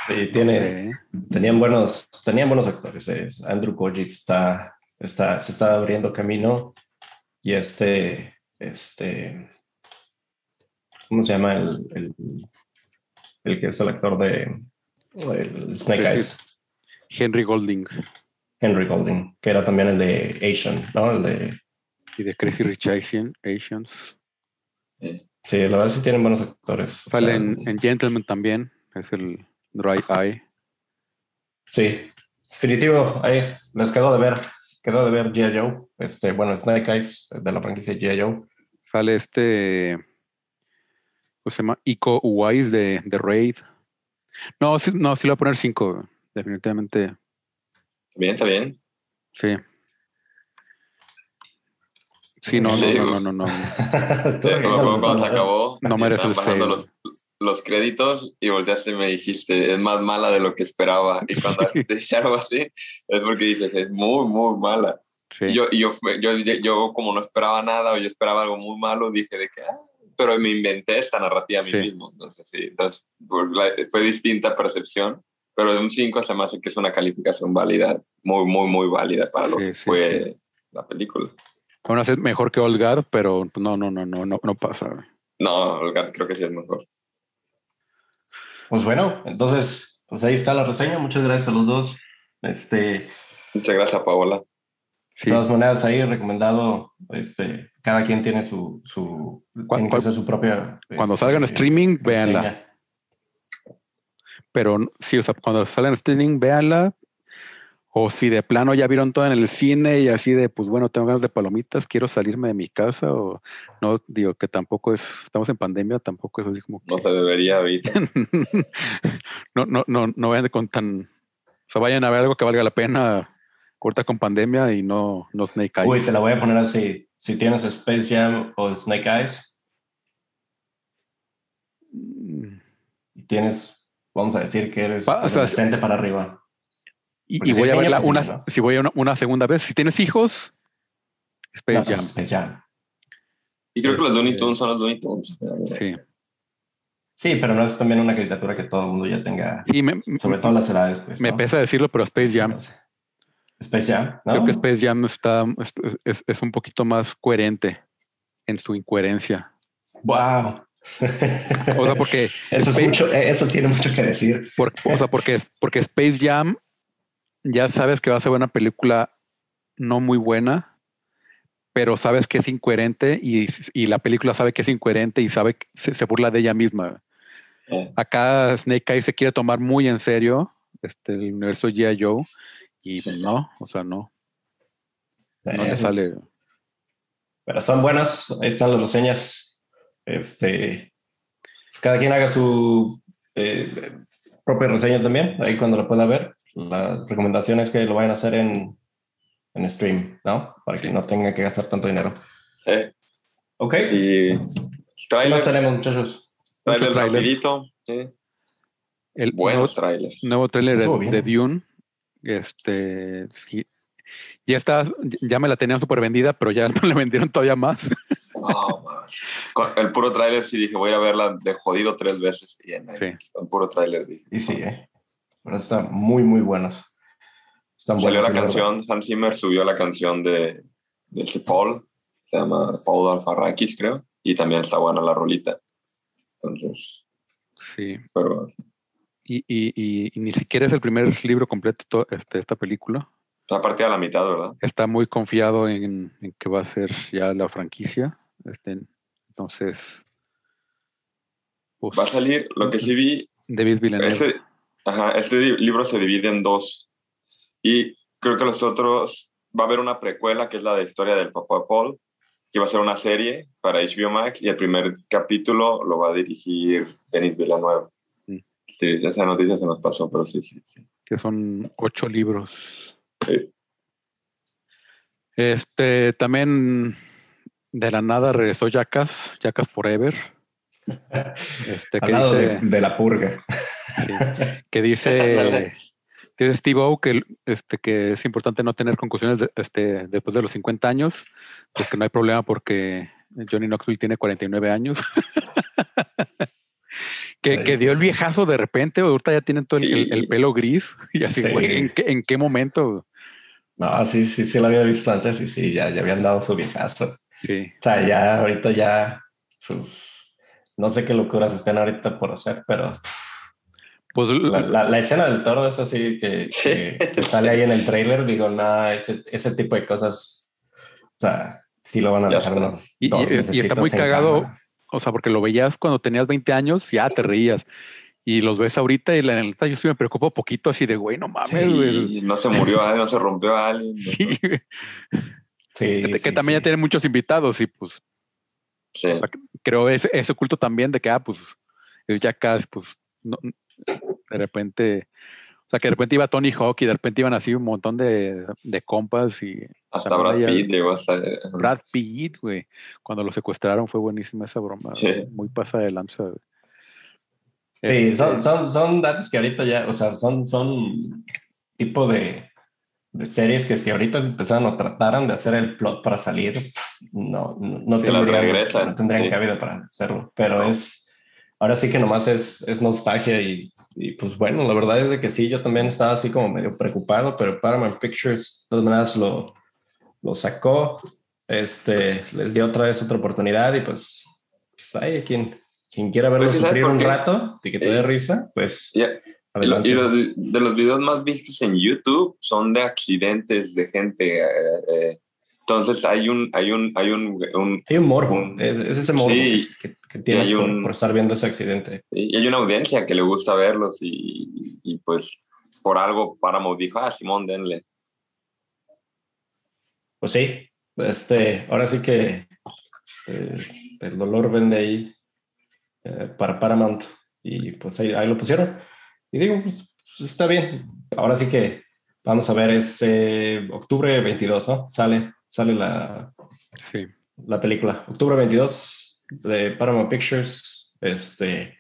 [0.07, 1.19] Sí, tiene, Sí.
[1.29, 3.07] tenían buenos, tenían buenos actores.
[3.09, 3.27] eh.
[3.47, 6.73] Andrew Koji está, está, se está abriendo camino
[7.41, 9.49] y este, este,
[11.09, 12.15] ¿cómo se llama el, el,
[13.43, 14.55] el que es el actor de
[15.35, 16.05] el Snake.
[16.07, 16.37] Eyes?
[17.09, 17.85] Henry Golding
[18.61, 21.11] Henry Golding, que era también el de Asian, ¿no?
[21.11, 21.59] El de,
[22.17, 23.89] y de Crazy Rich Asian- Asians.
[25.41, 27.07] Sí, la verdad sí tienen buenos actores.
[27.07, 30.43] o Sale sea, en, en Gentleman también, es el Dry Eye.
[31.71, 32.09] Sí,
[32.49, 33.21] definitivo.
[33.23, 33.41] Ahí
[33.73, 34.39] les quedó de ver,
[34.83, 35.57] quedó de ver G.I.
[35.57, 35.77] Joe.
[35.97, 38.19] Este, bueno, Snake Eyes de la franquicia G.I.
[38.19, 38.41] Joe.
[38.83, 39.97] Sale este,
[41.43, 41.79] ¿cómo se llama?
[41.83, 43.55] Iko Uwais de, de Raid.
[44.59, 47.15] No, sí, no, sí le voy a poner 5, definitivamente,
[48.15, 48.79] Bien, está bien.
[49.33, 49.55] sí.
[52.41, 53.45] Sí, no, no, Sí, no, no, no, no.
[54.41, 55.77] Tú, Sí, cuando se acabó.
[55.81, 56.89] No merece el pasando los,
[57.39, 61.23] los créditos y volteaste y me dijiste, es más mala de lo que esperaba.
[61.27, 62.71] Y cuando te dice algo así,
[63.07, 65.01] es porque dices, es muy, muy mala.
[65.29, 65.45] Sí.
[65.45, 65.91] Y yo, y yo,
[66.21, 69.61] yo, yo, como no esperaba nada o yo esperaba algo muy malo, dije de que,
[69.61, 69.77] ah,
[70.19, 71.77] pero me inventé esta narrativa a mí Sí.
[71.77, 72.09] mismo.
[72.11, 73.05] Entonces, sí, entonces
[73.53, 75.23] la- fue distinta percepción,
[75.55, 78.89] pero de un 5 se me hace que es una calificación válida, muy, muy, muy
[78.89, 80.33] válida para lo Sí, que sí, fue
[80.71, 81.29] la película.
[81.87, 84.55] Van a ser mejor que Old Guard, pero pues, no, no, no, no, no, no
[84.55, 85.07] pasa.
[85.39, 86.85] No, Olga, creo que sí es mejor.
[88.69, 90.99] Pues bueno, entonces, pues ahí está la reseña.
[90.99, 91.97] Muchas gracias a los dos.
[92.41, 93.07] Este,
[93.53, 94.43] Muchas gracias, Paola.
[95.15, 95.29] Sí.
[95.29, 99.97] De todas maneras, ahí recomendado, este, cada quien tiene su, su, Cu- tiene que cu-
[99.97, 100.75] hacer su propia.
[100.95, 102.67] Cuando este, salga en streaming, véanla.
[104.51, 106.93] Pero sí, o sea, cuando salga en streaming, véanla.
[107.91, 110.89] O si de plano ya vieron todo en el cine y así de, pues bueno,
[110.89, 113.11] tengo ganas de palomitas, quiero salirme de mi casa.
[113.11, 113.41] O
[113.81, 116.85] no, digo que tampoco es, estamos en pandemia, tampoco es así como que.
[116.95, 117.91] No se debería ahorita.
[119.55, 121.09] no, no, no, no vayan con tan.
[121.47, 123.35] O sea, vayan a ver algo que valga la pena.
[123.79, 125.89] Corta con pandemia y no, no Snake Eyes.
[125.89, 127.08] Uy, te la voy a poner así.
[127.19, 129.45] Si tienes Space Jam o Snake Eyes
[133.15, 136.43] y tienes, vamos a decir que eres Pa- o sea, adolescente para arriba.
[137.27, 139.61] Y, Porque y si voy a verla una, si voy a una, una segunda vez.
[139.61, 140.53] Si tienes hijos,
[141.53, 141.99] Space No, Jam.
[142.05, 142.61] Space Jam.
[143.73, 145.37] Y creo que los Looney Este- Tunes son los Looney Tunes.
[145.77, 145.95] Sí.
[147.15, 150.01] Sí, pero no es también una caricatura que todo el mundo ya tenga, Sí, me,
[150.19, 150.99] sobre todo las edades.
[151.01, 151.37] Pues, me ¿no?
[151.37, 152.57] pesa decirlo, pero Space Jam.
[153.59, 154.31] Space Jam, ¿no?
[154.33, 155.73] Creo que Space Jam está, es,
[156.05, 157.79] es- es un poquito más coherente
[158.47, 159.51] en su incoherencia.
[160.03, 160.61] Wow.
[161.77, 164.49] O sea, porque, eso, es Space- mucho, eso tiene mucho que decir.
[164.57, 166.55] o sea, porque, porque Space Jam
[167.43, 169.13] ya sabes que va a ser una película
[169.77, 170.77] no muy buena,
[171.73, 175.55] pero sabes que es incoherente y, y la película sabe que es incoherente y sabe
[175.55, 177.01] que se, se burla de ella misma.
[177.67, 181.97] Eh, Acá Snake Eyes se quiere tomar muy en serio este, el universo G.I.
[182.01, 182.23] Joe
[182.81, 184.11] y pues, no, o sea, no,
[185.43, 186.13] no le Es- sale.
[187.45, 188.29] Pero son buenas.
[188.41, 189.63] Ahí están las reseñas.
[190.05, 190.93] Este,
[191.71, 193.01] pues cada quien haga su
[193.35, 193.97] eh,
[194.45, 195.41] propia reseña también.
[195.41, 196.35] Ahí cuando lo pueda ver.
[196.55, 198.77] La recomendación es que lo vayan a hacer en,
[199.55, 200.55] en stream, ¿no?
[200.65, 202.13] Para que no tengan que gastar tanto dinero.
[202.65, 202.91] eh,
[203.57, 203.73] Ok.
[203.91, 206.31] y ¿Qué más trailers, tenemos, muchos?
[206.63, 207.13] trailers tráiler.
[207.13, 207.65] rapidito.
[207.85, 208.09] sí.
[209.15, 210.23] El Buenos nuevo, trailers.
[210.23, 211.61] nuevo trailer de, de Dune,
[212.23, 213.65] este, sí,
[214.45, 214.85] ya está,
[215.21, 217.89] ya me la tenían súper vendida, pero ya no le vendieron todavía más.
[218.35, 218.53] Man.
[219.53, 222.57] Con el puro tráiler sí dije, voy a verla de jodido tres veces.
[222.63, 223.05] Y en Sí.
[223.41, 224.25] el puro tráiler dije.
[224.31, 224.89] Y sí, ¿eh?
[225.43, 226.83] Pero están muy, muy buenos.
[227.77, 228.69] Están Salió buenos, la sí, verdad.
[228.69, 230.63] canción, Hans Zimmer subió la canción de,
[231.07, 231.87] de este Paul,
[232.29, 235.59] se llama Paul Alfarrakis, creo, y también está buena la rolita.
[236.41, 237.05] Entonces,
[237.75, 238.47] Sí, pero
[239.29, 243.07] y, y, y- y ni siquiera es el primer libro completo to- este, esta película.
[243.51, 244.51] a partir de la mitad, ¿verdad?
[244.61, 248.17] Está muy confiado en, en que va a ser ya la franquicia.
[248.45, 248.77] Este,
[249.29, 250.05] entonces,
[251.79, 254.41] pues, Va a salir, lo que sí vi, David Villeneuve.
[254.85, 256.89] Ajá, este di- libro se divide en dos.
[257.61, 261.15] Y creo que los otros, va a haber una precuela que es la de historia
[261.15, 261.99] del papá Paul,
[262.51, 266.09] que va a ser una serie para HBO Max y el primer capítulo lo va
[266.09, 267.89] a dirigir Denis Villanueva.
[268.79, 270.61] Sí, esa noticia se nos pasó, pero sí, sí.
[270.73, 270.85] sí.
[271.05, 272.51] que son ocho libros.
[273.25, 273.51] Sí.
[275.35, 276.97] Este, también
[277.71, 280.13] de la nada regresó Jackass, Jackass Forever.
[281.67, 283.37] Este, que lado dice, de, de la purga.
[283.37, 284.13] sí,
[284.71, 285.71] que dice,
[286.39, 290.41] dice Steve O que, este, que es importante no tener conclusiones de- este, después de
[290.41, 291.13] los 50 años,
[291.73, 293.07] pues que no hay problema porque
[293.51, 294.99] Johnny Knoxville tiene 49 años.
[297.41, 300.27] que, que dio el viejazo de repente, ahorita ya tienen todo el, el- el Sí.
[300.27, 301.49] pelo gris y así, Sí.
[301.49, 303.05] güey, ¿en qué, ¿en qué momento?
[303.77, 306.55] No, sí, sí, sí lo había visto antes y sí, ya, ya habían dado su
[306.55, 307.17] viejazo.
[307.43, 309.23] Sí, O sea, ya ahorita ya
[309.57, 310.35] sus...
[310.75, 312.91] No sé qué locuras estén ahorita por hacer, pero
[314.13, 317.61] pues la, la- la escena del toro es así que, Sí, que- que sale ahí
[317.61, 318.25] en el trailer.
[318.25, 320.47] Digo, nada, ese, ese tipo de cosas,
[321.03, 322.67] o sea, sí lo van a dejar está.
[322.67, 324.41] unos Y- y- y está muy cagado.
[324.43, 324.61] cama.
[324.91, 327.65] O sea, porque lo veías cuando tenías 20 años, ya te reías.
[328.25, 331.17] Y los ves ahorita y la neta yo sí me preocupo poquito así de, güey,
[331.17, 332.07] no mames, güey.
[332.07, 333.95] Sí, no se murió alguien, no se rompió a alguien.
[333.95, 335.19] ¿no?
[335.73, 336.63] Sí, que, también ya sí.
[336.63, 338.03] tiene muchos invitados y pues
[338.93, 339.07] Sí.
[339.07, 339.29] o sea,
[339.63, 341.37] creo ese, ese culto también de que, ah, pues
[342.07, 342.87] es Jackass, pues
[343.21, 345.07] no, de repente,
[345.69, 347.95] o sea, que de repente iba Tony Hawk y de repente iban así un montón
[347.95, 351.21] de, de compas y Hasta Brad Pitt llegó hasta...
[351.53, 352.65] Brad Pitt, güey.
[353.03, 354.95] Cuando lo secuestraron fue buenísima esa broma.
[354.95, 355.25] Sí.
[355.29, 356.23] Muy pasa de lanza.
[356.23, 356.39] güey.
[357.83, 361.23] Sí, Este, son, son, son datos que ahorita ya, o sea, son, son
[361.77, 362.49] tipo de,
[363.11, 366.55] de series que si ahorita empezaran o trataran de hacer el plot para salir,
[367.13, 369.29] no, no, no Sí, tendrían, no tendrían sí.
[369.29, 370.33] cabida para hacerlo.
[370.35, 371.15] Pero es,
[371.59, 373.71] ahora sí que nomás es, es nostalgia y,
[374.01, 376.77] y pues bueno, la verdad es de que sí, yo también estaba así como medio
[376.77, 379.53] preocupado, pero Paramount Pictures de todas maneras lo,
[380.21, 380.97] lo sacó,
[381.47, 384.23] este, les dio otra vez otra oportunidad y pues,
[384.71, 385.59] pues ahí, quien,
[385.91, 388.91] quien quiera verlo Pues, ¿sabes sufrir un rato y que te dé Eh, risa, pues
[388.93, 389.89] Ya, Y, lo- adelante.
[389.89, 394.39] y los, de los videos más vistos en YouTube son de accidentes de gente.
[394.39, 394.45] eh,
[394.93, 395.17] eh,
[395.67, 399.11] entonces hay un, hay un, hay un, un- Hay un morbo, un- es, es ese
[399.13, 399.67] morbo Sí.
[399.81, 402.03] que, que tienes hay por, un- por estar viendo ese accidente.
[402.11, 405.41] y hay una audiencia que le gusta verlos y, y, pues
[405.81, 407.83] por algo Paramount dijo, ah, Simón, denle.
[410.19, 410.67] Pues sí,
[410.97, 412.47] este, ahora sí que
[413.27, 413.57] eh,
[414.01, 415.15] el dolor vende ahí
[416.03, 417.03] eh, para Paramount
[417.41, 418.77] y pues ahí, ahí lo pusieron.
[419.31, 420.87] Y digo, pues, pues, está bien.
[421.15, 421.83] Ahora sí que
[422.23, 424.89] vamos a ver, es eh, octubre 22, ¿no?
[424.89, 426.33] Sale, sale la,
[426.91, 427.05] sí.
[427.45, 428.03] la película.
[428.07, 428.98] Octubre 22
[429.29, 430.93] de Paramount Pictures.
[431.01, 431.77] Este,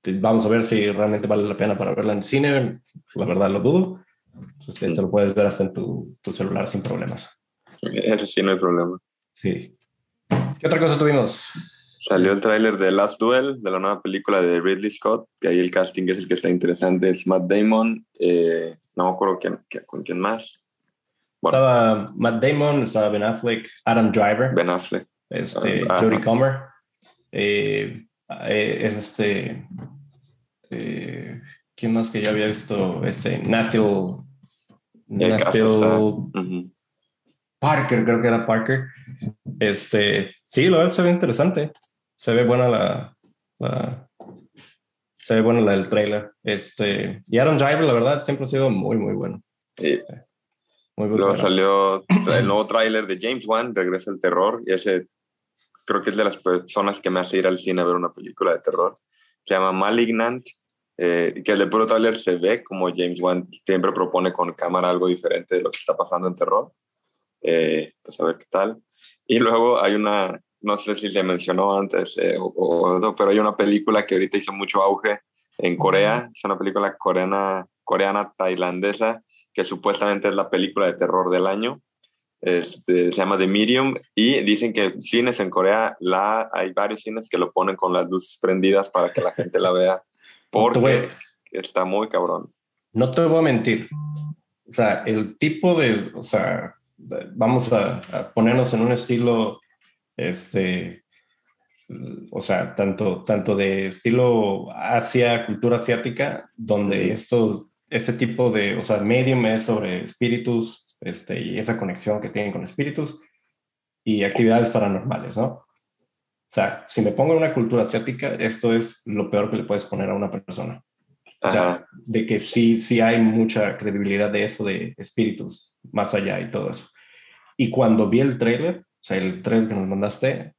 [0.00, 2.80] te- vamos a ver si realmente vale la pena para verla en cine.
[3.14, 4.04] La verdad lo dudo.
[4.66, 7.28] Este, Se lo puedes ver hasta en tu, tu celular sin problemas.
[7.82, 8.98] Ese sí no hay problema.
[9.32, 9.76] Sí.
[10.58, 11.44] ¿Qué otra cosa tuvimos?
[11.98, 15.60] Salió el tráiler de Last Duel, de la nueva película de Ridley Scott, que ahí
[15.60, 19.60] el casting es el que está interesante, es Matt Damon, eh, no me acuerdo quién,
[19.68, 20.60] quién- con quién más,
[21.40, 21.58] Bueno.
[21.58, 25.06] Estaba Matt Damon, estaba Ben Affleck, Adam Driver, Ben Affleck.
[25.32, 26.00] Este, Ajá.
[26.00, 26.52] Jodie Comer.
[27.32, 28.06] eh,
[28.48, 29.68] eh, es este.
[30.70, 31.40] eh,
[31.74, 33.04] ¿Quién más que ya había visto?
[33.04, 33.38] Este,
[35.38, 35.98] caso está.
[35.98, 36.70] Nathan ujú.
[37.58, 38.84] Parker, creo que era Parker.
[39.60, 41.72] Este, sí, verdad se ve interesante.
[42.16, 43.16] Se ve buena la,
[43.58, 44.08] la-
[45.18, 46.32] se ve buena la del trailer.
[46.42, 49.40] Este, y Aaron Driver, la verdad, siempre ha sido muy, muy bueno.
[49.78, 50.00] Y
[50.96, 51.36] Muy, luego bueno.
[51.36, 52.04] salió
[52.36, 55.06] el nuevo tráiler de James Wan, Regresa el Terror, y ese
[55.84, 58.12] creo que es de las personas que me hace ir al cine a ver una
[58.12, 58.94] película de terror.
[59.44, 60.44] Se llama Malignant,
[60.96, 64.90] eh, que el de puro tráiler se ve como James Wan siempre propone con cámara
[64.90, 66.72] algo diferente de lo que está pasando en terror.
[67.40, 68.82] Eh, pues a ver qué tal.
[69.26, 73.38] Y luego hay una, no sé si se mencionó antes, eh, o, o pero hay
[73.38, 75.20] una película que ahorita hizo mucho auge
[75.58, 79.22] en Corea, es una película coreana, coreana tailandesa,
[79.52, 81.80] que supuestamente es la película de terror del año.
[82.42, 87.28] Este, se llama The Medium y dicen que cines en Corea, la, hay varios cines
[87.28, 90.02] que lo ponen con las luces prendidas para que la gente la vea,
[90.50, 91.08] porque
[91.52, 92.52] está muy cabrón.
[92.92, 93.88] No te voy a mentir.
[94.68, 99.60] O sea, el tipo de, o sea, vamos a, a ponernos en un estilo,
[100.16, 101.04] este,
[102.30, 108.82] o sea, tanto, tanto de estilo Asia, cultura asiática, donde esto, este tipo de, o
[108.82, 113.20] sea, medium es sobre espíritus, este, y esa conexión que tienen con espíritus
[114.04, 115.46] y actividades paranormales, ¿no?
[115.46, 119.64] O sea, si me pongo en una cultura asiática, esto es lo peor que le
[119.64, 120.82] puedes poner a una persona.
[121.40, 121.88] O sea, Ajá.
[121.92, 126.70] de que sí, sí hay mucha credibilidad de eso, de espíritus más allá y todo
[126.70, 126.88] eso.
[127.56, 130.54] Y cuando vi el trailer, o sea, el trailer que nos mandaste,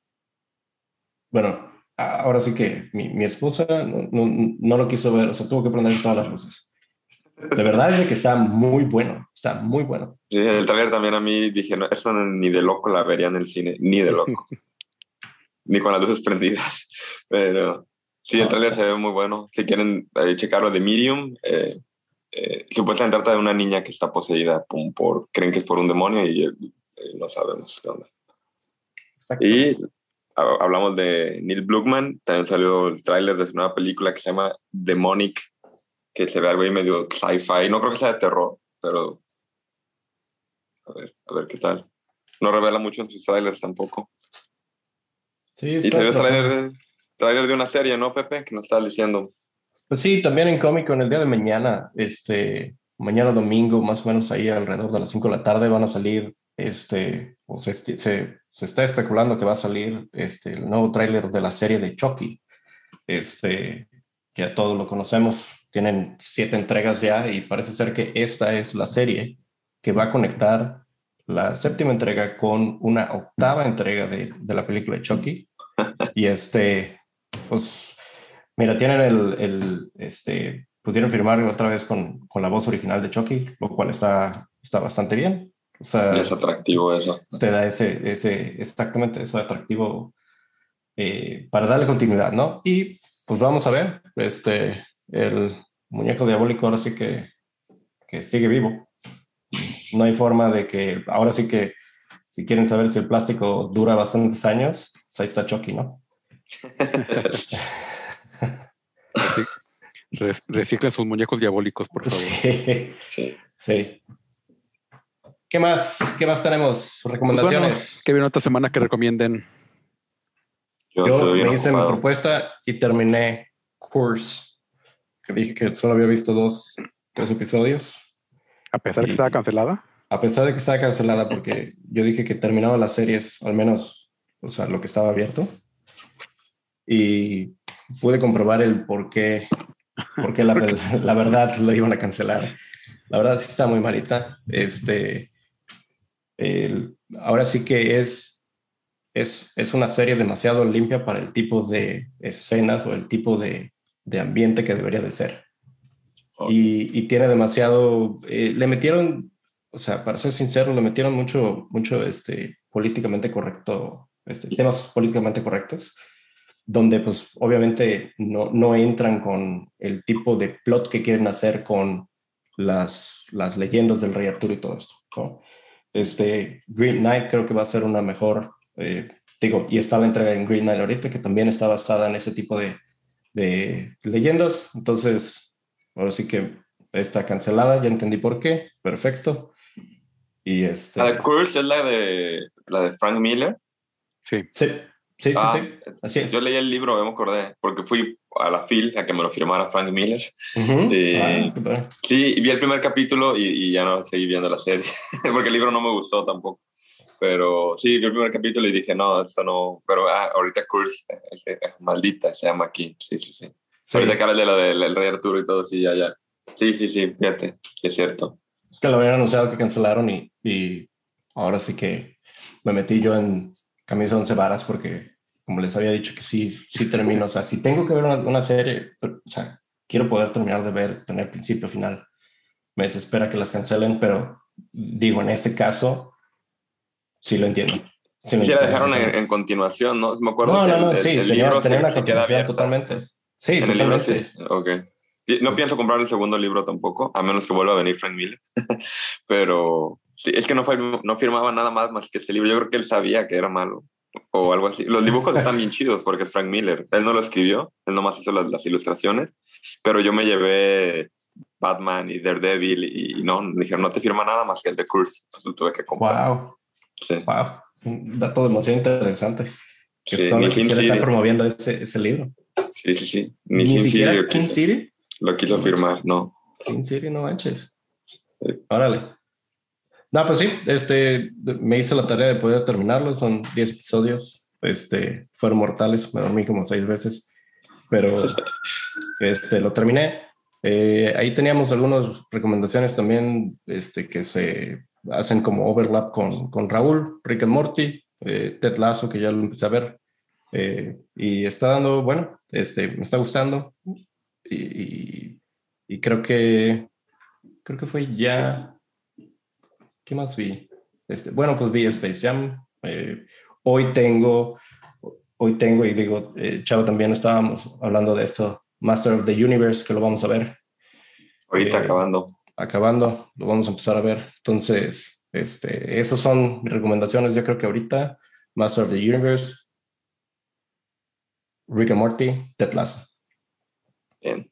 [1.32, 5.48] bueno, ahora sí que mi, mi esposa no, no, no lo quiso ver, o sea,
[5.48, 6.73] tuvo que prender todas las luces.
[7.50, 10.18] De verdad es de que está muy bueno, está muy bueno.
[10.30, 13.36] Sí, el trailer también a mí dije, no, eso ni de loco la vería en
[13.36, 14.46] el cine, ni de loco.
[15.66, 16.88] ni con las luces prendidas.
[17.30, 17.88] Pero
[18.22, 19.50] sí, el trailer se ve muy bueno.
[19.54, 21.80] Si quieren eh, checarlo de Medium, eh,
[22.32, 25.78] eh, supuestamente trata de una niña que está poseída por, por- creen que es por
[25.80, 26.52] un demonio y eh,
[27.16, 28.08] no sabemos qué onda.
[29.40, 29.76] Y
[30.36, 34.30] ha- hablamos de Neil Blugman, también salió el tráiler de su nueva película que se
[34.32, 35.40] llama Demonic,
[36.14, 37.70] que se ve algo ahí medio sci-fi.
[37.70, 39.22] No creo que sea de terror, pero
[40.86, 41.90] a ver, a ver qué tal.
[42.42, 44.12] No revela mucho en sus trailers tampoco.
[45.54, 46.72] Sí, Y salió el tráiler,
[47.18, 48.44] tráiler de una serie, ¿no, Pepe?
[48.44, 49.30] Que nos estabas diciendo.
[49.88, 54.10] Pues sí, también en cómic en el día de mañana, este, mañana domingo, más o
[54.10, 57.74] menos ahí alrededor de las 5 de la tarde van a salir, este, o se,
[57.74, 61.80] se, se está especulando que va a salir este, el nuevo tráiler de la serie
[61.80, 62.42] de Chucky.
[63.06, 63.88] Este,
[64.36, 68.86] ya todos lo conocemos, tienen siete entregas ya y parece ser que esta es la
[68.86, 69.40] serie
[69.82, 70.84] que va a conectar
[71.26, 75.50] la séptima entrega con una octava entrega de, de la película de Chucky.
[76.16, 77.02] Y este,
[77.50, 77.96] pues,
[78.56, 83.10] mira, tienen el, el, este, pudieron firmar otra vez con, con la voz original de
[83.10, 85.52] Chucky, lo cual está, está bastante bien.
[85.80, 87.22] O sea, Es atractivo eso.
[87.40, 90.14] te da ese, ese, exactamente ese atractivo
[90.96, 92.62] eh, para darle continuidad, ¿no?
[92.64, 95.56] Y pues vamos a ver, este, el
[95.90, 97.30] muñeco diabólico ahora sí que,
[98.08, 98.90] que sigue vivo.
[99.94, 101.74] No hay forma de que, ahora sí que,
[102.30, 106.02] si quieren saber si el plástico dura bastantes años, pues ahí está Chucky, ¿no?
[110.12, 112.24] Re- reciclen sus muñecos diabólicos, por favor.
[112.26, 113.38] Sí, Sí.
[113.56, 114.02] sí.
[115.50, 116.00] ¿Qué más?
[116.18, 117.00] ¿Qué más tenemos?
[117.04, 117.70] Pues Recomendaciones.
[117.80, 119.46] bueno, ¿Qué vieron esta semana que recomienden?
[120.96, 123.50] Yo, me hice mi propuesta y terminé
[123.80, 124.44] Course,
[125.24, 126.76] que dije que solo había visto dos,
[127.14, 127.98] tres episodios,
[128.72, 129.84] A pesar de que estaba cancelada.
[130.10, 134.12] a pesar de que estaba cancelada porque yo dije que terminaba las series, al menos,
[134.42, 135.48] o sea, lo que estaba abierto,
[136.86, 137.56] y
[138.02, 139.48] pude comprobar el por qué,
[140.16, 140.54] por qué la,
[141.04, 142.58] la verdad lo iban a cancelar.
[143.10, 144.40] La verdad sí está muy malita.
[144.48, 145.32] Este,
[146.38, 148.42] el- ahora sí que es,
[149.14, 153.72] es, es una serie demasiado limpia para el tipo de escenas o el tipo de,
[154.06, 155.46] de ambiente que debería de ser.
[156.50, 159.32] Y, y tiene demasiado, eh, le metieron,
[159.72, 165.44] o sea, para ser sincero, le metieron mucho, mucho este, políticamente correcto, este, temas políticamente
[165.44, 165.96] correctos,
[166.66, 172.08] donde pues obviamente no, no entran con el tipo de plot que quieren hacer con
[172.58, 174.94] las, las leyendas del rey Arturo y todo esto.
[175.16, 175.42] ¿no?
[175.94, 179.10] Este, Green Knight creo que va a ser una mejor, eh,
[179.40, 182.32] digo, y está la entrega en Green Knight ahorita, que también está basada en ese
[182.32, 182.78] tipo de,
[183.34, 184.70] de leyendas.
[184.76, 185.54] Entonces,
[185.96, 186.58] ahora sí que
[186.92, 189.54] está cancelada, ya entendí por qué, perfecto.
[190.44, 191.00] Y este...
[191.00, 193.58] La de Curse es la de, la de Frank Miller.
[194.24, 194.44] Sí.
[194.54, 194.68] Sí,
[195.18, 196.32] sí, sí, Ah, sí, así es.
[196.32, 199.30] Yo leí el libro, me acordé, porque fui a la FIL a que me lo
[199.32, 200.22] firmara Frank Miller.
[200.56, 201.90] Eh, Ah.
[202.08, 204.86] Sí, vi el primer capítulo y, y ya no seguí viendo la serie,
[205.34, 206.60] porque el libro no me gustó tampoco.
[207.24, 209.82] Pero sí, vi el primer capítulo y dije, no, esto no.
[209.88, 211.06] Pero ah, ahorita Curse,
[211.80, 212.98] maldita, se llama aquí.
[213.00, 213.48] Sí, sí, sí.
[213.82, 216.14] Sí, Ahorita que hablas de lo del del Rey Arturo y todo, sí, ya, ya.
[216.58, 218.40] Sí, sí, sí, fíjate, es cierto.
[218.70, 220.90] es que lo habían anunciado que cancelaron y, y
[221.34, 222.18] ahora sí que
[222.66, 223.54] me metí yo en
[223.86, 225.12] camisa de once varas porque,
[225.46, 227.28] como les había dicho, que sí, sí termino.
[227.28, 230.62] O sea, si tengo que ver una, una serie, pero, o sea, quiero poder terminar
[230.62, 232.06] de ver, tener principio, final.
[232.76, 234.42] Me desespera que las cancelen, pero
[234.74, 236.13] digo, en este caso,
[237.24, 237.74] sí lo entiendo.
[238.24, 240.18] Sí, lo Sí, la dejaron en, en continuación, ¿no?
[240.20, 242.24] Me acuerdo No, que no, no, el, sí, el- libro tenía se, una se queda
[242.24, 242.52] abierto.
[242.54, 243.08] totalmente.
[243.38, 244.32] Sí, En el libro totalmente.
[244.38, 244.70] sí, ok.
[245.26, 248.14] Sí, No pienso comprar el segundo libro tampoco, a menos que vuelva a venir Frank
[248.14, 248.40] Miller.
[249.28, 252.50] Pero sí, es que no, fue- no firmaba nada más más que ese libro.
[252.50, 253.84] Yo creo que él sabía que era malo
[254.32, 254.86] o algo así.
[254.86, 256.88] Los dibujos están bien chidos porque es Frank Miller.
[256.92, 259.30] Él no lo escribió, él nomás hizo las, las ilustraciones,
[259.82, 261.10] pero yo me llevé
[261.60, 264.76] Batman y Daredevil y, y no, me dijeron no te firma nada más que el
[264.76, 265.24] de Curse.
[265.26, 266.30] Entonces tuve que comprar.
[266.30, 266.56] Wow,
[267.08, 267.46] Sí, wow.
[267.86, 269.52] Un dato demasiado interesante.
[270.06, 270.98] Que Sí, son ni estar City.
[271.00, 272.32] promoviendo ese, ese libro.
[272.74, 273.06] sí, sí.
[273.06, 273.36] sí.
[273.46, 274.90] Ni, Sin siquiera City King City.
[275.22, 276.36] lo quiso firmar, no.
[276.66, 277.78] King City, no manches.
[278.06, 278.20] Sí.
[278.70, 279.02] Órale.
[280.12, 283.16] No, pues sí, este, me hice la tarea de poder terminarlo.
[283.16, 284.52] Son 10 episodios.
[284.62, 286.14] Este, fueron mortales.
[286.14, 287.34] Me dormí como seis veces.
[287.90, 288.22] Pero
[289.20, 290.22] este, lo terminé.
[290.62, 297.20] Eh, ahí teníamos algunas recomendaciones también este, que se hacen como overlap con, con Raúl,
[297.24, 300.00] Rick and Morty, eh, Ted Lasso, que ya lo empecé a ver.
[300.52, 303.74] Eh, y está dando, bueno, este, me está gustando.
[304.44, 305.40] Y, y,
[305.88, 306.88] y creo que,
[307.64, 308.76] creo que fue ya,
[310.04, 310.70] ¿qué más vi?
[311.08, 312.64] Este, bueno, pues vi Space Jam.
[312.84, 313.26] Eh,
[313.64, 314.60] hoy tengo,
[315.38, 319.84] hoy tengo, y digo, eh, Chavo, también estábamos hablando de esto, Master of the Universe,
[319.86, 320.58] que lo vamos a ver.
[321.50, 322.38] Ahorita Eh, acabando.
[322.56, 324.32] Acabando, lo vamos a empezar a ver.
[324.38, 327.34] Entonces, este, esas son mis recomendaciones.
[327.34, 328.18] Yo creo que ahorita,
[328.56, 329.54] Master of the Universe,
[331.68, 333.08] Rick and Morty, Ted Lasso.
[334.22, 334.50] Bien.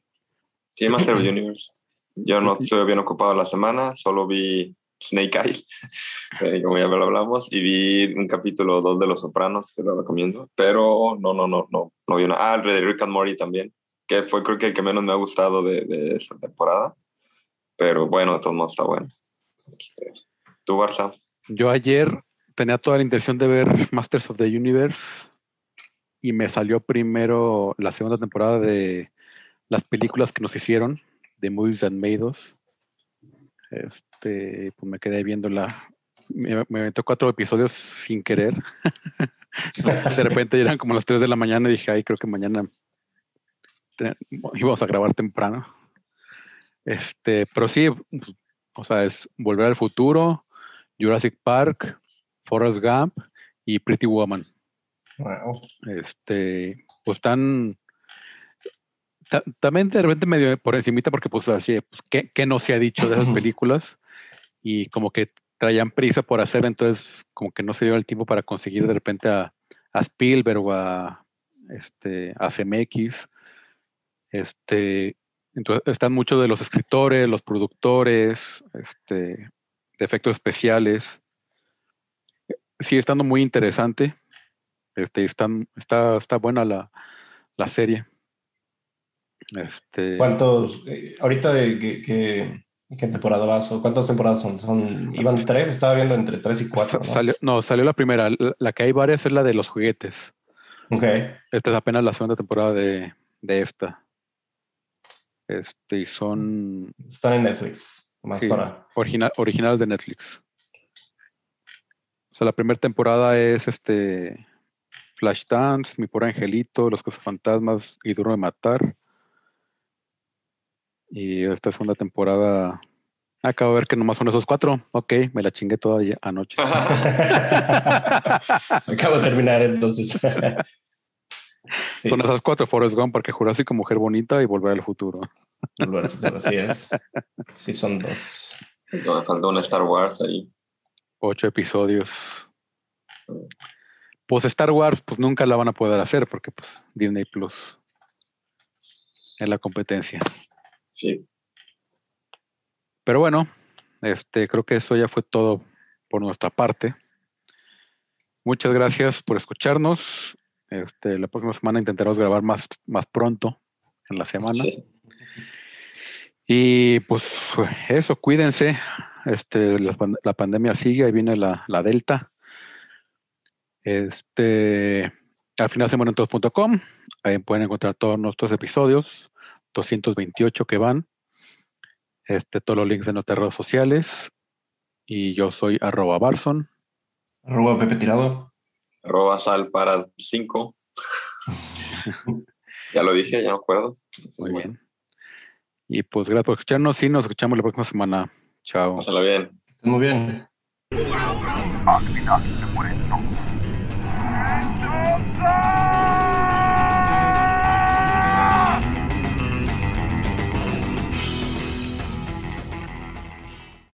[0.70, 1.70] Sí, Master of the Universe.
[2.14, 5.66] Yo no estuve bien ocupado la semana, solo vi Snake Eyes,
[6.40, 9.98] eh, como ya lo hablamos, y vi un capítulo 2 de Los Sopranos, que lo
[9.98, 12.36] recomiendo, pero no, no, no, no, no vi una.
[12.38, 13.72] Ah, el de Rick and Morty también,
[14.06, 16.94] que fue creo que el que menos me ha gustado de, de esta temporada,
[17.82, 19.08] pero bueno, de todos modos está bueno.
[20.62, 21.20] ¿Tú, Barça?
[21.48, 22.22] Yo ayer
[22.54, 25.00] tenía toda la intención de ver Masters of the Universe
[26.20, 29.10] y me salió primero la segunda temporada de
[29.68, 30.96] las películas que nos hicieron,
[31.38, 32.30] de Movies That Made.
[33.72, 35.88] Este, pues me quedé viendo la.
[36.28, 38.54] Me, me cuatro episodios sin querer.
[40.16, 42.64] de repente eran como las 3 de la mañana y dije, ay, creo que mañana
[44.54, 45.81] íbamos a grabar temprano.
[46.84, 47.88] Este, pero sí,
[48.74, 50.44] o sea, es Volver al Futuro,
[50.98, 52.00] Jurassic Park,
[52.44, 53.14] Forrest Gump
[53.64, 54.46] y Pretty Woman.
[55.18, 55.60] Wow.
[55.96, 57.78] Este, pues están
[59.28, 62.74] ta- también de repente medio por encimita porque pues así, pues, ¿qué, qué no se
[62.74, 63.98] ha dicho de esas películas?
[64.62, 68.26] Y como que traían prisa por hacer, entonces como que no se dio el tiempo
[68.26, 69.54] para conseguir de repente a,
[69.92, 71.24] a Spielberg o a,
[71.70, 73.28] este, a CMX.
[74.30, 75.16] Este,
[75.54, 81.22] entonces están muchos de los escritores, los productores, este, de efectos especiales.
[82.80, 84.14] Sigue estando muy interesante.
[84.94, 86.90] Este, están, está, está buena la,
[87.56, 88.06] la serie.
[89.56, 92.64] Este, ¿Cuántos, eh, ahorita de qué,
[92.96, 94.58] temporada vas o cuántas temporadas son?
[94.58, 95.14] son?
[95.14, 95.68] ¿Iban tres?
[95.68, 97.12] Estaba viendo entre tres y cuatro, ¿no?
[97.12, 98.30] salió, no, salió la primera.
[98.30, 100.34] La, la que hay varias es la de los juguetes.
[100.90, 101.04] Ok.
[101.50, 104.04] Esta es apenas la segunda temporada de, de esta.
[105.58, 108.06] Este, y son Están en Netflix.
[108.22, 108.48] Más Sí.
[108.48, 108.86] para.
[108.94, 110.42] origina- originales de Netflix.
[112.30, 114.46] O sea, la primera temporada es este
[115.16, 118.94] Flashdance, Mi Pobre Angelito, Los Fantasmas y Duro de Matar.
[121.10, 122.80] Y esta segunda temporada
[123.42, 124.80] acabo de ver que nomás son esos cuatro.
[124.92, 126.56] Ok, me la chingué toda anoche.
[128.86, 130.18] Acabo de terminar entonces.
[131.96, 135.20] Sí, Son esas cuatro, Forrest Gump, Parque Jurásico, Mujer Bonita y Volver al Futuro.
[135.78, 136.88] Volver al futuro, así es.
[137.56, 138.54] Sí, son dos.
[138.90, 140.50] Entonces, falta una Star Wars ahí.
[141.18, 142.10] Ocho episodios.
[144.26, 147.54] Pues Star Wars, pues nunca la van a poder hacer porque pues Disney Plus
[149.38, 150.20] es la competencia.
[150.94, 151.26] Sí.
[153.04, 153.48] Pero bueno,
[154.02, 155.64] este, creo que eso ya fue todo
[156.08, 156.94] por nuestra parte.
[158.44, 160.36] Muchas gracias por escucharnos.
[160.70, 163.60] Este, la próxima semana intentaremos grabar más, más pronto
[164.08, 164.54] en la semana.
[164.54, 164.84] sí.
[166.54, 167.22] Y pues
[167.88, 168.78] eso, cuídense.
[169.24, 172.30] Este, la, pan- la pandemia sigue, ahí viene la, la Delta.
[173.82, 175.10] Este,
[175.58, 176.78] al final semorentos.com,
[177.22, 179.30] ahí pueden encontrar todos nuestros episodios,
[179.72, 181.06] 228 que van.
[182.26, 184.30] Este, todos los links de nuestras redes sociales.
[185.06, 186.68] Y yo soy arroba Barson.
[187.44, 188.52] Arroba Pepe Tirado.
[189.02, 190.74] Arroba sal para 5.
[192.94, 193.96] ya lo dije, ya no me acuerdo.
[194.38, 194.81] Muy Bueno, bien.
[195.94, 198.32] Y pues gracias por escucharnos y nos escuchamos la próxima semana.
[198.62, 198.96] Chao.
[198.96, 199.50] Pásala bien.
[199.82, 200.48] Muy bien.